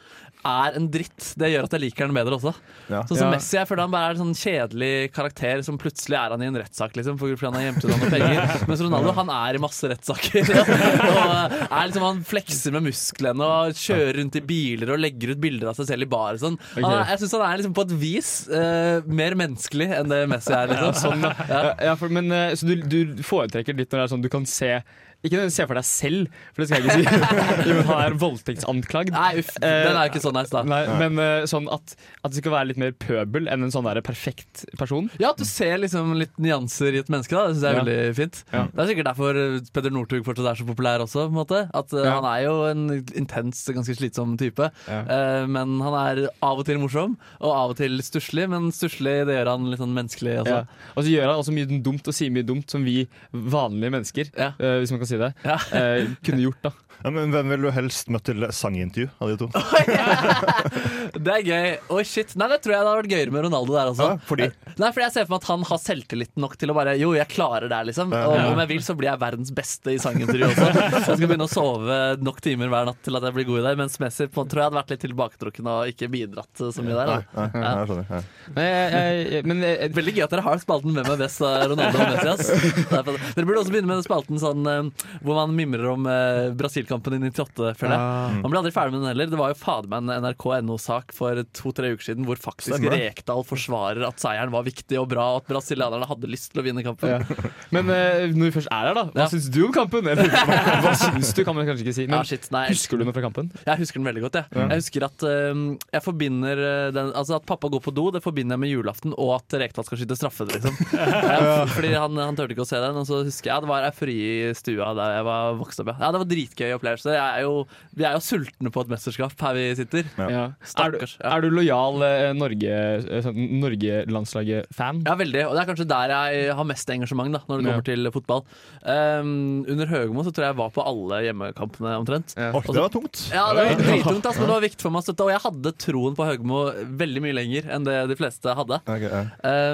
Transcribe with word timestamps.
er 0.47 0.77
en 0.79 0.85
dritt, 0.87 1.33
det 1.35 1.49
gjør 1.51 1.65
at 1.67 1.73
jeg 1.75 1.83
liker 1.83 2.07
han 2.07 2.15
bedre 2.15 2.37
også. 2.37 2.53
Ja. 2.87 3.01
Sånn 3.03 3.17
som 3.17 3.27
Ja. 3.27 3.31
Messi, 3.33 3.57
jeg 3.57 3.67
føler 3.67 3.83
han 3.83 3.91
bare 3.91 4.09
er 4.09 4.15
en 4.15 4.21
sånn 4.21 4.37
kjedelig 4.39 4.91
karakter 5.11 5.63
som 5.67 5.77
plutselig 5.81 6.15
er 6.15 6.31
han 6.31 6.43
i 6.45 6.47
en 6.47 6.59
rettssak, 6.61 6.95
liksom, 6.95 7.17
fordi 7.19 7.35
han 7.43 7.57
har 7.57 7.65
gjemt 7.67 7.87
unna 7.87 7.97
noen 7.99 8.13
penger. 8.13 8.53
Mens 8.69 8.83
Ronaldo 8.85 9.15
han 9.19 9.33
er 9.35 9.59
i 9.59 9.63
masse 9.65 9.91
rettssaker. 9.91 10.47
er 10.55 11.89
liksom, 11.89 12.05
han 12.05 12.23
flekser 12.27 12.75
med 12.77 12.87
musklene 12.87 13.49
og 13.49 13.75
kjører 13.79 14.21
rundt 14.21 14.39
i 14.39 14.43
biler 14.53 14.93
og 14.95 15.03
legger 15.03 15.35
ut 15.35 15.43
bilder 15.43 15.73
av 15.73 15.79
seg 15.81 15.91
selv 15.91 16.07
i 16.07 16.09
bar. 16.15 16.39
og 16.39 16.43
Sånn. 16.45 16.57
Han 16.77 16.87
er, 16.87 17.03
jeg 17.11 17.23
syns 17.25 17.35
han 17.35 17.45
er 17.49 17.61
liksom 17.61 17.75
på 17.75 17.87
et 17.89 17.93
vis 17.99 18.31
uh, 18.53 19.03
mer 19.11 19.35
menneskelig 19.39 19.89
enn 19.99 20.15
det 20.15 20.23
Messi 20.31 20.55
er. 20.55 20.71
Liksom. 20.71 20.95
Sånn, 21.03 21.27
ja. 21.51 21.61
Ja, 21.89 21.93
for, 21.99 22.11
men, 22.13 22.31
eh, 22.31 22.55
så 22.59 22.67
du, 22.69 22.75
du 22.87 23.23
foretrekker 23.25 23.75
litt 23.75 23.91
når 23.91 24.01
det 24.01 24.07
er 24.07 24.11
sånn 24.15 24.23
du 24.23 24.31
kan 24.31 24.47
se 24.49 24.71
Ikke 25.19 25.35
nødvendigvis 25.35 25.55
se 25.59 25.65
for 25.67 25.75
deg 25.75 25.83
selv, 25.83 26.27
for 26.55 26.61
det 26.63 26.67
skal 26.69 26.79
jeg 26.79 26.85
ikke 26.85 26.95
si. 26.95 27.69
Jo, 27.69 27.73
men 27.75 27.87
han 27.89 28.01
er 28.05 28.13
voldtektsanklagd. 28.21 29.09
Nei, 29.11 29.31
uff, 29.41 29.49
den 29.59 29.97
er 29.97 30.05
jo 30.07 30.11
ikke 30.13 30.21
så 30.23 30.31
nice, 30.31 30.51
da. 30.53 30.61
Nei, 30.63 30.79
men 31.01 31.19
uh, 31.19 31.47
sånn 31.49 31.67
at, 31.75 31.95
at 32.23 32.31
det 32.31 32.39
skal 32.39 32.53
være 32.53 32.69
litt 32.69 32.79
mer 32.79 32.93
pøbel 32.95 33.49
enn 33.51 33.65
en 33.67 33.73
sånn 33.73 33.83
der 33.89 33.99
perfekt 34.05 34.63
person. 34.79 35.09
Ja, 35.19 35.33
at 35.33 35.41
du 35.41 35.43
ser 35.49 35.75
liksom 35.83 36.13
litt 36.19 36.37
nyanser 36.39 36.95
i 36.95 37.01
et 37.03 37.11
menneske. 37.11 37.35
da 37.35 37.49
Det 37.49 37.57
syns 37.57 37.65
jeg 37.67 37.73
er 37.73 37.77
Ja. 37.79 37.83
veldig 37.83 38.15
fint. 38.15 38.39
Ja. 38.53 38.63
Det 38.71 38.79
er 38.85 38.89
sikkert 38.93 39.09
derfor 39.11 39.41
Peder 39.75 39.93
Northug 39.95 40.23
fortsatt 40.29 40.47
er 40.53 40.61
så 40.61 40.67
populær 40.69 41.03
også. 41.03 41.25
På 41.27 41.33
en 41.33 41.39
måte 41.41 41.59
At 41.75 41.91
uh, 41.97 41.99
Ja. 42.05 42.15
Han 42.21 42.29
er 42.31 42.45
jo 42.45 42.55
en 42.69 42.85
intens, 43.19 43.65
ganske 43.75 43.97
slitsom 43.99 44.37
type. 44.39 44.69
Ja. 44.87 45.01
Eh, 45.03 45.43
men 45.51 45.75
han 45.83 45.95
er 45.99 46.23
av 46.45 46.63
og 46.63 46.65
til 46.67 46.79
morsom, 46.79 47.17
og 47.41 47.51
av 47.51 47.73
og 47.75 47.77
til 47.81 47.99
stusslig. 48.05 48.47
Men 48.55 48.71
stusslig 48.71 49.17
det 49.27 49.35
gjør 49.35 49.51
han 49.51 49.67
litt 49.71 49.83
sånn 49.83 49.93
menneskelig 49.99 50.37
også. 50.45 50.61
Ja. 50.63 50.89
Og 50.95 51.03
så 51.03 51.11
gjør 51.11 51.27
han 51.33 51.43
også 51.43 51.55
mye 51.59 51.81
dumt 51.83 52.07
og 52.07 52.15
sier 52.15 52.31
mye 52.33 52.47
dumt 52.47 52.71
som 52.71 52.87
vi 52.87 53.03
vanlige 53.35 53.91
mennesker, 53.97 54.31
Ja. 54.39 54.53
eh, 54.59 54.79
hvis 54.79 54.91
man 54.95 55.01
kan 55.03 55.08
si 55.09 55.19
det, 55.21 55.33
Ja. 55.45 55.57
eh, 55.75 56.13
kunne 56.25 56.45
gjort. 56.45 56.61
da 56.69 56.75
Ja, 56.99 57.07
men 57.15 57.31
Hvem 57.31 57.47
ville 57.47 57.69
du 57.69 57.71
helst 57.71 58.09
møtt 58.11 58.25
til 58.27 58.43
sangintervju 58.51 59.05
av 59.23 59.29
de 59.31 59.35
to? 59.39 59.47
Det 61.19 61.31
er 61.31 61.45
gøy. 61.47 61.67
Oh, 61.95 62.01
shit. 62.05 62.33
Nei, 62.39 62.47
det 62.51 62.57
tror 62.63 62.73
jeg 62.75 62.81
det 62.83 62.89
hadde 62.89 62.99
vært 62.99 63.13
gøyere 63.13 63.33
med 63.33 63.45
Ronaldo 63.47 63.75
der 63.75 63.91
også. 63.93 64.07
Ja, 64.11 64.17
fordi? 64.27 64.47
Nei, 64.79 64.89
fordi 64.91 65.05
jeg 65.05 65.13
ser 65.15 65.27
for 65.27 65.33
meg 65.35 65.39
at 65.45 65.47
han 65.49 65.63
har 65.69 65.79
selvtillit 65.79 66.33
nok 66.43 66.57
til 66.59 66.73
å 66.73 66.75
bare 66.77 66.95
Jo, 66.99 67.13
jeg 67.15 67.29
klarer 67.31 67.69
det 67.71 67.77
her, 67.79 67.87
liksom. 67.87 68.11
Og 68.15 68.35
om 68.51 68.59
jeg 68.63 68.69
vil, 68.73 68.81
så 68.85 68.95
blir 68.99 69.09
jeg 69.13 69.21
verdens 69.21 69.51
beste 69.55 69.93
i 69.95 69.99
sangintervju 70.01 70.49
også. 70.49 70.67
Så 70.67 70.99
jeg 70.99 71.19
skal 71.21 71.23
begynne 71.23 71.47
å 71.47 71.51
sove 71.53 71.99
nok 72.27 72.41
timer 72.45 72.71
hver 72.73 72.89
natt 72.91 72.99
til 73.05 73.15
at 73.19 73.27
jeg 73.29 73.37
blir 73.37 73.47
god 73.49 73.61
i 73.61 73.65
det. 73.69 73.73
Mens 73.79 73.95
Messi 74.03 74.27
på, 74.27 74.43
tror 74.51 74.61
jeg 74.63 74.67
hadde 74.69 74.79
vært 74.81 74.93
litt 74.95 75.03
tilbaketrukken 75.07 75.71
og 75.71 75.93
ikke 75.93 76.11
bidratt 76.13 76.63
så 76.65 76.83
mye 76.85 76.99
der. 76.99 77.13
Nei, 77.13 77.21
Da. 77.39 77.47
nei, 77.55 77.63
nei. 77.63 78.05
Ja. 78.09 78.21
Men, 78.59 78.67
jeg, 78.67 79.23
jeg, 79.37 79.47
men 79.53 79.63
jeg, 79.65 79.93
Veldig 79.99 80.15
gøy 80.19 80.23
at 80.27 80.33
dere 80.35 80.43
har 80.45 80.59
spalten 80.61 80.95
Hvem 80.99 81.09
er 81.15 81.19
best 81.23 81.43
av 81.47 81.63
Ronaldo 81.71 82.03
og 82.03 82.11
Messi. 82.11 82.29
Ass. 82.35 82.51
Er 82.99 83.07
Dere 83.07 83.45
burde 83.47 83.61
også 83.63 83.71
begynne 83.73 83.89
med 83.93 84.03
spalten 84.05 84.39
sånn, 84.41 84.65
eh, 84.67 84.98
hvor 85.23 85.37
man 85.39 85.53
mimrer 85.57 85.87
om 85.93 86.05
eh, 86.09 86.49
Brasil-kampen 86.59 87.15
i 87.17 87.19
98. 87.29 87.73
Føler 87.79 87.93
jeg. 87.95 88.39
Man 88.43 88.51
blir 88.51 88.59
aldri 88.61 88.73
ferdig 88.75 88.93
med 88.95 89.01
den 89.03 89.09
heller. 89.13 89.29
Det 89.31 89.39
var 89.39 89.53
jo 89.53 89.57
fader 89.59 89.89
meg 89.91 90.03
en 90.09 90.25
NRK.no-sak 90.25 91.13
for 91.15 91.41
to-tre 91.55 91.93
uker 91.95 92.09
siden 92.11 92.27
hvor 92.27 92.39
faktisk 92.41 92.75
Stemmer. 92.75 92.95
Rekdal 92.99 93.43
forsvarer 93.47 94.05
at 94.07 94.19
seieren 94.21 94.51
var 94.53 94.65
viktig 94.67 94.99
og 95.01 95.07
bra, 95.11 95.25
og 95.35 95.43
at 95.43 95.49
brasilianerne 95.53 96.07
hadde 96.09 96.29
lyst 96.31 96.51
til 96.53 96.61
å 96.61 96.65
vinne 96.67 96.83
kampen. 96.85 97.15
ja. 97.15 97.49
men 97.75 97.89
eh, 97.93 98.25
når 98.35 98.49
vi 98.49 98.53
først 98.59 98.71
er 98.73 98.89
her, 98.89 98.97
da 98.99 99.05
hva 99.09 99.23
Ja. 99.25 99.27
syns 99.31 99.49
du 99.53 99.61
om 99.67 99.73
kampen? 99.75 100.07
Eller, 100.09 100.29
hva, 100.29 100.59
hva 100.85 100.93
syns 100.99 101.33
du, 101.37 101.43
kan 101.47 101.55
man 101.57 101.67
kanskje 101.69 101.85
ikke 101.87 101.95
si. 101.97 102.05
Men 102.09 102.19
Ja, 102.19 102.23
shit, 102.27 102.49
nei. 102.53 102.65
husker 102.73 102.99
du 102.99 103.05
noe 103.07 103.15
fra 103.15 103.23
kampen? 103.25 103.49
Jeg 103.65 103.81
husker 103.81 103.99
den 104.01 104.07
veldig 104.09 104.23
godt. 104.27 104.39
Jeg, 104.41 104.59
jeg 104.59 104.81
husker 104.83 105.05
at 105.09 105.25
eh, 105.29 105.63
jeg 105.95 106.03
forbinder 106.05 106.63
øh, 106.65 106.91
den, 106.95 107.11
Altså 107.19 107.37
at 107.39 107.45
pappa 107.49 107.69
går 107.71 107.81
på 107.83 107.93
do, 107.95 108.07
det 108.15 108.21
forbinder 108.23 108.55
jeg 108.57 108.63
med 108.65 108.71
julaften, 108.73 109.13
og 109.17 109.35
at 109.39 109.57
Rekdal 109.63 109.85
skal 109.87 110.01
skyte 110.01 110.17
straffe. 110.19 110.47
Liksom. 110.49 110.75
Ja, 111.39 111.65
fordi 111.69 111.91
han, 111.95 112.17
han 112.19 112.35
turte 112.37 112.53
ikke 112.55 112.63
å 112.65 112.69
se 112.69 112.79
den. 112.81 112.97
Og 112.99 113.05
så 113.07 113.21
husker 113.25 113.51
jeg 113.51 113.63
det 113.65 113.69
var 113.69 113.85
eufori 113.87 114.15
i 114.19 114.53
stua 114.57 114.88
da 114.97 115.09
jeg 115.15 115.25
var 115.27 115.57
vokst 115.59 115.81
opp. 115.83 115.91
Ja, 115.93 115.97
ja 116.05 116.11
Det 116.13 116.21
var 116.23 116.29
dritgøy 116.33 116.73
opplevelse. 116.77 117.13
Jeg 117.15 117.41
er 117.41 117.45
jo, 117.45 117.65
vi 117.97 118.07
er 118.07 118.17
jo 118.17 118.23
sultne 118.23 118.73
på 118.73 118.83
et 118.85 118.93
mesterskap 118.93 119.45
her 119.45 119.57
vi 119.57 119.65
sitter. 119.79 120.09
Ja. 120.17 120.27
Er, 120.29 120.53
du, 120.53 120.67
Stakkars, 120.73 121.15
ja. 121.19 121.33
er 121.35 121.43
du 121.45 121.49
lojal 121.53 122.05
eh, 122.05 122.29
Norge, 122.37 122.79
eh, 122.99 123.21
sånn 123.25 123.39
Norge-landslaget-fan? 123.63 125.03
Ja, 125.07 125.15
veldig. 125.19 125.45
Og 125.49 125.55
det 125.55 125.63
er 125.63 125.69
kanskje 125.71 125.89
der 125.89 126.15
jeg 126.15 126.55
har 126.59 126.69
mest 126.69 126.93
engasjement 126.95 127.35
da 127.35 127.43
når 127.47 127.61
det 127.61 127.69
Ja. 127.69 127.73
kommer 127.73 127.87
til 127.89 128.11
fotball. 128.15 128.43
Um, 128.83 129.65
under 129.67 129.89
Høgmo 129.89 130.23
så 130.25 130.33
tror 130.33 130.47
jeg 130.47 130.53
jeg 130.53 130.59
var 130.59 130.71
på 130.73 130.85
alle 130.85 131.21
hjemmekampene 131.25 131.95
omtrent. 131.99 132.33
Ja. 132.37 132.51
Oi, 132.55 132.63
det 132.65 132.81
var 132.81 132.93
tungt. 132.93 133.25
Ja, 133.33 133.45
det 133.53 133.65
var 133.67 133.83
drittungt, 133.83 134.25
altså, 134.25 134.39
men 134.41 134.49
det 134.49 134.55
var 134.55 134.65
viktig 134.65 134.85
for 134.85 134.95
meg 134.95 135.03
å 135.03 135.07
støtte. 135.07 135.27
Og 135.27 135.33
jeg 135.33 135.43
hadde 135.45 135.73
troen 135.85 136.17
på 136.17 136.27
Høgmo 136.29 136.61
veldig 136.99 137.23
mye 137.25 137.37
lenger 137.37 137.69
enn 137.75 137.87
det 137.87 137.97
de 138.11 138.17
fleste 138.19 138.55
hadde. 138.57 138.79
Okay, 138.85 139.09
ja. 139.09 139.23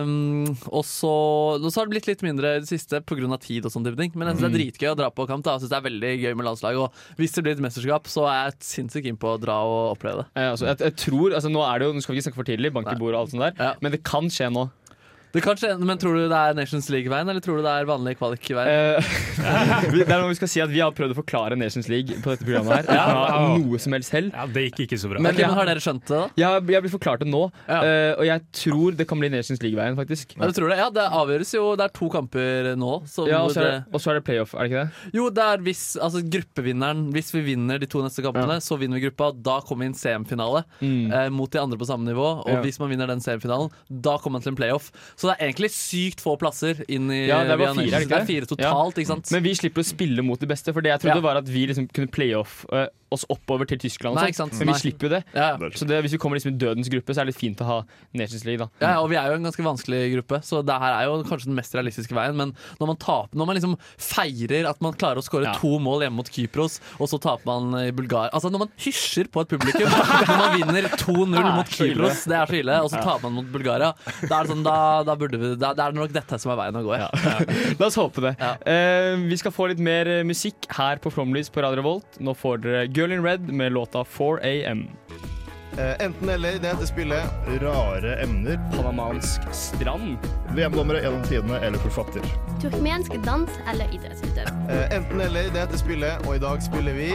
Um, 0.01 0.55
og 0.71 0.83
så, 0.87 1.13
så 1.67 1.79
har 1.79 1.87
det 1.87 1.95
blitt 1.95 2.09
litt 2.09 2.25
mindre 2.25 2.55
i 2.57 2.63
det 2.63 2.69
siste 2.69 3.01
pga. 3.05 3.39
tid 3.41 3.65
og 3.65 3.73
sånn 3.73 3.85
type 3.85 3.99
ting. 3.99 4.13
Men 4.15 4.29
jeg 4.29 4.37
synes 4.37 4.45
det 4.45 4.51
er 4.51 4.57
dritgøy 4.59 4.89
å 4.91 4.97
dra 4.99 5.04
på 5.13 5.27
kamp. 5.29 5.43
Da. 5.45 5.51
Jeg 5.55 5.65
synes 5.65 5.73
det 5.73 5.77
er 5.77 5.85
veldig 5.89 6.13
gøy 6.23 6.33
med 6.39 6.45
landslag. 6.49 6.79
Og 6.81 6.93
hvis 7.19 7.35
det 7.35 7.43
blir 7.45 7.53
et 7.57 7.63
mesterskap, 7.65 8.07
så 8.11 8.25
er 8.31 8.39
jeg 8.49 8.57
sinnssykt 8.71 9.05
keen 9.05 9.19
på 9.21 9.35
å 9.35 9.41
dra 9.41 9.59
og 9.67 9.93
oppleve 9.97 10.23
det. 10.23 10.27
Ja, 10.39 10.51
altså, 10.55 10.65
jeg, 10.71 10.79
jeg 10.81 10.95
tror, 11.05 11.35
altså, 11.37 11.51
nå, 11.53 11.61
er 11.67 11.79
det 11.79 11.87
jo, 11.89 11.93
nå 11.93 12.01
skal 12.05 12.15
vi 12.15 12.19
ikke 12.21 12.27
snakke 12.29 12.41
for 12.41 12.49
tidlig, 12.49 12.73
bank 12.73 12.89
i 12.91 12.97
bordet 12.99 13.15
og 13.19 13.21
alt 13.25 13.35
sånt 13.35 13.45
der, 13.45 13.53
Ja. 13.61 13.73
men 13.81 13.91
det 13.93 14.01
kan 14.07 14.31
skje 14.33 14.49
nå. 14.55 14.65
Det 15.35 15.41
kan 15.43 15.57
skje, 15.59 15.73
Men 15.83 15.99
tror 15.99 16.15
du 16.15 16.29
det 16.31 16.37
er 16.39 16.53
Nations 16.55 16.87
League-veien, 16.93 17.27
eller 17.29 17.43
tror 17.43 17.57
du 17.59 17.63
det 17.65 17.71
er 17.75 17.87
vanlig 17.89 18.13
kvalik-veien? 18.15 18.69
Eh, 18.71 19.89
vi- 19.91 20.03
det 20.05 20.13
er 20.15 20.21
noe 20.23 20.29
vi 20.31 20.37
skal 20.39 20.47
si 20.51 20.61
at 20.63 20.69
Vi 20.71 20.79
har 20.79 20.93
prøvd 20.95 21.11
å 21.11 21.17
forklare 21.17 21.57
Nations 21.59 21.89
League 21.91 22.15
på 22.23 22.31
dette 22.31 22.45
programmet. 22.47 22.87
her 22.87 22.95
Ja. 22.95 23.57
Noe 23.59 23.77
som 23.83 23.91
helst 23.97 24.13
selv. 24.15 24.31
Ja, 24.31 24.45
Det 24.47 24.63
gikk 24.69 24.85
ikke 24.87 24.99
så 25.01 25.09
bra. 25.11 25.19
Men, 25.19 25.35
men 25.35 25.51
Har 25.57 25.67
dere 25.67 25.83
skjønt 25.83 26.05
det, 26.07 26.15
da? 26.15 26.29
Jeg 26.39 26.63
jeg 26.71 26.77
har 26.77 26.81
blitt 26.85 26.93
forklart 26.95 27.19
det 27.19 27.27
nå, 27.27 27.43
Ja. 27.67 27.81
eh, 27.83 28.13
og 28.15 28.23
jeg 28.29 28.41
tror 28.61 28.95
det 28.95 29.07
kan 29.09 29.19
bli 29.19 29.29
Nations 29.33 29.59
League-veien, 29.61 29.95
faktisk. 29.99 30.37
Ja, 30.39 30.47
du 30.47 30.53
tror 30.55 30.69
det? 30.71 30.77
Ja, 30.79 30.89
det 30.89 31.05
avgjøres 31.11 31.51
jo. 31.53 31.65
Det 31.75 31.83
er 31.89 31.93
to 31.99 32.09
kamper 32.09 32.71
nå. 32.79 32.93
Ja, 33.27 33.41
Og 33.43 33.51
så 33.51 33.59
er, 33.59 33.83
det, 33.83 33.91
det- 33.91 34.07
er 34.07 34.13
det 34.19 34.23
playoff, 34.23 34.53
er 34.55 34.63
det 34.63 34.71
ikke 34.71 34.83
det? 34.85 35.11
jo, 35.19 35.29
det 35.29 35.43
er 35.43 35.57
hvis 35.67 35.83
altså, 35.99 36.21
gruppevinneren 36.23 37.11
Hvis 37.11 37.33
vi 37.35 37.41
vinner 37.51 37.79
de 37.79 37.85
to 37.91 37.99
neste 38.01 38.23
kampene, 38.23 38.57
så 38.63 38.77
vinner 38.79 38.99
vi 38.99 39.09
gruppa. 39.09 39.33
Da 39.35 39.59
kommer 39.61 39.83
vi 39.83 39.91
inn 39.91 39.95
en 39.95 39.99
semifinale 39.99 40.63
Mm. 40.81 41.11
eh, 41.11 41.29
mot 41.29 41.49
de 41.51 41.59
andre 41.59 41.77
på 41.77 41.85
samme 41.85 42.05
nivå. 42.07 42.45
Og 42.45 42.49
Ja. 42.49 42.61
hvis 42.61 42.79
man 42.79 42.89
vinner 42.89 43.07
den 43.07 43.19
semifinalen, 43.19 43.69
da 43.91 44.17
kommer 44.17 44.33
man 44.39 44.41
til 44.41 44.51
en 44.53 44.55
playoff. 44.55 44.91
Så 45.17 45.24
det 45.31 45.35
er 45.39 45.47
egentlig 45.51 45.71
sykt 45.75 46.21
få 46.23 46.37
plasser 46.41 46.83
inn 46.89 47.09
i 47.11 47.27
Ja, 47.27 47.43
det 47.43 47.57
bare 47.59 47.75
fire, 47.75 48.01
det 48.05 48.11
er 48.19 48.25
fire 48.25 48.45
totalt, 48.49 48.65
totalt, 48.65 48.97
ikke 49.03 49.11
sant? 49.13 49.31
Men 49.31 49.43
vi 49.43 49.53
slipper 49.55 49.81
å 49.83 49.87
spille 49.87 50.21
mot 50.25 50.39
de 50.39 50.47
beste, 50.47 50.73
for 50.73 50.81
det 50.81 50.91
jeg 50.95 51.01
trodde 51.05 51.21
Ja. 51.21 51.25
var 51.27 51.37
at 51.37 51.47
vi 51.47 51.65
liksom 51.67 51.87
kunne 51.93 52.11
playoff. 52.11 52.65
eh, 52.71 52.87
oss 53.13 53.25
oppover 53.29 53.67
til 53.69 53.77
Tyskland. 53.79 54.17
Og 54.17 54.23
Nei, 54.23 54.31
sånt. 54.33 54.53
sant. 54.55 54.65
Men 54.65 54.73
vi 54.73 54.79
slipper 54.81 55.07
jo 55.07 55.11
det. 55.13 55.21
Ja, 55.35 55.51
ja. 55.61 55.69
Så 55.77 55.85
det, 55.87 55.99
hvis 56.03 56.15
vi 56.15 56.19
kommer 56.21 56.39
liksom 56.39 56.55
i 56.55 56.57
dødens 56.61 56.89
gruppe, 56.89 57.13
så 57.13 57.21
er 57.21 57.27
det 57.27 57.33
litt 57.35 57.41
fint 57.41 57.61
å 57.61 57.67
ha 57.69 57.77
Nations 58.17 58.45
League. 58.47 58.65
da 58.65 58.69
Ja, 58.85 59.01
og 59.03 59.09
vi 59.11 59.17
er 59.19 59.29
jo 59.29 59.37
en 59.37 59.45
ganske 59.45 59.63
vanskelig 59.65 60.01
gruppe, 60.15 60.39
så 60.43 60.61
det 60.65 60.73
her 60.81 60.95
er 60.97 61.05
jo 61.09 61.19
kanskje 61.29 61.49
den 61.51 61.55
mest 61.59 61.75
realistiske 61.77 62.15
veien. 62.17 62.35
Men 62.35 62.55
når 62.79 62.87
man, 62.91 62.97
taper, 62.97 63.37
når 63.37 63.49
man 63.51 63.55
liksom 63.59 63.75
feirer 64.01 64.67
at 64.69 64.81
man 64.83 64.93
klarer 64.97 65.21
å 65.21 65.25
skåre 65.25 65.45
Ja. 65.49 65.53
to 65.59 65.77
mål 65.79 66.01
hjemme 66.05 66.17
mot 66.19 66.29
Kypros, 66.31 66.79
og 66.99 67.07
så 67.11 67.19
taper 67.21 67.45
man 67.45 67.75
i 67.85 67.91
Bulgaria 67.95 68.31
Altså 68.33 68.49
når 68.51 68.65
man 68.65 68.71
hysjer 68.81 69.29
på 69.31 69.41
et 69.45 69.49
publikum 69.53 69.85
når 70.29 70.37
man 70.41 70.55
vinner 70.57 70.89
2-0 70.97 71.55
mot 71.55 71.69
Kypros, 71.69 72.23
det 72.25 72.35
er 72.39 72.49
så 72.49 72.57
ille, 72.59 72.79
og 72.81 72.89
så 72.91 73.01
taper 73.03 73.27
man 73.29 73.37
mot 73.41 73.51
Bulgaria, 73.53 73.91
da 74.25 74.39
er 74.39 74.47
det 74.47 74.51
sånn, 74.53 74.63
da, 74.65 74.75
da 75.07 75.15
burde 75.19 75.39
vi 75.41 75.53
da, 75.61 75.73
da 75.77 75.87
er 75.89 75.95
nok 75.97 76.13
dette 76.15 76.39
som 76.41 76.51
er 76.55 76.59
veien 76.63 76.79
å 76.79 76.83
gå. 76.85 76.95
Ja. 76.99 77.09
La 77.79 77.87
oss 77.89 77.97
håpe 77.99 78.23
det. 78.25 78.33
Ja. 78.41 78.53
Eh, 78.65 79.13
vi 79.29 79.37
skal 79.39 79.53
få 79.55 79.69
litt 79.71 79.79
mer 79.83 80.09
musikk 80.27 80.67
her 80.77 80.97
på 81.03 81.11
Flomlys 81.13 81.51
på 81.53 81.61
Radio 81.63 81.81
Revolt. 81.83 82.17
Nå 82.23 82.33
får 82.37 82.61
dere 82.65 82.83
Girl 82.95 83.04
in 83.11 83.23
Red 83.23 83.41
med 83.53 83.71
låta 83.71 84.03
4AM. 84.03 84.87
Enten 85.99 86.29
eller, 86.29 86.51
det 86.59 86.67
heter 86.67 86.85
spillet. 86.85 87.23
Rare 87.61 88.15
emner. 88.23 88.59
Panamansk 88.75 89.41
strand. 89.53 90.17
VM-dommere 90.55 91.01
gjennom 91.03 91.23
tidene 91.23 91.59
eller 91.59 91.77
forfatter. 91.77 92.21
Turkmensk 92.61 93.11
dans 93.25 93.49
eller 93.73 93.85
idrettsutøver. 93.95 94.51
Enten 94.95 95.21
eller, 95.21 95.49
det 95.53 95.59
heter 95.59 95.77
spillet, 95.77 96.27
og 96.27 96.35
i 96.35 96.39
dag 96.39 96.63
spiller 96.63 96.95
vi 96.95 97.09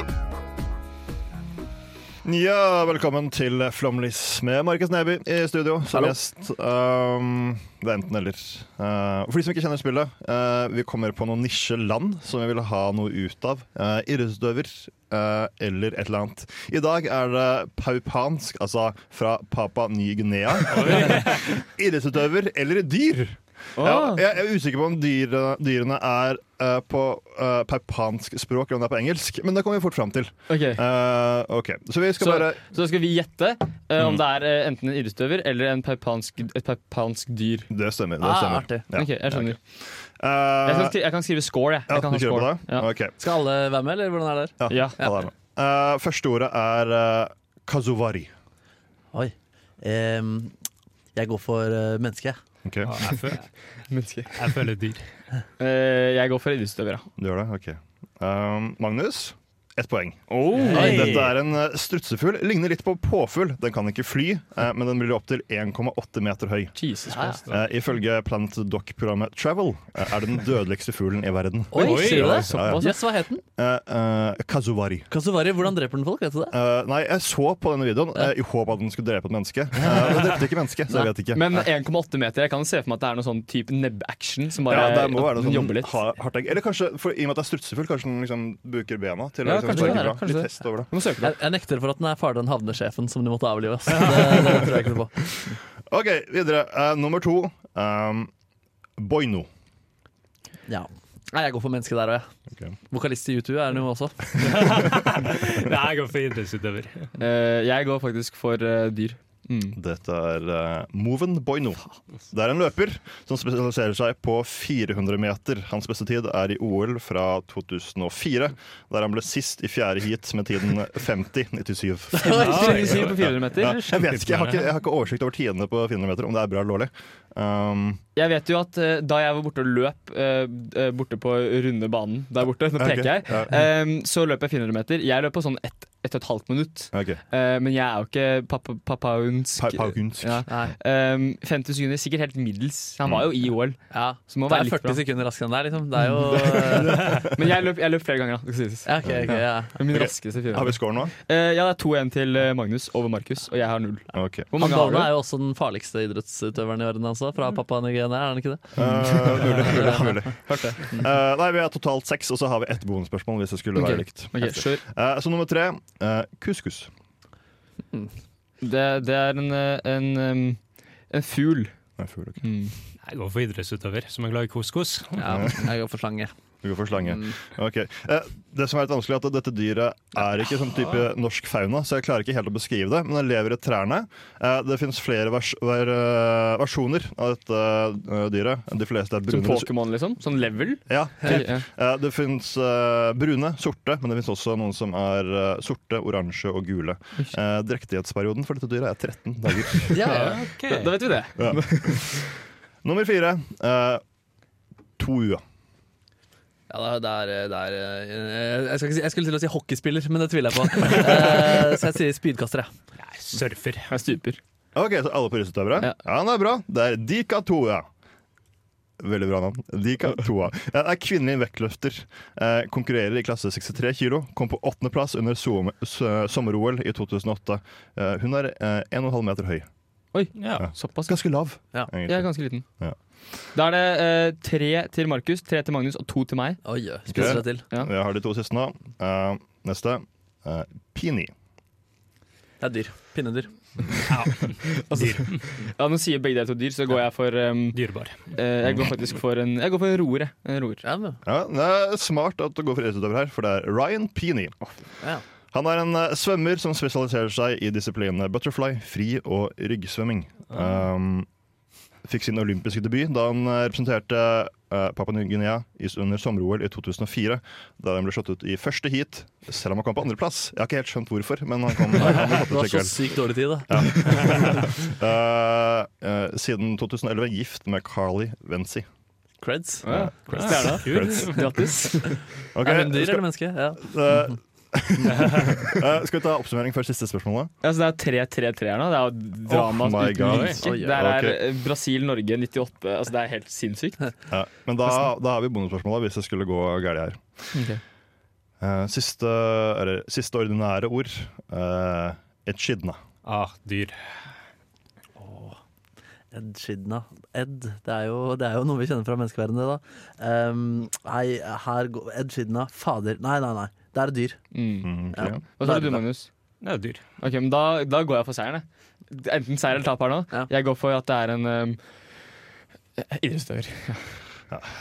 Ja, 2.30 2.84
velkommen 2.86 3.26
til 3.34 3.58
Flomlys 3.74 4.38
med 4.46 4.60
Markus 4.68 4.90
Neby 4.92 5.16
i 5.26 5.38
studio 5.50 5.80
som 5.88 5.98
Hallo. 5.98 6.10
gjest. 6.12 6.52
Um, 6.62 7.56
det 7.80 7.88
er 7.88 7.96
enten 7.96 8.18
eller. 8.20 8.38
Uh, 8.78 9.24
for 9.26 9.40
de 9.40 9.42
som 9.42 9.54
ikke 9.54 9.64
kjenner 9.64 9.80
spillet, 9.80 10.12
uh, 10.28 10.68
vi 10.70 10.84
kommer 10.86 11.10
på 11.16 11.26
noen 11.26 11.42
nisjeland 11.42 12.20
som 12.22 12.42
vi 12.44 12.50
vil 12.52 12.62
ha 12.70 12.82
noe 12.94 13.10
ut 13.10 13.48
av. 13.50 13.64
Uh, 13.74 13.98
Idrettsutøver 14.06 14.70
uh, 15.10 15.48
eller 15.58 15.96
et 15.96 16.06
eller 16.06 16.20
annet. 16.22 16.46
I 16.70 16.84
dag 16.84 17.08
er 17.10 17.34
det 17.34 17.48
paupansk, 17.80 18.60
altså 18.62 18.92
fra 19.10 19.38
Papa 19.50 19.88
Ny-Guinea. 19.90 20.54
Idrettsutøver 21.82 22.52
eller 22.60 22.84
dyr. 22.86 23.26
Ja, 23.76 24.14
jeg 24.16 24.36
jeg 24.36 24.46
er 24.46 24.54
usikker 24.56 24.78
på 24.80 24.86
om 24.86 24.96
dyre, 25.00 25.42
dyrene 25.60 25.96
er 26.02 26.38
uh, 26.60 26.80
på 26.90 27.02
uh, 27.40 27.62
paupansk 27.70 28.34
språk 28.40 28.70
eller 28.70 28.76
om 28.78 28.82
det 28.82 28.88
er 28.90 28.94
på 28.94 28.98
engelsk, 29.00 29.40
men 29.44 29.54
det 29.56 29.62
kommer 29.64 29.78
vi 29.80 29.84
fort 29.84 29.94
fram 29.96 30.10
til. 30.14 30.28
Okay. 30.50 30.72
Uh, 30.78 31.44
okay. 31.58 31.76
Så 31.90 32.00
vi 32.02 32.12
skal 32.12 32.26
Så, 32.26 32.34
bare 32.38 32.50
så 32.76 32.86
skal 32.90 33.00
vi 33.04 33.12
gjette 33.16 33.52
eh, 33.56 34.00
Mm. 34.00 34.06
om 34.12 34.16
det 34.20 34.26
er 34.26 34.46
enten 34.68 34.88
en 34.90 34.94
idrettsutøver 35.00 35.42
eller 35.46 35.72
en 35.72 35.82
paupansk, 35.82 36.40
et 36.54 36.64
paupansk 36.64 37.28
dyr. 37.36 37.64
Det 37.70 37.92
stemmer. 37.94 38.18
Det 38.22 38.24
Ah, 38.30 38.56
artig. 38.60 38.82
Ja. 38.92 39.00
Okay, 39.02 39.18
jeg 39.20 39.32
skjønner. 39.32 39.56
Eh, 40.20 40.28
Jeg 40.30 40.76
kan, 40.76 40.86
skri 40.90 41.00
jeg 41.02 41.12
kan 41.12 41.22
skrive 41.22 41.42
score, 41.42 41.72
jeg. 41.72 41.84
ja, 41.88 41.94
jeg 41.94 42.02
kan 42.02 42.12
du 42.12 42.18
ha 42.18 42.24
kjører 42.24 42.40
på 42.40 42.98
det? 42.98 43.10
Skal 43.18 43.32
alle 43.40 43.56
være 43.72 43.82
med, 43.82 43.92
eller 43.92 44.10
hvordan 44.10 44.30
er 44.30 44.40
det? 44.40 44.50
Ja, 44.60 44.68
Ja. 44.76 44.88
alle 45.06 45.18
er 45.18 45.28
med. 45.30 45.34
Eh, 45.60 45.98
første 45.98 46.26
ordet 46.30 46.50
er 46.54 46.92
uh, 46.94 47.26
kazuvari. 47.66 48.28
Oi. 49.14 49.30
Um, 49.84 50.50
jeg 51.16 51.26
går 51.28 51.38
for 51.40 51.64
uh, 51.66 51.98
menneske. 52.00 52.34
Ok, 52.66 52.76
Ja, 52.76 52.86
jeg, 53.10 53.18
føler, 53.18 53.44
Menneske. 53.94 54.24
jeg 54.40 54.50
føler 54.54 54.74
dyr. 54.76 54.98
Eh, 55.60 56.14
jeg 56.18 56.28
går 56.30 56.38
for 56.42 56.50
idrettsutøver, 56.52 56.98
ja. 56.98 57.12
Du 57.16 57.28
gjør 57.30 57.40
det? 57.44 57.48
Ok. 57.56 57.68
Um, 58.20 58.74
Magnus, 58.80 59.34
ett 59.80 59.90
poeng. 59.90 60.12
Oh. 60.28 60.58
hey. 60.76 60.96
Dette 60.98 61.24
er 61.24 61.40
en 61.42 61.56
uh, 61.56 61.78
strutsefugl. 61.78 62.40
Ligner 62.46 62.72
litt 62.72 62.84
på 62.86 62.94
påfugl. 63.00 63.54
Den 63.60 63.74
kan 63.74 63.88
ikke 63.90 64.04
fly, 64.06 64.28
eh, 64.36 64.70
men 64.76 64.88
den 64.88 65.00
blir 65.00 65.14
opptil 65.16 65.42
1,8 65.48 66.22
meter 66.24 66.50
høy. 66.50 66.62
Jesus 66.76 67.14
Christ. 67.14 67.48
Eh, 67.50 67.66
ifølge 67.80 68.20
Planet 68.26 68.58
Doc-programmet 68.70 69.34
Travel 69.38 69.72
eh, 69.94 70.04
er 70.04 70.22
det 70.22 70.30
den 70.30 70.40
dødeligste 70.46 70.94
fuglen 70.94 71.24
i 71.26 71.32
verden. 71.34 71.64
Oi, 71.70 71.86
Oi, 71.86 72.02
sier 72.04 72.24
du 72.24 72.30
det? 72.30 72.42
ja, 72.46 72.66
ja. 72.70 72.80
Jøss, 72.90 73.02
hva 73.04 73.12
het 73.14 73.30
den? 73.30 73.40
Eh, 73.60 73.96
eh, 73.96 74.42
kazuvari. 74.50 75.00
Kasuvari, 75.12 75.54
hvordan 75.56 75.76
dreper 75.76 76.00
den 76.00 76.06
folk? 76.08 76.22
Vet 76.24 76.34
du 76.34 76.40
det? 76.44 76.48
Eh, 76.56 76.90
nei, 76.90 77.02
jeg 77.06 77.24
så 77.26 77.54
på 77.60 77.74
denne 77.74 77.88
videoen 77.88 78.12
eh, 78.16 78.34
i 78.40 78.46
håp 78.52 78.72
at 78.74 78.82
den 78.82 78.92
skulle 78.94 79.08
drepe 79.10 79.30
et 79.30 79.36
menneske. 79.36 79.66
Uh, 79.74 79.88
den 80.14 80.26
drepte 80.26 80.48
ikke 80.48 80.60
menneske, 80.60 80.86
så 80.90 81.00
jeg 81.00 81.10
vet 81.10 81.22
ikke. 81.24 81.38
Men 81.40 81.60
1,8 81.60 82.20
meter, 82.22 82.46
jeg 82.46 82.52
kan 82.52 82.66
se 82.68 82.82
for 82.82 82.92
meg 82.92 83.00
at 83.00 83.04
det 83.04 83.10
er 83.10 83.20
noe 83.20 83.26
sånn 83.26 83.42
type 83.50 83.76
nebb-action 83.76 84.50
som 84.54 84.68
bare 84.68 84.80
ja, 84.80 84.96
det 85.00 85.06
må 85.12 85.24
være 85.24 85.40
noe 85.40 85.48
sånn 85.48 85.58
jobber 85.58 85.80
litt. 85.80 85.94
Eller 86.40 86.64
kanskje, 86.64 86.92
for, 87.00 87.14
i 87.14 87.26
og 87.26 87.30
med 87.30 87.36
at 87.36 87.42
det 87.42 87.46
er 87.46 87.50
strutsefugl, 87.50 87.88
kanskje 87.90 88.10
den 88.10 88.24
liksom 88.24 88.46
bruker 88.76 89.00
bena 89.02 89.28
til 89.34 89.48
å 89.48 89.54
Ja, 89.54 89.60
liksom, 89.60 89.69
kanskje 89.70 89.86
det 89.88 89.94
det, 89.96 90.04
bra. 90.04 90.14
kanskje 90.20 90.42
det. 90.42 90.68
over 90.68 90.82
det. 90.82 91.14
Jeg, 91.24 91.36
jeg 91.40 91.54
nekter 91.56 91.82
for 91.82 91.94
at 91.94 92.02
den 92.02 92.10
er 92.10 92.20
faren 92.20 92.36
til 92.36 92.42
den 92.42 92.52
havnesjefen 92.52 93.10
som 93.12 93.24
de 93.26 93.32
måtte 93.32 93.48
avlive. 93.50 93.78
Det, 93.90 93.96
det 94.44 94.54
tror 94.66 94.76
jeg 94.76 94.84
ikke 94.84 94.94
noe 94.94 95.06
på. 95.06 95.24
OK, 96.00 96.08
videre. 96.34 96.64
Uh, 96.70 96.94
nummer 96.98 97.22
to. 97.22 97.36
Um, 97.74 98.26
Boino. 99.10 99.44
Ja. 100.70 100.84
Nei, 101.30 101.44
jeg 101.46 101.54
går 101.54 101.62
for 101.62 101.70
menneske 101.70 101.94
der 101.94 102.10
òg, 102.10 102.18
jeg. 102.18 102.54
Okay. 102.56 102.70
Vokalist 102.94 103.28
i 103.30 103.36
U2 103.38 103.54
er 103.54 103.70
den 103.70 103.78
jo 103.78 103.90
også. 103.92 104.08
Nei, 105.70 105.82
jeg 105.84 105.98
går 106.00 106.08
for 106.10 106.20
idrettsutøver. 106.24 106.88
Uh, 107.14 107.60
jeg 107.66 107.86
går 107.86 108.00
faktisk 108.02 108.38
for 108.38 108.58
uh, 108.58 108.88
dyr. 108.94 109.14
Mm. 109.50 109.72
Dette 109.82 110.14
er 110.14 110.44
uh, 110.46 110.92
Moven 110.94 111.34
Boino. 111.42 111.72
Det 112.30 112.38
er 112.44 112.52
en 112.52 112.60
løper 112.62 112.92
som 113.26 113.38
spesialiserer 113.40 113.96
seg 113.98 114.18
på 114.22 114.36
400 114.46 115.18
meter. 115.18 115.62
Hans 115.72 115.90
beste 115.90 116.06
tid 116.06 116.28
er 116.30 116.54
i 116.54 116.58
OL 116.62 117.00
fra 117.02 117.24
2004, 117.50 118.50
der 118.94 119.06
han 119.06 119.16
ble 119.16 119.24
sist 119.26 119.64
i 119.66 119.70
fjerde 119.70 120.04
heat 120.04 120.30
med 120.38 120.46
tiden 120.52 120.84
50,97. 120.94 121.74
Syv 121.80 123.08
på 123.10 123.18
400 123.18 123.42
meter. 123.42 123.66
Ja, 123.66 123.74
jeg 123.74 124.04
vet 124.06 124.20
ikke, 124.20 124.36
jeg 124.36 124.42
har 124.42 124.52
ikke, 124.52 124.62
jeg 124.62 124.74
har 124.76 124.82
ikke 124.84 124.94
oversikt 124.94 125.26
over 125.26 125.34
tidene 125.34 125.66
på 125.70 125.82
400 125.82 126.12
meter, 126.12 126.30
om 126.30 126.38
det 126.38 126.44
er 126.44 126.54
bra 126.54 126.62
eller 126.62 126.76
dårlig. 126.76 126.90
Um, 127.36 127.98
Jeg 128.18 128.28
vet 128.32 128.50
jo 128.50 128.58
at 128.60 128.78
uh, 128.82 128.96
da 129.06 129.20
jeg 129.22 129.36
var 129.36 129.44
borte 129.46 129.62
og 129.62 129.70
løp 129.70 130.10
eh, 130.18 130.46
eh, 130.76 130.90
borte 130.92 131.16
på 131.20 131.30
runde 131.64 131.88
banen 131.92 132.24
der 132.28 132.48
borte, 132.48 132.68
nå 132.74 132.80
peker 132.82 133.04
okay, 133.04 133.20
jeg, 133.22 133.24
ja. 133.30 133.44
eh, 133.60 133.92
så 134.04 134.26
løp 134.28 134.42
jeg 134.44 134.56
400 134.58 134.76
meter. 134.76 135.04
Jeg 135.06 135.24
løp 135.24 135.36
på 135.38 135.44
sånn 135.46 135.56
ett 135.64 135.86
et 136.00 136.14
og 136.16 136.22
et 136.22 136.26
halvt 136.30 136.46
minutt. 136.48 136.82
Okay. 136.96 137.16
Uh, 137.28 137.58
men 137.60 137.74
jeg 137.74 137.84
er 137.84 137.98
jo 138.00 138.06
ikke 138.08 138.46
papa, 138.48 138.72
papaunsk. 138.88 139.60
Pa- 139.60 139.82
paugunsk. 139.82 140.22
Ja. 140.24 140.38
Um, 141.12 141.26
50 141.44 141.76
sekunder, 141.76 142.00
sikkert 142.00 142.22
helt 142.24 142.38
middels. 142.40 142.78
Han 143.02 143.12
var 143.12 143.26
jo 143.28 143.34
i 143.36 143.42
OL. 143.52 143.74
Ja. 143.92 144.14
Så 144.24 144.40
må 144.40 144.48
Det 144.48 144.54
være 144.56 144.64
er 144.64 144.72
40 144.78 144.86
bra. 144.86 144.94
sekunder 144.96 145.28
raskere 145.28 145.48
enn 145.50 145.56
deg, 145.58 145.66
liksom. 145.68 145.90
Det 145.92 146.00
er 146.00 146.08
jo 146.08 147.34
Men 147.42 147.52
jeg 147.52 147.66
løp, 147.66 147.82
jeg 147.84 147.92
løp 147.92 148.06
flere 148.06 148.22
ganger, 148.22 148.38
da. 148.40 148.48
Det 148.48 148.54
skal 148.56 148.70
sies. 148.72 148.84
Ja, 148.88 148.96
ok, 149.02 149.10
ok, 149.26 149.34
ja. 149.44 149.52
Det 149.74 149.84
er 149.84 149.88
Min 149.90 149.98
Ok. 149.98 150.02
raskeste 150.06 150.40
Har 150.40 150.70
vi 150.70 150.72
400. 150.72 150.76
score 150.78 150.96
nå? 150.96 151.04
Eh, 151.28 151.50
ja, 151.58 151.66
det 151.68 151.74
er 151.76 151.80
2-1 151.84 152.12
til 152.16 152.40
Magnus 152.56 152.88
over 152.96 153.12
Markus, 153.12 153.42
og 153.52 153.60
jeg 153.60 153.68
har 153.68 153.84
null. 153.84 154.00
Okay. 154.24 154.48
Hvor 154.48 154.64
mange 154.64 154.80
har 154.80 154.96
du? 154.96 154.98
er 155.04 155.12
jo 155.12 155.20
også 155.20 155.36
den 155.44 155.52
farligste 155.60 156.06
idrettsutøveren 156.08 156.80
i 156.80 156.88
verden, 156.88 157.04
altså. 157.12 157.19
Fra 157.36 157.50
Papua 157.56 157.82
Ny-Guinea, 157.84 158.20
er 158.20 158.34
den 158.34 158.40
ikke 158.42 158.54
det? 158.54 158.60
Uh, 158.76 158.84
mulig, 159.44 159.66
mulig, 159.76 159.94
mulig. 160.08 160.24
Hørte. 160.48 160.72
Uh, 160.92 161.34
nei, 161.40 161.50
vi 161.56 161.62
er 161.62 161.72
totalt 161.74 162.08
seks, 162.10 162.32
og 162.34 162.40
så 162.40 162.50
har 162.50 162.64
vi 162.64 162.70
ett 162.72 162.86
bonusspørsmål 162.88 163.42
hvis 163.42 163.54
det 163.54 163.60
skulle 163.62 163.82
okay. 163.82 163.94
være 163.94 164.04
likt. 164.04 164.26
Okay, 164.32 164.52
sure. 164.56 164.80
Uh, 164.96 165.20
så 165.20 165.32
nummer 165.32 165.48
tre, 165.50 165.70
uh, 166.02 166.22
couscous. 166.42 166.86
Det, 168.60 169.06
det 169.06 169.16
er 169.16 169.30
en, 169.40 169.50
eh, 169.56 169.78
en, 169.88 170.08
um, 170.18 170.44
en 171.16 171.24
fugl. 171.24 171.64
Nei, 171.98 172.06
fugl, 172.10 172.28
okay. 172.28 172.44
Mm. 172.44 172.68
Jeg 173.10 173.18
går 173.18 173.32
for 173.32 173.40
idrettsutøver, 173.40 174.08
som 174.12 174.24
er 174.24 174.34
glad 174.34 174.48
i 174.48 174.52
couscous. 174.52 175.00
Ja, 175.16 175.38
jeg 175.66 175.80
går 175.80 175.88
for 175.90 176.02
slange. 176.02 176.28
Du 176.60 176.68
går 176.68 176.76
for 176.76 176.90
slange. 176.90 177.14
Mm. 177.16 177.32
Ok. 177.66 177.76
Eh, 177.80 178.30
det 178.52 178.66
som 178.68 178.80
er 178.80 178.84
litt 178.84 178.92
vanskelig, 178.92 179.16
er 179.16 179.22
at 179.22 179.34
dette 179.36 179.52
dyret 179.54 180.18
er 180.20 180.42
ikke 180.42 180.58
sånn 180.60 180.72
type 180.76 181.04
norsk 181.20 181.46
fauna, 181.48 181.80
så 181.86 181.96
jeg 181.98 182.04
klarer 182.08 182.24
ikke 182.24 182.34
helt 182.36 182.50
å 182.50 182.52
beskrive 182.52 182.90
det, 182.92 183.00
men 183.06 183.16
det 183.16 183.22
lever 183.30 183.54
i 183.54 183.58
trærne. 183.62 184.00
Eh, 184.42 184.58
det 184.66 184.76
finnes 184.80 184.98
flere 185.00 185.32
vers 185.32 185.52
ver 185.64 185.92
eh, 185.94 186.56
versjoner 186.60 187.06
av 187.16 187.36
dette 187.36 188.28
dyret. 188.34 188.68
De 188.76 188.88
fleste 188.90 189.16
er 189.16 189.24
Som 189.24 189.44
brune. 189.44 189.48
Pokémon, 189.54 189.94
liksom? 189.94 190.18
Sånn 190.20 190.40
level? 190.42 190.74
Ja. 190.92 191.06
Eh, 191.24 191.96
det 192.02 192.12
fins 192.16 192.52
brune, 193.20 193.54
sorte, 193.62 193.96
men 194.02 194.12
det 194.12 194.20
fins 194.20 194.32
også 194.36 194.58
noen 194.60 194.76
som 194.76 194.92
er 194.98 195.32
sorte, 195.64 196.00
oransje 196.00 196.52
og 196.52 196.66
gule. 196.68 196.98
Drektighetsperioden 197.36 198.44
for 198.48 198.58
dette 198.58 198.68
dyret 198.70 198.92
er 198.92 199.14
13 199.14 199.40
dager. 199.40 199.76
Ja, 200.00 200.08
Da, 200.60 200.76
da 200.84 200.92
vet 200.92 201.02
vi 201.04 201.08
det. 201.12 201.24
Ja. 201.40 201.52
Nummer 202.88 203.04
fire. 203.08 203.36
To 203.60 204.00
Toua. 205.00 205.40
Ja, 206.70 206.98
det 207.02 207.10
er, 207.10 207.30
det 207.50 207.60
er 207.60 207.76
eh, 207.76 208.68
jeg, 208.70 208.78
skal 208.78 208.88
ikke 208.90 208.96
si, 208.98 209.02
jeg 209.02 209.12
skulle 209.14 209.30
til 209.30 209.38
å 209.38 209.42
si 209.42 209.50
hockeyspiller, 209.50 210.04
men 210.12 210.22
det 210.24 210.30
tviler 210.32 210.50
jeg 210.54 210.58
på. 210.60 210.88
Eh, 211.10 211.76
så 211.80 211.90
jeg 211.90 211.96
sier 211.98 212.16
spydkaster, 212.16 212.62
jeg. 212.64 212.98
Jeg 213.00 213.24
surfer. 213.26 213.78
Jeg 213.90 214.02
stuper. 214.04 214.38
Ok, 214.78 214.94
så 215.02 215.10
alle 215.10 215.30
på 215.32 215.40
russetøvere? 215.40 215.80
Ja. 215.82 215.94
Ja. 216.06 216.20
det 216.28 216.34
er 216.36 216.42
bra. 216.44 216.52
Det 216.70 216.84
er 216.86 217.00
Dika 217.10 217.40
Toa. 217.46 217.80
Veldig 219.00 219.28
bra 219.30 219.40
navn. 219.46 219.62
Dika 219.82 220.12
Toa. 220.26 220.50
Det 220.70 220.82
er 220.84 220.98
kvinnelig 221.00 221.40
vektløfter. 221.46 221.98
Eh, 222.44 222.60
konkurrerer 222.74 223.16
i 223.18 223.24
klasse 223.26 223.50
63 223.50 223.94
kilo. 224.02 224.22
Kom 224.38 224.50
på 224.52 224.60
åttendeplass 224.62 225.16
under 225.18 225.34
sommer-OL 225.38 226.82
i 226.86 226.92
2008. 226.94 227.58
Eh, 227.96 228.14
hun 228.22 228.36
er 228.38 228.50
eh, 228.60 228.82
1,5 229.00 229.22
meter 229.26 229.48
høy. 229.48 229.60
Oi, 230.20 230.24
Ja. 230.42 230.58
såpass. 230.74 231.08
Ganske 231.10 231.30
lav. 231.32 231.56
Ja. 231.74 231.86
egentlig. 231.90 232.10
Jeg 232.10 232.18
er 232.18 232.26
ganske 232.28 232.44
liten. 232.46 232.64
Ja. 232.82 232.92
Da 233.58 233.66
er 233.68 233.74
det 233.74 233.84
eh, 234.04 234.32
tre 234.46 234.70
til 234.94 235.08
Markus, 235.10 235.42
tre 235.42 235.62
til 235.66 235.74
Magnus 235.74 235.96
og 235.98 236.06
to 236.10 236.24
til 236.24 236.38
meg. 236.40 236.56
Oi, 236.70 236.80
oi, 236.90 236.98
spiser 237.08 237.42
til. 237.46 237.60
Ja. 237.74 237.84
Jeg 237.90 238.02
har 238.06 238.12
de 238.16 238.22
to 238.24 238.34
siste 238.38 238.54
nå. 238.56 238.68
Eh, 239.00 239.38
neste. 239.68 239.98
Uh, 240.46 240.62
Pini. 240.96 241.26
Det 242.60 242.68
er 242.68 242.74
dyr. 242.80 242.92
Pinnedyr. 243.14 243.48
Ja, 245.78 245.86
Nå 245.86 245.98
sier 246.02 246.18
begge 246.22 246.40
dere 246.40 246.48
to 246.48 246.56
dyr, 246.58 246.72
så 246.74 246.86
går 246.90 246.98
jeg 247.04 247.12
for 247.14 247.36
um, 247.50 247.60
Dyrebar. 247.76 248.08
eh, 248.34 248.64
Jeg 248.66 248.76
går 248.80 248.88
faktisk 248.90 249.20
for 249.22 249.38
en 249.38 249.52
Jeg 249.60 249.70
går 249.70 249.78
for 249.82 249.86
en 249.92 250.00
roer, 250.00 250.24
jeg. 250.24 250.32
En 250.50 250.58
roer. 250.64 250.80
Ja, 250.82 250.96
men, 250.98 251.14
Ja, 251.26 251.36
det 251.46 251.66
er 251.94 252.00
smart 252.02 252.40
at 252.42 252.56
du 252.56 252.62
går 252.66 252.74
for 252.78 252.82
idrettsutøver 252.82 253.20
her, 253.20 253.30
for 253.30 253.46
det 253.46 253.52
er 253.60 253.68
Ryan 253.70 254.08
Pini. 254.08 254.48
ja. 255.04 255.20
Han 255.54 255.66
er 255.66 255.80
en 255.82 255.94
eh, 255.98 256.12
svømmer 256.14 256.60
som 256.62 256.74
spesialiserer 256.78 257.30
seg 257.34 257.62
i 257.62 257.70
disiplinene 257.74 258.28
butterfly, 258.30 258.76
fri 258.86 259.16
og 259.24 259.50
ryggsvømming. 259.58 260.24
Um, 260.50 261.24
fikk 262.08 262.24
sin 262.24 262.38
olympiske 262.40 262.80
debut 262.84 263.10
da 263.12 263.26
han 263.28 263.42
eh, 263.46 263.64
representerte 263.68 264.20
uh, 264.72 264.90
Papua 264.96 265.12
Ny-Guinea 265.16 265.58
under 266.00 266.20
sommer-OL 266.20 266.62
i 266.64 266.68
2004. 266.72 267.40
Da 267.84 267.96
han 267.96 268.06
ble 268.06 268.14
slått 268.14 268.30
ut 268.32 268.44
i 268.48 268.56
første 268.60 268.88
heat, 268.92 269.24
selv 269.48 269.74
om 269.74 269.80
han 269.82 269.88
kom 269.88 269.96
på 269.98 270.04
andreplass. 270.06 270.50
Jeg 270.54 270.62
har 270.62 270.70
ikke 270.70 270.80
helt 270.80 270.92
skjønt 270.94 271.12
hvorfor, 271.12 271.42
men 271.50 271.66
han 271.68 271.76
kom, 271.78 271.96
han 272.00 272.36
slått 272.46 272.52
Du 272.52 272.56
har 272.60 272.70
så 272.72 272.84
sykt 272.88 273.18
dårlig 273.20 273.36
tid, 273.40 273.56
da. 273.56 273.60
Eh, 275.00 275.82
eh, 276.08 276.30
siden 276.40 276.76
2011 276.80 277.28
gift 277.34 277.66
med 277.70 277.82
Carly 277.86 278.30
Venzi. 278.40 278.84
Creds. 279.40 279.80
Ja, 279.88 280.10
Stjerna. 280.28 280.74
Creds. 280.84 281.22
Grattis. 281.36 281.76
Okay, 282.60 282.74
Er 282.74 282.82
hun 282.84 282.92
dyr 282.92 283.04
skal- 283.06 283.14
eller 283.14 283.24
menneske? 283.24 283.48
Ja. 283.56 283.70
Eh, 284.70 285.20
eh, 285.84 286.04
skal 286.06 286.16
vi 286.16 286.22
ta 286.22 286.36
oppsummering 286.38 286.74
før 286.74 286.86
siste 286.86 287.08
spørsmål? 287.10 287.48
da? 287.62 287.72
så 287.72 287.82
det 287.82 287.88
er 287.88 288.24
3-3-3 288.26 288.70
her 288.70 288.80
nå. 288.80 288.88
Det 288.92 288.98
er 288.98 289.04
jo 289.08 289.44
drama 289.50 289.88
Oh 289.88 289.90
uten 289.90 290.06
like. 290.06 290.78
Det 290.86 290.96
er 290.96 291.10
ok. 291.10 291.28
eh, 291.32 291.60
Brasil-Norge 291.64 292.40
98. 292.46 292.94
Altså, 292.94 293.14
det 293.16 293.22
er 293.22 293.32
helt 293.34 293.52
sinnssykt. 293.52 294.00
Ja, 294.30 294.44
men 294.68 294.78
da, 294.78 294.90
da 295.18 295.36
har 295.36 295.44
vi 295.44 295.52
bonusspørsmålet 295.52 296.08
hvis 296.08 296.20
det 296.20 296.26
skulle 296.28 296.48
gå 296.48 296.64
galt 296.84 297.04
her. 297.04 297.20
Okay. 297.64 297.80
Uh, 298.60 298.84
siste, 298.92 299.28
eller, 299.80 300.02
siste 300.12 300.36
ordinære 300.36 300.90
ord. 300.92 301.08
Uh, 301.48 302.12
Edshidna. 302.50 302.92
Ah, 303.24 303.54
dyr. 303.68 303.92
Oh, 305.16 305.54
Edshidna. 306.36 307.02
Ed, 307.32 307.64
det 307.86 307.94
er, 307.94 308.10
jo, 308.10 308.36
det 308.36 308.46
er 308.50 308.58
jo 308.60 308.66
noe 308.68 308.82
vi 308.82 308.88
kjenner 308.90 309.06
fra 309.08 309.16
menneskeverdenen, 309.16 309.64
det, 309.64 309.78
da. 309.80 310.50
Um, 310.52 310.64
nei, 311.08 311.24
her 311.64 311.90
går 311.94 312.12
Edshidna. 312.20 312.68
Fader. 312.70 313.16
Nei, 313.24 313.38
nei, 313.42 313.54
nei. 313.56 313.68
Det 313.94 314.02
er 314.02 314.12
dyr. 314.14 314.36
Mm. 314.54 314.76
Mm. 314.84 315.08
Ja. 315.16 315.40
Hva 315.58 315.66
sa 315.70 315.78
du, 315.82 315.90
Magnus? 315.90 316.24
Det 316.60 316.74
er 316.74 316.82
dyr. 316.84 317.00
Ok, 317.22 317.32
men 317.38 317.50
da, 317.52 317.62
da 317.88 318.02
går 318.06 318.20
jeg 318.20 318.28
for 318.28 318.36
seieren. 318.36 318.66
Enten 319.10 319.58
seier 319.58 319.78
eller 319.78 319.86
tap 319.86 320.02
her 320.04 320.12
nå. 320.12 320.22
Ja. 320.30 320.44
Jeg 320.58 320.66
går 320.68 320.76
for 320.78 320.94
at 320.94 321.06
det 321.08 321.16
er 321.16 321.34
en 321.34 321.46
um, 321.50 321.76
idrettsutøver. 323.22 323.70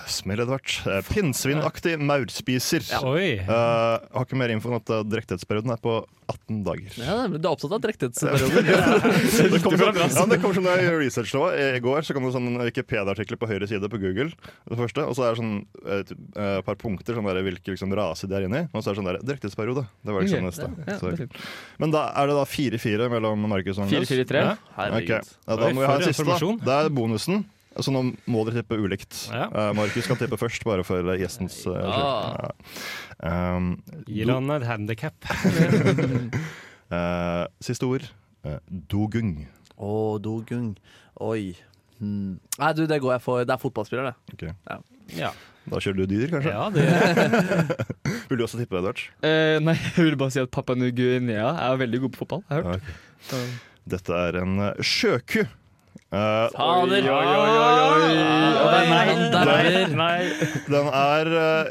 Smell, 0.10 0.41
Edvard. 0.43 0.65
Eh, 0.88 1.01
Pinnsvinaktig 1.10 1.95
maurspiser. 2.01 2.86
Oi. 3.05 3.39
Uh, 3.45 3.99
har 4.15 4.25
ikke 4.25 4.39
mer 4.39 4.53
info 4.53 4.71
enn 4.71 4.79
at 4.79 4.91
eh, 4.95 5.03
drektighetsperioden 5.05 5.73
er 5.75 5.82
på 5.84 5.93
18 6.29 6.62
dager. 6.65 6.95
Ja, 7.01 7.17
Du 7.29 7.38
er 7.38 7.49
opptatt 7.51 7.75
av 7.77 7.82
drektighetsperioden. 7.84 8.69
Det 9.53 9.62
kommer 9.63 9.79
som, 9.82 9.99
ja, 9.99 10.25
det 10.29 10.39
kommer 10.41 10.58
sånn 10.58 10.69
jeg 10.69 10.95
research 10.99 11.34
nå. 11.38 11.43
I 11.77 11.82
går 11.84 12.05
så 12.05 12.15
kom 12.15 12.25
det 12.27 12.34
sånn 12.36 12.49
Wikipedia-artikler 12.62 13.39
på 13.41 13.49
høyre 13.49 13.69
side 13.69 13.89
på 13.91 14.01
Google. 14.01 14.29
Det 14.69 14.77
første, 14.79 15.05
Og 15.10 15.17
så 15.17 15.25
er 15.27 15.36
det 15.36 15.41
sånn 15.41 15.53
et 15.99 16.65
par 16.65 16.77
punkter 16.79 17.17
sånn 17.17 17.29
der, 17.29 17.41
hvilke 17.45 17.73
liksom, 17.73 17.93
rase 17.97 18.29
de 18.29 18.38
er 18.38 18.47
inne 18.49 18.63
i. 18.65 18.69
Og 18.73 18.82
så 18.84 18.91
er 18.91 18.97
det 18.97 19.01
sånn 19.01 19.10
der 19.10 19.21
drektighetsperiode. 19.25 19.86
Det 20.05 20.15
var 20.15 20.25
liksom 20.25 20.49
neste. 20.49 20.69
Ja, 20.86 20.97
Så-. 21.01 21.29
Men 21.82 21.93
da 21.95 22.08
er 22.19 22.29
det 22.29 22.38
da 22.38 22.45
4-4 22.49 23.10
mellom 23.13 23.47
Markus 23.49 23.79
og 23.79 23.88
Agnes. 23.88 24.10
4-4-3. 24.10 24.43
Ja. 24.45 24.58
Okay. 24.99 25.21
Ja, 25.21 25.55
Da 25.55 25.71
må 25.73 25.82
vi 25.82 25.89
ha 25.89 25.97
en 25.97 26.08
siste. 26.10 26.27
da. 26.29 26.53
Det 26.69 26.77
er 26.77 26.93
bonusen. 26.93 27.45
Så 27.86 27.94
nå 27.94 28.02
må 28.30 28.44
dere 28.48 28.62
tippe 28.62 28.80
ulikt. 28.80 29.30
Ja. 29.32 29.48
Eh, 29.48 29.72
Markus 29.78 30.10
kan 30.10 30.20
tippe 30.20 30.39
først, 30.39 30.65
bare 30.68 30.86
for 30.88 31.13
eh, 31.13 31.20
gjestens 31.22 31.62
uh, 31.70 31.78
ja. 31.80 32.52
um, 33.56 33.72
Gir 34.08 34.32
han 34.34 34.52
et 34.56 34.68
handikap? 34.68 35.30
uh, 36.92 37.46
Siste 37.68 37.88
ord. 37.88 38.08
Uh, 38.46 38.60
dogung. 38.70 39.48
Å, 39.80 39.92
Dogung. 40.20 40.74
Oi. 41.24 41.54
Hmm. 42.00 42.39
Nei, 42.60 42.72
du, 42.76 42.86
det 42.88 43.00
går 43.04 43.18
jeg 43.18 43.24
for. 43.24 43.46
Det 43.48 43.56
er 43.56 43.62
fotballspiller, 43.62 44.12
det. 44.12 44.36
Okay. 44.36 44.54
Ja. 45.20 45.32
Da 45.70 45.80
kjører 45.84 46.00
du 46.02 46.10
dyr, 46.10 46.32
kanskje? 46.32 46.52
ja, 46.54 46.65
det 46.74 46.84
Vil 48.30 48.39
du 48.39 48.46
også 48.46 48.60
tippe, 48.60 48.80
Edvard? 48.80 49.02
Eh, 49.26 49.58
nei, 49.62 49.76
jeg 49.78 50.06
vil 50.08 50.18
bare 50.20 50.34
si 50.34 50.42
at 50.42 50.52
Papua 50.54 50.78
New 50.80 50.92
Guinea 50.96 51.52
er 51.65 51.80
veldig 51.82 52.04
god 52.06 52.15
på 52.15 52.24
fotball. 52.24 52.44
Jeg 52.48 52.56
har 52.63 52.70
hørt. 52.72 52.94
Okay. 53.28 53.50
Dette 53.89 54.22
er 54.28 54.39
en 54.42 54.56
sjøku. 54.86 55.44
Eh, 56.10 56.47
Fader! 56.56 57.06
Oi, 57.06 57.25
oi, 57.30 57.36
oi, 57.38 57.73
oi. 57.86 58.13
Oi, 58.65 58.80
Nei, 58.89 59.04
den, 59.30 60.63
den 60.69 60.88
er 60.89 61.30
uh, 61.34 61.67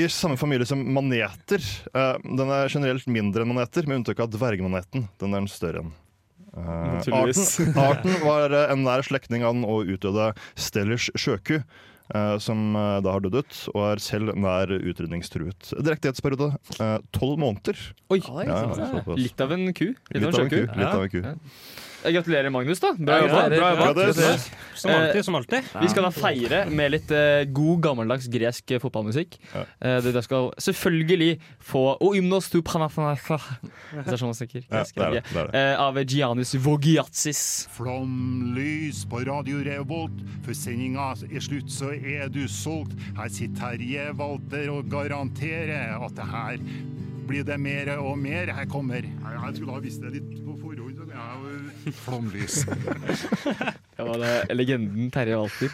i 0.00 0.06
samme 0.12 0.38
familie 0.40 0.64
som 0.68 0.80
maneter. 0.96 1.60
Uh, 1.92 2.16
den 2.24 2.52
er 2.52 2.72
generelt 2.72 3.04
mindre 3.12 3.44
enn 3.44 3.52
maneter, 3.52 3.84
med 3.88 4.00
unntak 4.00 4.22
av 4.24 4.30
dvergmaneten. 4.32 5.06
Den 5.20 5.36
er 5.36 5.42
den 5.44 5.50
større 5.52 5.84
enn. 5.84 5.92
Eh, 6.52 7.06
arten, 7.16 7.76
arten 7.80 8.16
var 8.26 8.52
en 8.66 8.82
nær 8.84 9.00
slektning 9.06 9.40
av 9.44 9.54
den 9.56 9.62
og 9.64 9.88
utdøde 9.88 10.34
Stellers 10.60 11.06
sjøku. 11.16 11.62
eh, 12.12 12.34
som 12.44 12.74
da 12.76 13.14
har 13.14 13.22
dødd 13.24 13.38
ut, 13.40 13.60
og 13.72 13.86
er 13.88 14.02
selv 14.04 14.34
nær 14.36 14.68
utrydningstruet. 14.76 15.70
Drektighetsperiode 15.80 16.50
eh, 16.76 16.98
tolv 17.16 17.38
måneder. 17.40 17.78
Oi. 18.12 18.18
Ja. 18.20 18.58
Litt 19.16 19.40
av 19.40 19.54
en 19.56 19.72
ku. 19.72 19.86
Litt, 20.12 20.20
Litt 20.20 20.28
av 20.28 20.28
en 20.28 20.34
av 20.34 20.44
en 20.44 20.50
ku. 20.52 20.58
sjøku. 20.60 20.76
Litt 20.76 20.92
av 20.92 21.06
en 21.06 21.12
ku. 21.14 21.22
Ja. 21.24 21.34
Jeg 22.02 22.16
gratulerer, 22.16 22.50
Magnus. 22.50 22.80
da 22.82 22.92
Bra 22.98 23.20
jobba. 23.22 23.42
Bra 23.52 23.70
jobba. 23.76 24.36
Som 24.74 24.90
alltid, 24.90 25.24
som 25.24 25.34
alltid. 25.38 25.68
Vi 25.80 25.88
skal 25.92 26.06
da 26.08 26.10
feire 26.10 26.62
med 26.70 26.94
litt 26.96 27.10
eh, 27.14 27.44
god, 27.54 27.82
gammeldags 27.84 28.26
gresk 28.32 28.74
eh, 28.74 28.80
fotballmusikk. 28.82 29.36
Ja. 29.52 29.64
Eh, 29.78 29.98
det 30.02 30.24
skal 30.26 30.50
selvfølgelig 30.58 31.36
få 31.62 31.84
O 32.02 32.12
ymnos 32.18 32.50
tu 32.50 32.58
panathanaika 32.66 33.38
det 33.92 34.14
er 34.14 34.18
sånn 34.18 34.32
man 34.32 34.38
snakker. 34.38 34.64
Ja, 34.66 34.82
det 34.82 35.04
er 35.04 35.14
det, 35.18 35.22
det 35.28 35.40
er 35.42 35.50
det. 35.52 35.62
Eh, 35.62 35.82
av 35.82 36.00
Giannis 36.02 36.54
Vogiatsis. 36.64 37.42
Flomlys 37.76 39.04
på 39.10 39.22
Radio 39.28 39.62
Revolt. 39.66 40.18
For 40.46 40.56
sendinga 40.56 41.12
er 41.28 41.44
slutt, 41.44 41.70
så 41.72 41.92
er 41.94 42.32
du 42.32 42.42
solgt. 42.50 42.96
Her 43.18 43.30
sitter 43.32 43.52
Terje 43.62 44.08
Walter 44.18 44.72
og 44.72 44.90
garanterer 44.90 45.94
at 46.02 46.16
det 46.16 46.26
her 46.32 46.58
blir 47.28 47.44
det 47.46 47.58
mer 47.60 47.92
og 47.98 48.18
mer. 48.18 48.50
Her 48.52 48.66
kommer 48.70 49.02
Jeg, 49.04 49.56
skulle 49.56 49.72
ha 49.72 49.82
visst 49.84 50.02
det 50.02 50.16
litt 50.16 50.32
på 50.42 50.56
forhånd. 50.60 50.96
så 50.96 51.06
jeg 51.12 51.51
Flomlys. 52.04 52.62
Det 53.96 54.06
var 54.08 54.52
legenden 54.54 55.10
Terje 55.14 55.38
Walter. 55.38 55.72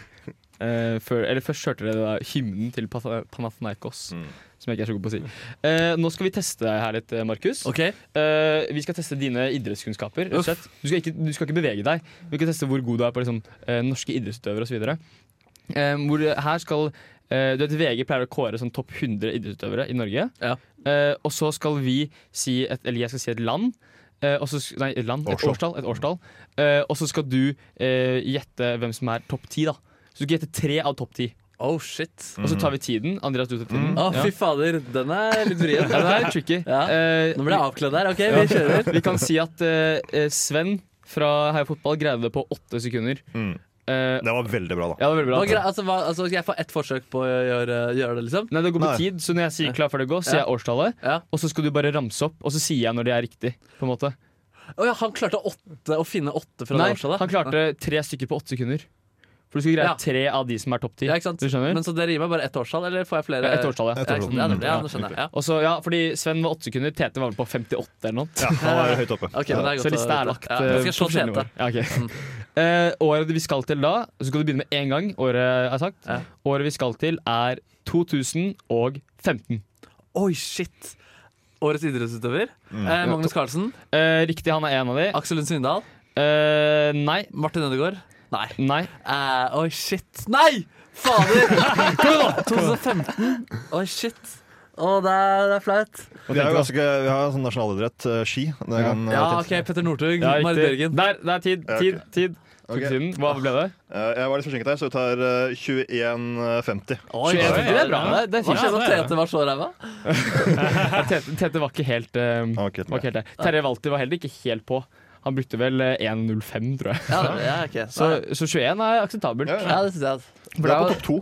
Eh, 0.58 0.96
før, 1.04 1.22
eller 1.22 1.44
først 1.44 1.68
hørte 1.70 1.86
dere 1.86 2.00
da 2.02 2.12
hymnen 2.32 2.72
til 2.74 2.88
Panathinaikos, 2.90 4.00
som 4.10 4.72
jeg 4.72 4.74
ikke 4.74 4.86
er 4.88 4.90
så 4.90 4.96
god 4.96 5.04
på 5.04 5.10
å 5.10 5.12
si. 5.14 5.20
Eh, 5.68 5.92
nå 6.00 6.10
skal 6.10 6.26
vi 6.26 6.32
teste 6.34 6.66
deg 6.66 6.80
her 6.82 6.96
litt, 6.96 7.14
eh, 7.14 7.26
Markus. 7.28 7.60
Okay. 7.70 7.92
Eh, 8.18 8.66
vi 8.74 8.82
skal 8.82 8.96
teste 8.98 9.18
dine 9.20 9.46
idrettskunnskaper. 9.54 10.32
Du 10.32 10.40
skal, 10.42 10.58
ikke, 10.98 11.14
du 11.14 11.30
skal 11.30 11.46
ikke 11.46 11.60
bevege 11.60 11.86
deg. 11.86 12.02
Vi 12.32 12.40
skal 12.40 12.50
teste 12.50 12.66
hvor 12.70 12.82
god 12.82 12.98
du 12.98 13.06
er 13.06 13.14
på 13.14 13.22
liksom, 13.22 13.38
eh, 13.68 13.84
norske 13.86 14.16
idrettsutøvere 14.18 14.66
osv. 14.66 14.88
Eh, 15.78 15.94
hvor 16.08 16.24
her 16.26 16.58
skal 16.64 16.88
eh, 17.30 17.54
Du 17.60 17.66
vet 17.66 17.76
VG 17.76 18.06
pleier 18.08 18.24
å 18.24 18.30
kåre 18.32 18.58
sånn 18.58 18.72
topp 18.74 18.90
100 18.98 19.36
idrettsutøvere 19.38 19.86
i 19.86 19.94
Norge. 19.94 20.26
Ja. 20.42 20.56
Eh, 20.88 21.14
og 21.22 21.30
så 21.34 21.52
skal 21.54 21.78
vi 21.84 22.00
si 22.32 22.64
et, 22.66 22.82
Eller 22.82 23.04
jeg 23.04 23.14
skal 23.14 23.22
si 23.22 23.30
et 23.36 23.44
land. 23.46 23.76
Eh, 24.22 24.36
og 24.40 24.48
så, 24.50 24.60
nei, 24.80 24.92
land, 25.06 25.28
et 25.30 25.44
Årstall. 25.46 25.76
Et 25.80 25.88
årstall. 25.88 26.18
Eh, 26.58 26.80
og 26.88 26.96
så 26.98 27.08
skal 27.10 27.26
du 27.28 27.42
eh, 27.52 28.18
gjette 28.24 28.72
hvem 28.80 28.94
som 28.96 29.10
er 29.14 29.26
topp 29.30 29.46
ti. 29.52 29.66
da. 29.68 29.76
Så 30.14 30.22
du 30.22 30.26
skal 30.26 30.36
gjette 30.38 30.52
tre 30.60 30.80
av 30.82 30.96
topp 30.98 31.14
ti. 31.18 31.28
Oh, 31.58 31.78
shit. 31.82 32.14
Og 32.38 32.46
så 32.50 32.54
tar 32.58 32.70
vi 32.70 32.78
tiden. 32.78 33.16
Andreas, 33.26 33.48
du 33.50 33.56
tar 33.58 33.66
tiden. 33.66 33.88
Mm. 33.96 33.98
Oh, 33.98 34.14
fy 34.22 34.30
fader. 34.30 34.78
Den 34.94 35.10
er 35.10 35.40
litt 35.48 35.58
vrien. 35.58 35.88
Ja, 35.90 36.02
den 36.04 36.12
er 36.14 36.28
tricky. 36.30 36.60
Ja. 36.62 36.82
Eh, 36.86 37.32
Nå 37.38 37.46
ble 37.46 37.56
jeg 37.56 37.66
avkledd 37.66 37.96
her. 37.98 38.10
OK, 38.12 38.22
vi 38.36 38.44
kjører. 38.52 38.90
vi 38.94 39.02
kan 39.02 39.18
si 39.18 39.38
at 39.42 39.64
eh, 39.66 40.28
Sven 40.30 40.76
fra 41.08 41.30
Heia 41.56 41.66
Fotball 41.66 41.98
greide 41.98 42.22
det 42.28 42.30
på 42.34 42.44
åtte 42.54 42.78
sekunder. 42.84 43.18
Mm. 43.34 43.56
Eh, 43.88 44.20
Det 44.22 44.34
var 44.36 44.44
veldig 44.52 44.76
bra, 44.76 44.88
da. 44.92 44.96
ja, 45.00 45.08
det 45.08 45.08
var 45.08 45.18
veldig 45.22 45.32
Hva, 45.32 45.40
bra. 45.40 45.48
grei- 45.54 45.66
altså, 45.70 45.82
hva, 45.88 45.96
altså, 46.10 46.26
skal 46.28 46.36
jeg 46.38 46.44
få 46.44 46.54
ett 46.60 46.72
forsøk 46.74 47.02
på 47.10 47.22
å 47.24 47.28
gjøre, 47.28 47.78
gjøre 47.96 48.14
det, 48.18 48.24
liksom? 48.28 48.48
Nei, 48.52 48.62
det 48.66 48.72
går 48.74 48.82
på 48.84 48.90
Nei. 48.92 48.96
tid, 49.00 49.14
så 49.24 49.32
når 49.34 49.42
jeg 49.48 49.52
sier 49.58 49.72
klar 49.78 49.88
for 49.90 49.98
det 49.98 50.08
gå, 50.10 50.18
sier 50.22 50.38
Ja. 50.40 50.44
jeg 50.44 50.52
årstallet. 50.54 50.94
Ja. 51.02 51.20
Og 51.32 51.38
så 51.40 51.48
skal 51.48 51.64
du 51.64 51.70
bare 51.70 51.92
ramse 51.94 52.22
opp, 52.28 52.34
og 52.44 52.52
så 52.52 52.60
sier 52.60 52.82
jeg 52.84 52.94
når 52.94 53.04
det 53.08 53.14
er 53.16 53.22
riktig. 53.24 53.54
på 53.80 53.86
en 53.88 53.92
måte 53.96 54.14
Å 54.76 54.84
ja, 54.84 54.92
han 54.92 55.12
klarte 55.12 55.40
åtte, 55.40 55.96
å 55.96 56.04
finne 56.04 56.28
åtte 56.30 56.66
fra 56.68 56.76
Nei, 56.76 56.90
det 56.92 56.98
årstallet? 57.00 57.18
han 57.18 57.28
klarte 57.32 57.78
tre 57.80 57.98
stykker 58.04 58.28
på 58.28 58.36
åtte 58.36 58.52
sekunder. 58.52 58.82
For 59.48 59.58
du 59.58 59.64
skal 59.64 59.76
greie 59.78 59.88
Ja. 59.88 59.94
tre 59.96 60.22
av 60.28 60.46
de 60.46 60.58
som 60.60 60.72
er 60.76 60.78
topp 60.78 60.94
ti. 61.00 61.06
Ja? 61.08 61.14
Men 61.16 61.82
Så 61.82 61.94
det 61.96 62.06
rimer 62.08 62.28
bare 62.28 62.42
ett 62.44 62.52
årstall, 62.52 62.84
eller 62.84 63.04
får 63.08 63.16
jeg 63.18 63.24
flere? 63.30 63.44
Ja, 63.48 63.56
ett 63.56 63.64
årstall, 63.64 63.94
ja. 63.94 64.02
Et 64.02 64.08
ikke 64.08 64.34
ja, 64.36 64.48
det- 64.48 64.62
ja, 64.62 64.74
nå 64.82 64.88
skjønner 64.92 65.08
jeg. 65.08 65.16
Ja. 65.16 65.28
Og 65.32 65.42
så, 65.42 65.62
ja, 65.62 65.80
fordi 65.80 66.00
Sven 66.16 66.42
var 66.42 66.50
åtte 66.54 66.64
sekunder, 66.68 66.90
Tete 66.92 67.16
var 67.18 67.30
vel 67.30 67.38
på 67.38 67.46
58 67.48 68.04
eller 68.04 68.12
noe. 68.12 68.28
Ja, 68.36 68.48
han 68.48 68.76
var 68.76 68.96
høyt 68.96 69.10
oppe. 69.16 69.30
Okay, 69.40 69.54
men 69.56 69.64
det 69.64 69.72
er 69.72 69.76
godt 69.80 69.86
Så 69.86 69.92
lista 69.94 70.20
er 70.20 70.26
lagt. 70.26 70.46
Ja, 70.50 70.56
eh, 70.56 70.82
skal 70.82 70.84
jeg 70.84 70.94
på 70.94 71.08
slå 71.08 71.08
Tete. 71.08 71.50
Ja, 71.56 71.66
ok. 71.68 72.10
Eh, 72.58 72.90
året 73.00 73.26
vi 73.32 73.40
skal 73.40 73.62
til 73.62 73.80
da, 73.80 73.94
så 74.20 74.26
skal 74.28 74.42
du 74.44 74.52
begynne 74.52 74.64
med 74.64 74.70
én 74.74 74.88
gang. 74.92 75.14
Året 75.16 75.72
er 75.72 75.78
sagt. 75.78 75.96
Ja. 76.06 76.20
Året 76.44 76.64
vi 76.68 76.70
skal 76.74 76.92
til 76.94 77.18
er 77.24 77.56
2015. 77.86 79.62
Oi, 80.18 80.32
shit! 80.34 80.94
Årets 81.62 81.82
idrettsutøver. 81.88 82.48
Eh, 82.70 83.06
Magnus 83.10 83.32
Carlsen. 83.32 83.72
Eh, 83.92 84.26
riktig, 84.28 84.52
han 84.52 84.64
er 84.64 84.76
en 84.80 84.88
av 84.92 84.96
de. 85.00 85.08
Aksel 85.18 85.38
Lund 85.40 85.48
Svindal. 85.48 85.82
Eh, 86.18 86.92
nei. 86.94 87.24
Martin 87.32 87.62
Ødegaard. 87.62 87.98
Nei. 88.34 88.46
Nei. 88.60 88.82
Uh, 89.06 89.60
oi, 89.62 89.68
shit. 89.72 90.24
Nei! 90.28 90.66
Fader! 90.98 91.46
Kom 92.02 92.10
igjen, 92.12 92.34
da! 92.36 92.42
2015. 92.50 93.46
Oi, 93.78 93.84
shit. 93.88 94.34
Å, 94.78 94.98
det 95.02 95.10
er, 95.10 95.46
det 95.50 95.54
er 95.56 95.62
flaut. 95.64 96.02
Vi 96.28 96.38
har 96.38 96.52
jo 96.52 96.58
ganske, 96.60 96.82
vi 97.02 97.08
har 97.10 97.32
sånn 97.34 97.42
nasjonalidrett, 97.46 98.04
uh, 98.06 98.20
ski. 98.28 98.44
Det 98.62 98.82
kan, 98.84 99.06
Ja, 99.10 99.22
OK, 99.40 99.54
Petter 99.66 99.82
Northug. 99.86 100.20
Ja, 100.22 100.36
Marit. 100.44 100.60
Bjørgen. 100.68 100.94
Der, 101.00 101.16
det 101.24 101.32
er 101.34 101.42
tid, 101.48 101.64
Ja, 101.64 101.78
okay. 101.80 101.88
tid, 101.88 102.12
tid. 102.18 102.36
tok 102.68 102.76
Ok. 102.76 102.84
tiden. 102.84 103.08
Hva 103.16 103.32
ble 103.40 103.54
det? 103.56 103.64
Eh, 103.88 104.10
jeg 104.20 104.28
var 104.28 104.36
litt 104.42 104.46
forsinket 104.50 104.68
her, 104.68 104.76
så 104.76 104.86
vi 104.90 104.92
tar 104.92 105.22
eh, 105.24 105.54
21,50. 105.56 106.98
Oi, 107.16 107.30
det 107.32 107.46
er 107.48 107.88
bra. 107.88 108.02
Det 108.12 108.18
er- 108.20 108.26
det 108.34 108.42
Hva 108.44 108.52
fint. 108.52 108.60
skjedde 108.60 108.82
at 108.84 108.92
Tete 108.92 109.16
var 109.22 109.30
så 109.32 109.44
ræva? 109.48 109.68
Tete, 111.08 111.36
Tete 111.40 111.62
var 111.62 111.72
ikke 111.72 111.86
helt, 111.88 112.18
eh, 112.20 112.44
var 112.58 112.68
ikke 112.74 113.08
helt. 113.08 113.32
Terje 113.40 113.62
Walter 113.64 113.94
var 113.96 114.02
heller 114.04 114.20
ikke 114.20 114.30
helt 114.44 114.66
på. 114.68 114.82
Han 115.26 115.34
brukte 115.38 115.58
vel 115.60 115.80
eh, 115.84 115.96
1.05, 116.04 116.68
tror 116.80 116.92
jeg. 116.94 117.00
Ja, 117.10 117.22
ja, 117.42 117.56
okay. 117.64 117.86
så, 117.96 118.10
så 118.32 118.46
21 118.46 118.84
er 118.86 119.02
akseptabelt. 119.02 119.50
Ja, 119.50 119.82
det 119.84 119.92
synes 119.96 120.04
jeg. 120.04 120.20
For 120.56 120.62
Du 120.62 120.72
er 120.72 120.78
på 120.84 120.92
topp 120.94 121.04
to. 121.08 121.18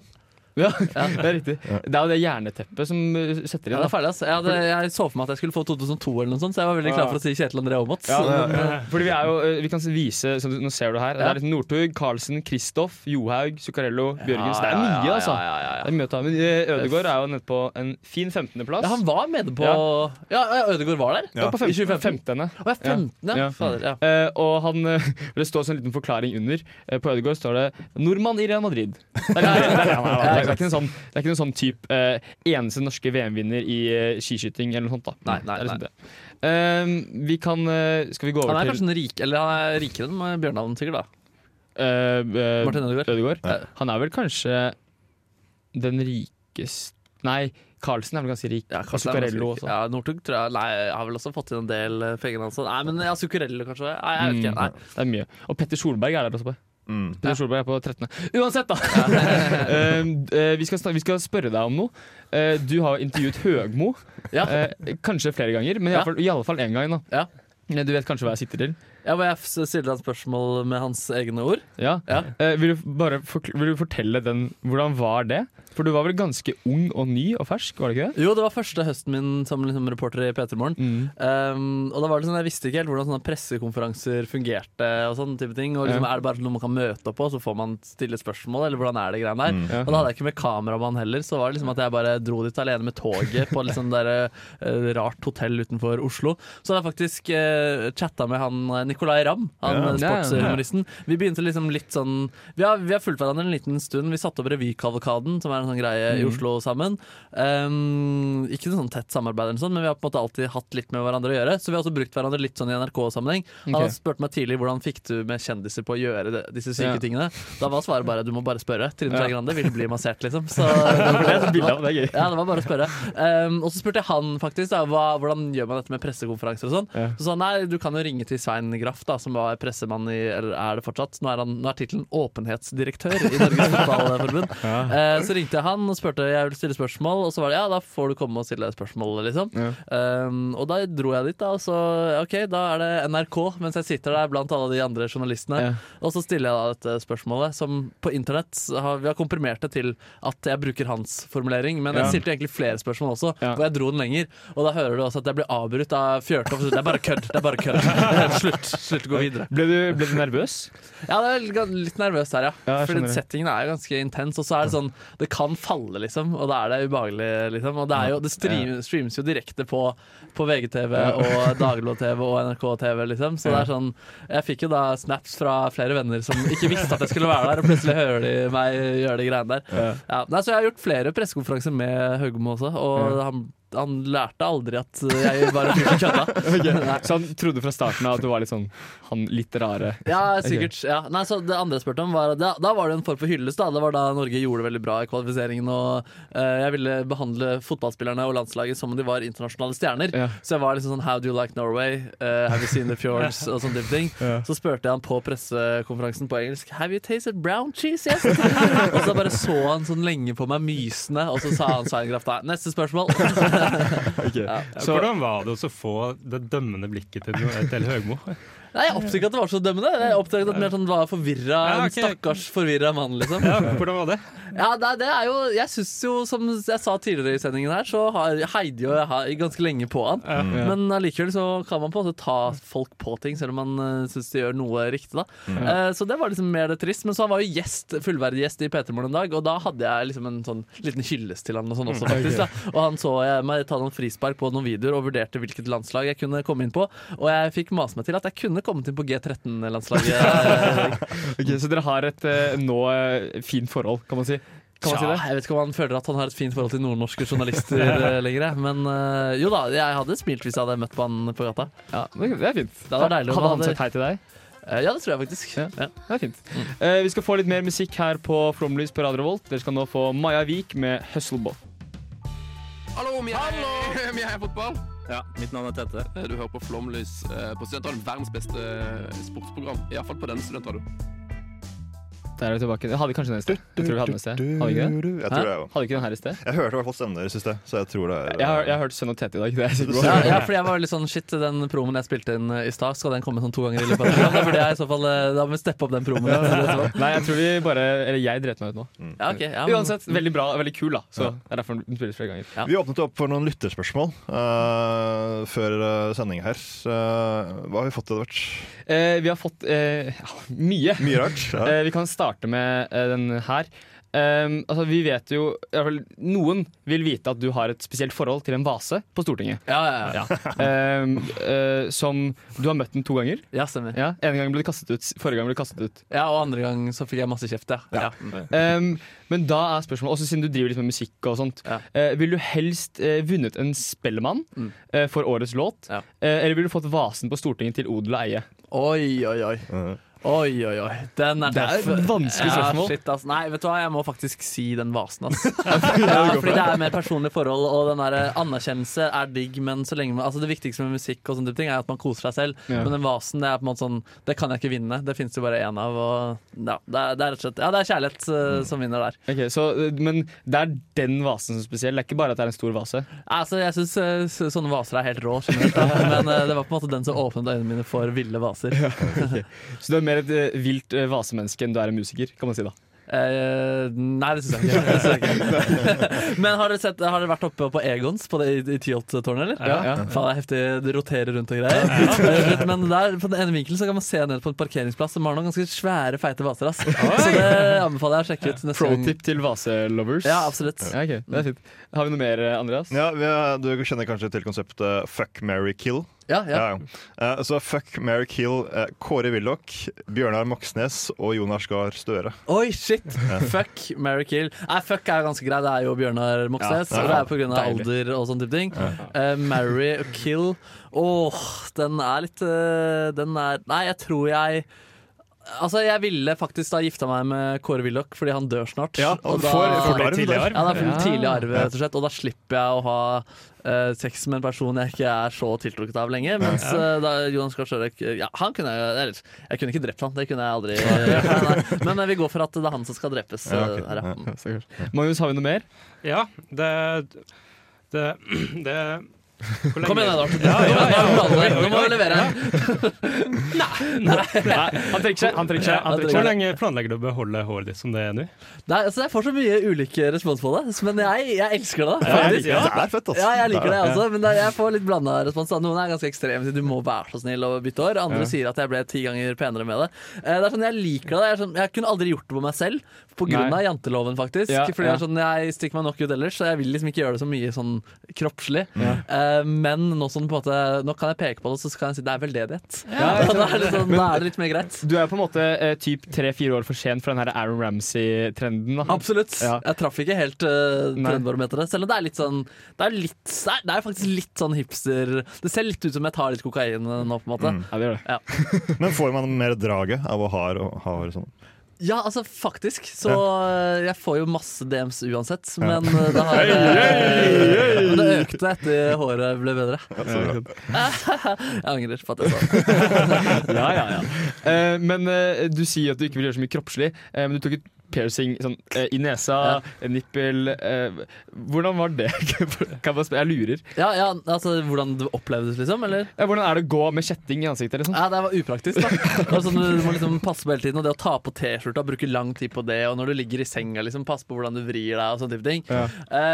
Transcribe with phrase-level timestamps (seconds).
[0.65, 0.71] Ja,
[1.13, 1.57] det er riktig.
[1.61, 3.01] Det er jo det jerneteppet som
[3.45, 4.27] setter setter Ja, det er ferdig, altså.
[4.27, 6.63] jeg, hadde, jeg så for meg at jeg skulle få 2002 eller noe sånt, så
[6.63, 8.09] jeg var veldig klar for å si Kjetil André Aamodt.
[8.11, 11.19] Ja, eh, Fordi vi er jo eh, Vi kan vise så Nå ser du her.
[11.19, 14.61] Det er litt Northug, Carlsen, Kristoff, Johaug, Zuccarello, Bjørgens.
[14.63, 15.37] Det er mye, altså.
[15.37, 16.39] Det er mye å ta med.
[16.41, 18.87] Eh, Ødegaard er jo nede på en fin 15.-plass.
[18.87, 20.45] Ja, han var med på Ja.
[20.73, 21.31] Ødegaard var der?
[21.37, 21.97] Ja, på 15.
[21.97, 22.45] 15.
[22.47, 23.49] Å, ja, 15, ja.
[23.57, 23.95] Fader, ja.
[24.05, 26.63] Eh, og han, eh, det står sånn liten forklaring under.
[26.87, 27.67] Eh, på Ødegaard står det
[28.01, 28.97] 'nordmann i Real Madrid'.
[29.27, 31.41] Det er, det er, det er, det er, ikke en sånn, det er ikke noen
[31.43, 35.11] sånn type eh, eneste norske VM-vinner i eh, skiskyting eller noe sånt.
[35.11, 35.93] da Nei, nei, Det er liksom det.
[36.47, 36.95] Eh,
[37.33, 39.55] vi kan eh, Skal vi gå over Han er til kanskje en rik, eller han
[39.75, 41.03] er rikere enn Bjørnavn, sikkert.
[41.03, 41.23] da
[41.77, 43.43] Eh, eh, Martin Ødegaard.
[43.45, 43.59] Ja.
[43.83, 44.61] Han er vel kanskje
[45.77, 46.95] den rikeste
[47.27, 47.51] Nei,
[47.83, 48.67] Carlsen er vel ganske rik.
[48.71, 49.57] Ja, kanskje det er ganske Zuccarello rik.
[49.59, 49.67] også.
[49.69, 52.45] Ja, Northug tror jeg Nei, jeg har vel også fått inn en del eh, penger.
[52.69, 53.93] Nei, men ja, Zuccarello kanskje?
[53.93, 54.55] Nei, jeg vet ikke.
[54.57, 54.69] Nei.
[54.71, 55.27] Mm, det er mye.
[55.51, 56.47] Og Petter Solberg er der også.
[56.47, 56.55] på
[56.87, 57.17] Mm.
[57.19, 58.07] Petter Solberg er på 13.
[58.39, 58.77] Uansett, da!
[59.77, 62.05] Eh, uh, vi, skal, vi skal spørre deg om noe.
[62.31, 63.93] Uh, du har intervjuet Høgmo.
[64.31, 66.97] Eh, kanskje flere ganger, men iallfall i alle fall én gang.
[66.97, 67.27] da Ja.
[67.67, 68.75] Du vet kanskje hva jeg sitter til?
[69.07, 71.63] Ja, hvor jeg stiller et spørsmål med hans egne ord.
[71.83, 71.99] Ja.
[72.61, 75.45] Vil, du bare vil du fortelle den Hvordan var det?
[75.77, 78.25] For du var vel ganske ung og ny og fersk, var det ikke det?
[78.25, 80.77] Jo, det var første høsten min som liksom reporter i P3 Morgen.
[80.81, 81.03] Mm.
[81.21, 84.89] Um, og da var det sånn, Jeg visste ikke helt hvordan sånne pressekonferanser fungerte.
[85.11, 86.05] og sånne type ting Og liksom.
[86.07, 88.67] Er det bare noe man kan møte opp på, så får man stille spørsmål?
[88.69, 89.57] Eller hvordan er det greiene der?
[89.57, 89.67] Mm.
[89.71, 89.81] Ja.
[89.85, 92.15] Og da hadde jeg ikke med kameramann heller, så var det liksom at jeg bare
[92.25, 94.11] dro dit alene med toget på litt sånn der,
[94.61, 96.37] eh, rart hotell utenfor Oslo.
[96.63, 99.93] Så hadde jeg faktisk uh, chatta med han eh, Nicolay Ramm, han Ja.
[99.93, 100.87] eh, sportshumoristen.
[101.07, 104.11] Vi begynte liksom litt sånn Vi har, vi har fulgt hverandre en liten stund.
[104.11, 106.31] Vi satte opp Revykavalkaden, som er en sånn greie i Mm.
[106.33, 106.97] Oslo sammen.
[107.37, 110.51] Um, ikke noe sånn tett samarbeid, eller sånn, men vi har på en måte alltid
[110.55, 111.57] hatt litt med hverandre å gjøre.
[111.61, 113.45] Så vi har også brukt hverandre litt sånn i NRK-sammenheng.
[113.67, 113.87] Han okay.
[113.87, 116.97] har spurt meg tidlig hvordan fikk du med kjendiser på å gjøre det, disse syke
[116.97, 117.03] Ja.
[117.03, 117.29] tingene.
[117.61, 118.91] Da var svaret bare du må bare spørre.
[118.97, 119.23] Trine Ja.
[119.25, 120.47] Skei Grande ville bli massert, liksom.
[120.57, 122.09] Så, det er.
[122.13, 122.87] Ja, det var bare å spørre.
[123.17, 126.69] Um, og så spurte jeg han faktisk da, hva, hvordan gjør man dette med pressekonferanser
[126.71, 126.89] og sånn.
[126.97, 127.09] Ja.
[127.19, 130.09] Så sa han nei, du kan jo ringe til Svein Graff, da, som var pressemann
[130.13, 131.21] i Eller er det fortsatt?
[131.23, 134.57] Nå er, han- nå er tittelen åpenhetsdirektør i Norges Fotballforbund.
[134.63, 134.81] Ja.
[134.87, 137.59] Uh, så ringte jeg han og spurte jeg vil stille spørsmål, og så var det
[137.59, 139.51] ja, da får du komme og stille spørsmål, liksom.
[139.57, 139.71] Ja.
[140.27, 141.77] Um, og da dro jeg dit, da, og så
[142.23, 145.61] OK, da er det NRK, mens jeg sitter der blant alle de andre journalistene.
[145.63, 145.73] Ja.
[146.01, 149.73] Og så stiller jeg da dette spørsmålet, som på internett har, Vi har komprimert det
[149.77, 149.93] til
[150.27, 153.55] at jeg bruker hans formulering, men jeg stilte egentlig flere spørsmål også, Ja.
[153.61, 154.27] jeg dro den lenger.
[154.57, 156.71] Og da hører du også at jeg blir avbrutt av Fjørtoft.
[156.71, 157.27] Det er bare kødd!
[157.31, 157.81] Det er bare kødd.
[158.41, 158.65] Slutt.
[158.67, 159.47] Slutt gå videre.
[159.53, 160.57] Ble du, ble du nervøs?
[161.09, 162.53] Ja, det er litt- nervøs her, ja.
[162.67, 164.89] Ja, Fordi settingen er jo ganske intens, og så er det sånn
[165.21, 167.79] Det kan falle, liksom, og da er det ubehagelig, liksom.
[167.83, 169.83] Og det, er jo, det stream, streames jo direkte på,
[170.35, 173.39] på VGTV og Dagbladet-TV og NRK-TV, liksom.
[173.39, 173.93] Så det er sånn
[174.33, 177.53] Jeg fikk jo da snaps fra flere venner som ikke visste at jeg skulle være
[177.53, 179.71] der, og plutselig hører de meg gjøre de greiene der.
[179.77, 179.93] Ja.
[180.11, 184.79] Ja, så jeg har gjort flere pressekonferanser med Høgmo også, og han, han lærte aldri
[184.79, 186.99] at jeg som kødda.
[187.07, 188.69] Så han trodde fra starten av at du var litt sånn
[189.09, 190.79] han litt rare Ja, sikkert.
[190.85, 191.05] Ja.
[191.13, 193.31] Nei, så det andre jeg spurte om var da, da var det en form for
[193.31, 193.59] hyllest.
[193.61, 193.69] Da.
[193.75, 195.69] Det var da Norge gjorde det veldig bra i kvalifiseringen.
[195.71, 200.15] Og uh, jeg ville behandle fotballspillerne og landslaget som om de var internasjonale stjerner.
[200.17, 200.29] Ja.
[200.43, 202.03] Så jeg var liksom sånn How do you like Norway?
[202.21, 203.45] Uh, have you seen the fjords?
[203.53, 204.11] og sånn type ting.
[204.23, 204.41] Ja.
[204.47, 208.25] Så spurte jeg han på pressekonferansen på engelsk Have you tasted brown cheese yet?
[208.95, 212.11] og så bare så han sånn lenge på meg mysende, og så sa han Svein
[212.11, 213.11] Graff da Neste spørsmål.
[214.37, 218.19] Ja, Hvordan var det å få det dømmende blikket til, til Høgmo?
[218.77, 219.93] Nei, Jeg oppdaget ikke at det var så dømmende.
[220.03, 223.45] Jeg oppdaget at mer sånn var forvirra, Ja, en stakkars forvirra mann, liksom.
[223.47, 224.19] Ja, hvordan var det?
[224.57, 227.87] Ja, det, det er jo Jeg syns jo, som jeg sa tidligere i sendingen her,
[227.89, 230.23] så har Heidi og jeg har ganske lenge på han.
[230.25, 230.67] Ja.
[230.71, 233.81] Men allikevel så kan man på en måte ta folk på ting, selv om man
[233.81, 235.27] uh, syns de gjør noe riktig, da.
[235.49, 237.07] Uh, så det var liksom mer det trist.
[237.09, 239.57] Men så han var jo gjest, fullverdig gjest i P3 Morgen en dag, og da
[239.63, 242.43] hadde jeg liksom en sånn liten hyllest til han og sånn også, faktisk.
[242.43, 245.71] da Og han så jeg meg ta noen frispark på noen videoer og vurderte hvilket
[245.71, 246.87] landslag jeg kunne komme inn på.
[247.19, 251.01] Og jeg fikk mase meg til at jeg kunne kommet inn på G13-landslaget.
[251.41, 254.39] Ok, Så dere har et eh, nå eh, fint forhold, kan man si?
[254.77, 255.19] Kan man si ja, det?
[255.25, 257.81] jeg vet ikke om han føler at han har et fint forhold til nordnorske journalister
[257.87, 258.57] eh, lenger.
[258.61, 258.87] Men
[259.41, 261.71] jo da, jeg hadde smilt hvis jeg hadde møtt på han på gata.
[261.93, 262.83] Ja, det er fint.
[262.89, 264.27] Det hadde deilig Hadde han sett hei til deg?
[264.67, 265.57] Eh, ja, det tror jeg faktisk.
[265.57, 265.69] Ja.
[265.79, 265.87] Ja.
[266.09, 266.43] Det er fint.
[266.81, 269.47] Eh, vi skal få litt mer musikk her på Flomlys på Radio Revolt.
[269.51, 271.57] Dere skal nå få Maja Vik med 'Hustleball'.
[272.97, 274.96] Hallo, vi er, vi er fotball.
[275.09, 276.03] Ja, mitt navn er Tete.
[276.27, 278.03] Du hører på Flomlys eh, på Studentradioen.
[278.07, 279.79] Verdens beste eh, sportsprogram.
[279.95, 281.26] Iallfall på denne studentradioen.
[282.37, 282.89] Der er vi tilbake.
[282.93, 283.61] Hadde vi kanskje den i sted.
[283.77, 284.41] Jeg tror vi hadde den i sted.
[284.41, 285.13] Hadde vi ikke det?
[285.25, 286.41] Jeg tror det Hadde vi ikke den her i sted?
[286.47, 288.49] Jeg hørte i hvert fall stemmen deres i sted, så jeg tror det er Jeg
[288.51, 289.57] har, jeg har hørt Sønn og Tete i dag.
[289.57, 290.03] Det er jeg sikker på.
[290.07, 292.99] Ja, ja, fordi jeg var litt sånn Shit, den promoen jeg spilte inn i stad,
[293.01, 294.37] skal den komme sånn to ganger i løpet av programmet?
[294.37, 296.47] Da burde jeg i så fall eh, Da må vi steppe opp den promoen.
[297.01, 298.87] Nei, jeg tror vi bare Eller jeg dreit meg ut nå.
[299.17, 301.03] Ja, ok, ja, men- Uansett, veldig bra, veldig kul, da.
[301.13, 302.69] Så det er derfor den spilles flere ganger.
[302.69, 305.77] Vi åpnet opp for noen lytterspørsmål uh, før
[306.17, 306.61] sending her.
[306.85, 308.37] Uh, hva har vi fått Edvard?
[308.87, 310.13] Uh, Eh, vi har fått uh,
[310.49, 310.95] mye.
[311.03, 311.65] Mye rart, ja.
[311.69, 313.71] Eh, vi kan starte med uh, den her.
[314.17, 317.83] Um, altså, vi vet jo i hvert fall, Noen vil vite at du har et
[317.85, 319.59] spesielt forhold til en vase på Stortinget.
[319.69, 321.03] Ja, ja, ja.
[321.03, 322.23] Um, uh, som
[322.57, 323.43] Du har møtt den to ganger.
[323.53, 323.93] Ja, stemmer.
[323.99, 326.01] Ja, En gang ble du kastet ut, forrige gang ble du kastet ut.
[326.15, 327.83] Ja, og andre gang så fikk jeg masse kjeft, ja.
[327.93, 328.09] ja.
[328.79, 328.95] Um,
[329.29, 331.83] men da er spørsmålet, også siden du driver litt med musikk og sånt uh,
[332.17, 334.71] Vil du helst uh, vunnet en Spellemann Mm.
[335.13, 335.91] for årets låt?
[336.25, 338.41] Eller vil du fått vasen på Stortinget til odel og eie?
[338.73, 339.97] Oi, oi, oi.
[340.25, 340.95] Oi, oi, oi.
[341.19, 342.87] Den er Det er et vanskelig spørsmål.
[342.89, 343.25] Ja, shit, ass.
[343.29, 345.45] Nei, vet du hva, jeg må faktisk si den vasen, ass.
[345.67, 349.99] ja, fordi det er mer personlige forhold, og den der anerkjennelse er digg, men så
[349.99, 352.31] lenge man, altså det viktigste med musikk og sånne type ting er at man koser
[352.31, 352.65] seg selv.
[352.73, 352.81] Ja.
[352.81, 355.01] Men den vasen, det er på en måte sånn Det kan jeg ikke vinne.
[355.05, 357.63] Det finnes jo bare én av, og ja, det er, det er rett og slett
[357.63, 359.21] Ja, det er kjærlighet eh, som vinner der.
[359.29, 362.01] Okay, så, eh, Men det er den vasen som er spesiell?
[362.01, 363.05] Det er ikke bare at det er en stor vase?
[363.37, 366.91] Altså, jeg syns sånne vaser er helt rå, men uh, det var på en måte
[366.91, 368.75] den som åpnet øynene mine for ville vaser.
[369.83, 372.51] Så det er mer et eh, vilt eh, vasemenneske enn du er en musiker, kan
[372.51, 372.75] man si da?
[373.07, 374.81] Eh, nei, det syns jeg ikke.
[374.83, 376.39] Det synes jeg ikke.
[376.43, 379.45] Men har dere, sett, har dere vært oppe på Egons på det, i, i Tyholt-tårnet,
[379.45, 379.61] eller?
[379.63, 379.93] Ja, ja.
[380.11, 380.63] Faen, det er heftig.
[380.87, 382.27] Det roterer rundt og greier.
[382.71, 385.29] Men der, på den ene vinkelen så kan man se ned på en parkeringsplass som
[385.31, 386.73] har noen ganske svære, feite vaser.
[386.73, 386.83] Ass.
[386.83, 387.47] Så det
[387.85, 388.67] anbefaler jeg å sjekke ut.
[388.73, 389.07] neste Pro gang.
[389.07, 390.27] tip til vaselovers?
[390.27, 390.83] Ja, absolutt.
[390.91, 391.73] Ja, ok, det er fint.
[391.95, 392.91] Har vi noe mer, eh, Andreas?
[392.91, 396.03] Ja, vi er, Du kjenner kanskje til konseptet fuck, marry, kill?
[396.31, 396.79] Ja, ja.
[397.23, 399.77] Eh, så fuck, marry, kill eh, Kåre Willoch,
[400.11, 402.33] Bjørnar Moxnes og Jonas Gahr Støre.
[402.51, 403.07] Oi, shit!
[403.53, 404.51] Fuck, marry, kill.
[404.67, 405.61] Nei, fuck er jo ganske grei.
[405.65, 406.91] Det er jo Bjørnar Moxnes.
[406.91, 408.75] Ja, ja, og det er på grunn av alder og sånne type ting.
[409.17, 410.51] Eh, marry og kill
[410.97, 411.41] Åh,
[411.77, 414.67] den er litt uh, Den er Nei, jeg tror jeg
[415.63, 418.99] Altså, Jeg ville faktisk da gifta meg med Kåre Willoch fordi han dør snart.
[418.99, 420.55] Ja, og får- får arv, tidlig arv.
[420.57, 420.97] Ja, det er for Ja.
[421.05, 421.95] tidlig arv, rett og slett.
[421.95, 422.99] Og da slipper jeg å ha
[423.67, 426.37] uh, sex med en person jeg ikke er så tiltrukket av lenge.
[426.43, 430.01] Mens uh, da Jonas Gahr Støre ja, han kunne jeg eller, Jeg kunne ikke drept
[430.07, 430.77] han, det kunne jeg aldri.
[430.83, 431.81] Nei.
[431.87, 434.61] Men eh, vi går for at det er han som skal drepes eh, her, ja.
[434.93, 435.63] Magnus, har vi noe mer?
[436.07, 437.07] Ja, det
[437.95, 438.07] Det,
[438.67, 438.79] det
[439.37, 440.33] Kom igjen, Edvard.
[440.41, 441.01] Ja, ja, ja.
[441.61, 441.89] Nå må oi.
[441.93, 442.21] levere.
[443.57, 445.35] Nei, han trekker seg.
[445.37, 445.81] Han trekker seg.
[445.85, 448.25] Han trekker Hvor lenge planlegger du å beholde håret ditt som det er nå?
[448.71, 451.97] Nei, altså, jeg får så mye ulike respons på det, men jeg, jeg elsker det.
[452.07, 452.49] Ja, faktisk.
[452.49, 452.57] det
[452.87, 453.21] er fett, altså.
[453.23, 455.55] Ja, jeg liker det også, men det, jeg får litt blanda respons.
[455.67, 458.01] Noen er ganske ekstreme, sier du må være så snill og bytte hår.
[458.07, 458.31] Andre Ja.
[458.33, 459.91] sier at jeg ble ti ganger penere med det.
[460.23, 461.27] Eh, Det er sånn, Jeg liker det.
[461.33, 464.51] Jeg, sånn, jeg kunne aldri gjort det på meg selv, på grunn av janteloven, faktisk.
[464.53, 464.95] Ja, Fordi ja.
[464.97, 467.23] er sånn, jeg stikker meg nok ut ellers, så jeg vil liksom ikke gjøre det
[467.23, 467.71] så mye sånn
[468.17, 468.67] kroppslig.
[468.77, 468.97] Ja.
[469.27, 471.93] Eh, Men nå, sånn, på en måte, nå kan jeg peke på det, så kan
[471.93, 472.79] jeg si det er veldedighet.
[472.93, 473.11] Ja,
[473.41, 474.79] da, er det sånn, da er det litt mer greit.
[474.87, 477.61] Du er på en måte eh, typ tre-fire år for sent for den her Aaron
[477.63, 478.85] Ramsey-trenden.
[478.87, 479.37] Absolutt.
[479.43, 479.59] Ja.
[479.67, 481.73] Jeg traff ikke helt uh, trendbarometeret.
[481.73, 485.13] Selv om det er litt sånn Det er, litt, det er, faktisk litt sånn hipster
[485.43, 487.53] Det ser litt ut som jeg tar litt kokain uh, nå, på en måte.
[487.53, 487.63] Mm.
[487.69, 488.17] Ja, det gjør det.
[488.17, 488.77] Ja.
[488.83, 491.29] Men får man mer draget av å ha ha hår sånn?
[491.79, 492.87] Ja, altså faktisk.
[492.89, 493.13] Så
[493.85, 495.51] jeg får jo masse DMs uansett.
[495.61, 496.53] Men uh, det har
[497.91, 499.81] Men det økte etter håret ble bedre.
[499.97, 503.57] jeg angrer på at jeg sa det.
[503.57, 504.01] Ja, ja, ja.
[504.47, 507.37] Eh, men eh, du sier at du ikke vil gjøre så mye kroppslig, eh, men
[507.37, 509.37] du tok et piercing sånn, eh, i nesa,
[509.81, 509.89] ja.
[509.91, 511.01] nippel eh,
[511.33, 512.11] Hvordan var det?
[512.85, 513.63] kan jeg, lurer.
[513.79, 515.85] Ja, ja, altså Hvordan det opplevdes, liksom?
[515.87, 516.07] Eller?
[516.17, 517.83] Ja, hvordan er det å gå med kjetting i ansiktet?
[517.83, 517.97] Liksom?
[517.97, 518.81] Ja, det var upraktisk.
[518.81, 520.81] da det var sånn, Du må liksom passe på hele tiden.
[520.81, 522.81] Og det å ta på T-skjorta, bruke lang tid på det.
[522.91, 525.05] Og når du ligger i senga, liksom passe på hvordan du vrir deg.
[525.07, 525.87] Og sånne type ting Ja.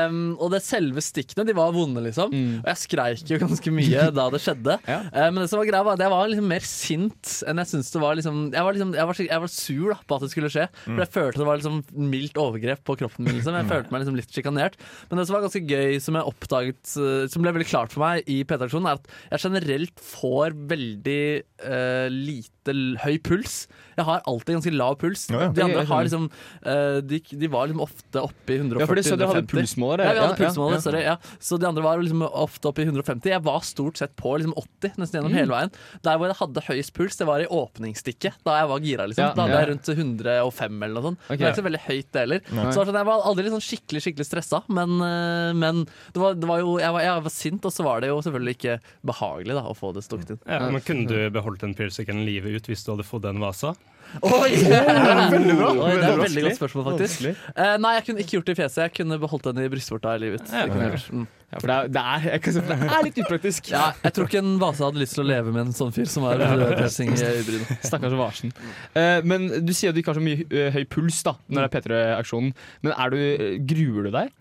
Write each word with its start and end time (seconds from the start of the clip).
um, 0.08 0.36
Og 0.38 0.52
det 0.54 0.62
selve 0.66 1.04
stikkene, 1.04 1.46
de 1.48 1.56
var 1.56 1.74
vonde, 1.74 2.02
liksom. 2.04 2.32
Og 2.62 2.70
jeg 2.72 2.82
skreik 2.84 3.34
jo 3.34 3.40
ganske 3.42 3.74
mye 3.74 4.08
da 4.18 4.28
det 4.32 4.42
skjedde. 4.44 4.78
Ja. 4.88 5.00
uh, 5.10 5.28
men 5.30 5.42
det 5.42 5.50
som 5.52 5.62
var 5.62 5.68
greia 5.70 5.86
var 5.86 5.98
at 5.98 6.04
jeg 6.06 6.14
var 6.14 6.30
liksom 6.32 6.50
mer 6.52 6.66
sint 6.66 7.36
enn 7.48 7.62
jeg 7.62 7.72
syntes 7.72 7.92
det 7.94 8.02
var. 8.02 8.18
Liksom, 8.18 8.42
jeg, 8.54 8.66
var 8.66 8.76
liksom, 8.76 8.94
jeg, 8.98 9.08
var, 9.10 9.22
jeg 9.28 9.44
var 9.46 9.52
sur 9.52 9.92
da 9.92 9.98
på 10.06 10.18
at 10.18 10.24
det 10.26 10.32
skulle 10.32 10.52
skje. 10.52 10.68
For 10.84 11.02
jeg 11.04 11.12
følte 11.14 11.41
det 11.42 11.48
var 11.50 11.58
liksom 11.60 11.82
mildt 12.12 12.38
overgrep 12.40 12.82
på 12.86 12.96
kroppen 13.02 13.26
min. 13.26 13.36
Liksom. 13.40 13.54
Jeg 13.58 13.68
følte 13.70 13.92
meg 13.94 14.02
liksom 14.04 14.16
litt 14.18 14.32
sjikanert. 14.32 14.78
Men 15.10 15.18
det 15.20 15.26
som 15.28 15.36
var 15.36 15.44
ganske 15.46 15.62
gøy, 15.66 15.98
som 16.02 16.16
jeg 16.18 16.30
oppdaget 16.32 16.94
eh, 17.02 17.26
Som 17.32 17.42
ble 17.44 17.52
veldig 17.58 17.68
klart 17.68 17.92
for 17.94 18.04
meg 18.06 18.24
i 18.30 18.40
PT-aksjonen, 18.46 18.88
er 18.92 19.00
at 19.00 19.10
jeg 19.34 19.44
generelt 19.48 20.02
får 20.02 20.54
veldig 20.70 21.20
uh, 21.66 22.08
lite 22.12 22.74
høy 23.02 23.16
puls. 23.26 23.64
Jeg 23.98 24.06
har 24.06 24.22
alltid 24.30 24.54
ganske 24.56 24.72
lav 24.72 24.94
puls. 25.00 25.24
Ja, 25.32 25.40
ja. 25.44 25.48
De 25.52 25.64
andre 25.64 25.82
har 25.90 26.04
liksom 26.06 26.28
uh, 26.30 27.00
de, 27.02 27.18
de 27.42 27.48
var 27.50 27.66
liksom 27.68 27.82
ofte 27.84 28.22
oppe 28.22 28.54
i 28.54 28.58
140-150. 28.62 28.80
Ja, 28.80 28.86
for 28.88 29.00
de 29.00 29.04
sa 29.06 29.18
de 29.18 29.26
hadde 29.32 29.42
pulsmåler, 29.50 30.04
Ja, 30.06 30.12
vi 30.14 30.22
hadde 30.22 30.38
pulsmåler, 30.38 30.78
ja. 30.78 30.84
sorry. 30.86 31.02
Ja. 31.02 31.16
Så 31.42 31.58
de 31.60 31.66
andre 31.68 31.82
var 31.84 31.98
liksom 32.00 32.22
ofte 32.28 32.70
oppe 32.70 32.84
i 32.84 32.86
150. 32.86 33.32
Jeg 33.34 33.42
var 33.44 33.66
stort 33.66 33.98
sett 34.00 34.14
på 34.18 34.36
liksom 34.38 34.54
80 34.56 34.96
nesten 35.02 35.18
gjennom 35.18 35.32
Mm. 35.32 35.38
hele 35.42 35.56
veien. 35.56 35.74
Der 36.06 36.18
hvor 36.20 36.30
jeg 36.30 36.38
hadde 36.38 36.64
høyest 36.68 36.94
puls, 36.96 37.18
det 37.18 37.26
var 37.28 37.42
i 37.42 37.48
åpningsstikket. 37.50 38.38
Da 38.46 38.58
jeg 38.60 38.68
var 38.72 38.78
gira. 38.86 39.06
liksom 39.10 39.24
Ja, 39.26 39.34
Da 39.34 39.46
hadde 39.48 39.60
jeg 39.60 39.70
rundt 39.72 39.92
105 39.98 40.82
eller 40.86 40.94
noe 41.00 41.02
sånt. 41.10 41.18
Ok. 41.32 41.38
Det 41.38 41.46
var 41.46 41.54
ikke 41.54 41.62
så 41.62 41.66
veldig 41.68 41.82
høyt, 41.86 42.08
det 42.12 42.24
heller. 42.24 42.42
Så 42.72 42.86
sånn, 42.86 42.98
jeg 43.00 43.08
var 43.08 43.28
aldri 43.30 43.52
sånn 43.52 43.64
skikkelig 43.64 44.04
skikkelig 44.06 44.28
stressa, 44.28 44.62
men, 44.72 44.96
eh, 45.06 45.52
men 45.58 45.84
det, 45.86 46.20
var, 46.20 46.36
det 46.38 46.50
var 46.50 46.62
jo 46.62 46.76
jeg 46.82 46.96
var, 46.96 47.06
jeg 47.06 47.24
var 47.28 47.34
sint, 47.34 47.68
og 47.68 47.74
så 47.74 47.86
var 47.86 48.04
det 48.04 48.12
jo 48.12 48.20
selvfølgelig 48.24 48.58
ikke 48.58 48.76
behagelig 49.12 49.56
da 49.58 49.64
å 49.70 49.76
få 49.78 49.94
det 49.96 50.04
stukket 50.06 50.36
inn. 50.36 50.42
Ja, 50.46 50.68
men 50.68 50.84
Kunne 50.84 51.08
du 51.08 51.18
beholdt 51.34 51.64
den 51.64 51.74
piercingen 51.78 52.24
livet 52.28 52.60
ut 52.60 52.70
hvis 52.70 52.84
du 52.86 52.94
hadde 52.94 53.08
fått 53.08 53.24
den 53.26 53.42
vasa? 53.42 53.74
Oi! 54.20 54.50
Veldig 55.32 55.54
bra. 55.56 55.70
Oi, 55.72 55.92
det 55.96 56.04
er 56.04 56.10
et 56.10 56.24
veldig 56.26 56.42
godt 56.44 56.58
spørsmål, 56.58 56.84
faktisk. 56.90 57.22
Eh, 57.54 57.76
nei, 57.80 57.94
jeg 57.96 58.04
kunne 58.08 58.24
ikke 58.24 58.36
gjort 58.36 58.50
det 58.50 58.56
i 58.56 58.60
fjeset. 58.60 58.80
Jeg 58.84 58.94
kunne 58.98 59.18
beholdt 59.22 59.46
den 59.48 59.62
i 59.64 59.70
brystvorta 59.72 60.16
i 60.18 60.20
livet. 60.26 60.44
Det 60.50 60.66
kunne 60.68 60.88
jeg 60.88 60.98
gjort. 60.98 61.06
Mm. 61.16 61.30
Ja, 61.52 61.58
for 61.60 61.68
det 61.68 61.74
er, 61.76 61.88
det 61.92 62.02
er, 62.02 62.22
jeg 62.32 62.42
kan 62.46 62.54
si, 62.56 62.60
det 62.64 62.76
er 62.88 63.02
litt 63.04 63.18
upraktisk. 63.20 63.66
Ja, 63.68 63.82
jeg 64.02 64.14
tror 64.16 64.28
ikke 64.30 64.40
en 64.40 64.54
Vasa 64.62 64.86
hadde 64.88 65.02
lyst 65.02 65.18
til 65.18 65.24
å 65.24 65.28
leve 65.28 65.52
med 65.52 65.66
en 65.66 65.74
sånn 65.76 65.92
fyr 65.92 66.06
som 66.08 66.24
er 66.30 66.40
piercing 66.78 67.10
i 67.12 67.18
øyebrynet. 67.28 67.72
Stakkars 67.90 68.14
Varsen. 68.16 68.54
Uh, 68.96 69.18
men 69.28 69.44
du 69.66 69.72
sier 69.76 69.92
at 69.92 69.98
du 69.98 70.00
ikke 70.00 70.14
har 70.14 70.20
så 70.20 70.24
mye 70.24 70.46
eh, 70.48 70.70
høy 70.72 70.86
puls 70.88 71.18
da 71.26 71.34
når 71.52 71.58
det 71.60 71.66
er 71.68 71.74
P3-aksjonen. 71.76 72.54
Men 72.86 72.94
er 72.96 73.12
du, 73.12 73.18
eh, 73.20 73.58
gruer 73.68 74.08
du 74.08 74.14
deg? 74.16 74.32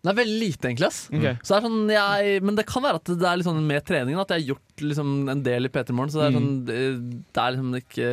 Er 0.00 0.16
veldig 0.16 0.38
lite, 0.40 0.64
egentlig. 0.72 0.88
ass. 0.88 1.00
Ok. 1.12 1.24
Så 1.44 1.52
det 1.52 1.56
er 1.60 1.64
sånn, 1.68 1.80
jeg, 1.92 2.42
men 2.48 2.56
det 2.56 2.66
kan 2.66 2.82
være 2.82 2.98
at 3.02 3.10
det 3.20 3.26
er 3.30 3.36
litt 3.36 3.46
sånn 3.46 3.62
med 3.68 3.84
treningen 3.84 4.22
at 4.22 4.30
jeg 4.32 4.40
har 4.42 4.46
gjort 4.54 4.84
liksom 4.90 5.10
en 5.28 5.42
del 5.44 5.68
i 5.68 5.72
P3 5.74 5.92
Morgen. 5.92 6.10
Så 6.14 6.22
det 6.22 6.28
er, 6.30 6.32
Mm. 6.32 6.38
sånn, 6.40 6.54
det, 6.64 6.78
det 7.36 7.42
er 7.44 7.52
liksom 7.58 7.74
ikke 7.84 8.08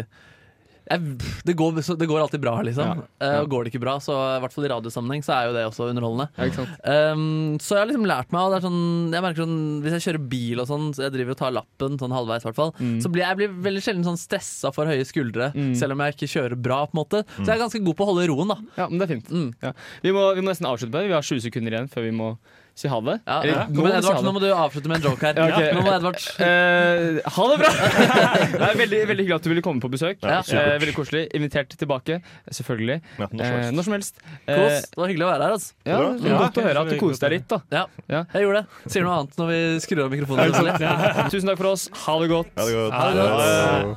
jeg, 0.89 1.17
det, 1.47 1.53
går, 1.59 1.77
det 1.99 2.07
går 2.07 2.21
alltid 2.23 2.41
bra, 2.43 2.53
liksom. 2.65 3.01
Eh, 3.19 3.37
og 3.41 3.49
går 3.51 3.63
det 3.65 3.71
ikke 3.73 3.81
bra, 3.83 3.97
så 4.03 4.15
i 4.37 4.39
hvert 4.43 4.53
fall 4.55 4.65
i 4.67 4.71
radiosammenheng, 4.71 5.23
så 5.25 5.33
er 5.35 5.49
jo 5.49 5.55
det 5.57 5.63
også 5.67 5.89
underholdende. 5.91 6.27
Ja? 6.37 6.65
Um, 7.13 7.57
så 7.59 7.75
jeg 7.75 7.81
har 7.83 7.89
liksom 7.91 8.07
lært 8.07 8.31
meg 8.35 8.41
og 8.47 8.53
det 8.55 8.61
sånn, 8.65 8.79
jeg 9.13 9.23
merker 9.25 9.43
sånn, 9.43 9.57
Hvis 9.83 9.95
jeg 9.97 10.05
kjører 10.07 10.23
bil 10.31 10.63
og 10.63 10.67
sånn, 10.69 10.87
så 10.95 11.05
jeg 11.07 11.15
driver 11.17 11.35
og 11.35 11.39
tar 11.41 11.55
lappen 11.57 11.97
sånn 12.01 12.15
halvveis, 12.15 12.45
i 12.45 12.49
hvert 12.49 12.59
fall, 12.61 12.73
Mm. 12.77 12.99
så 13.03 13.09
blir 13.11 13.23
jeg 13.25 13.37
blir 13.39 13.55
veldig 13.67 13.81
sjelden 13.83 14.05
sånn 14.05 14.19
stressa 14.21 14.71
for 14.75 14.85
høye 14.89 15.03
skuldre, 15.07 15.51
selv 15.75 15.93
om 15.95 15.99
jeg 16.05 16.15
ikke 16.15 16.31
kjører 16.35 16.55
bra. 16.61 16.85
på 16.87 16.95
en 16.95 17.01
måte 17.03 17.23
Så 17.37 17.45
jeg 17.47 17.55
er 17.57 17.63
ganske 17.65 17.83
god 17.83 17.95
på 17.97 18.05
å 18.05 18.11
holde 18.13 18.27
roen. 18.29 18.47
da 18.47 18.57
Ja, 18.83 18.87
men 18.87 18.99
det 18.99 19.09
er 19.09 19.13
fint. 19.15 19.29
Mm. 19.31 19.53
Ja. 19.61 19.71
Vi, 20.03 20.11
må, 20.11 20.33
vi 20.35 20.41
må 20.41 20.49
nesten 20.51 20.67
avslutte 20.69 20.91
på 20.93 21.01
det. 21.01 21.07
Vi 21.09 21.17
har 21.17 21.21
20 21.25 21.41
sekunder 21.47 21.71
igjen 21.73 21.89
før 21.91 22.03
vi 22.07 22.11
må 22.15 22.37
si 22.77 22.89
ha 22.91 22.99
det. 23.01 23.15
Ja, 23.25 23.37
Eller, 23.41 23.53
ja. 23.53 23.63
nå 23.67 23.81
si 23.81 23.91
ha 23.91 23.97
Edvard, 23.99 24.17
det. 24.17 24.25
nå 24.27 24.31
må 24.35 24.41
du 24.43 24.47
avslutte 24.53 24.91
med 24.91 24.97
en 24.99 25.05
joke 25.09 25.25
her. 25.25 25.33
Ja, 25.37 25.45
ok. 25.49 25.75
Nå 25.77 25.83
må 25.87 25.93
Edvard 25.97 26.19
uh, 26.37 27.29
ha 27.37 27.47
det 27.51 27.57
bra! 27.63 27.71
det 28.57 28.67
er 28.67 28.79
veldig, 28.83 28.99
veldig 29.11 29.23
hyggelig 29.25 29.37
at 29.39 29.47
du 29.47 29.49
ville 29.53 29.63
komme 29.65 29.81
på 29.83 29.89
besøk. 29.93 30.19
Ja. 30.21 30.39
Uh, 30.45 30.75
veldig 30.81 30.95
koselig. 30.97 31.23
Invitert 31.37 31.73
tilbake, 31.77 32.19
selvfølgelig. 32.53 32.99
Ja, 33.17 33.27
når 33.31 33.37
som 33.37 33.47
Eh, 33.47 33.57
helst. 33.57 33.75
når 33.77 33.87
som 33.87 33.95
helst. 33.97 34.21
Eh, 34.47 34.57
Kos. 34.57 34.87
Det 34.93 35.01
var 35.01 35.11
hyggelig 35.11 35.25
å 35.27 35.31
være 35.31 35.43
her. 35.47 35.55
altså 35.57 35.73
ja, 35.87 35.97
det 36.21 36.31
var 36.31 36.43
Godt 36.47 36.57
å 36.61 36.65
høre 36.67 36.83
at 36.85 36.89
du 36.93 36.97
koste 37.01 37.27
deg 37.29 37.37
litt. 37.39 37.47
da 37.51 37.59
ja. 37.77 37.83
Ja. 38.11 38.21
Jeg 38.33 38.45
gjorde 38.47 38.61
det. 38.63 38.91
Sier 38.93 39.05
noe 39.07 39.17
annet 39.21 39.37
når 39.41 39.51
vi 39.53 39.59
skrur 39.83 40.03
av 40.05 40.11
mikrofonen. 40.13 41.31
Tusen 41.31 41.49
takk 41.51 41.57
for 41.61 41.71
oss. 41.73 41.87
Ha 42.05 42.17
det 42.21 42.29
godt. 42.31 42.51
Ha 42.57 42.65
det 42.67 42.75
godt. 42.77 42.93
Ha 42.93 43.05
det 43.09 43.17
godt. 43.17 43.41
Ha 43.41 43.77
det. 43.87 43.95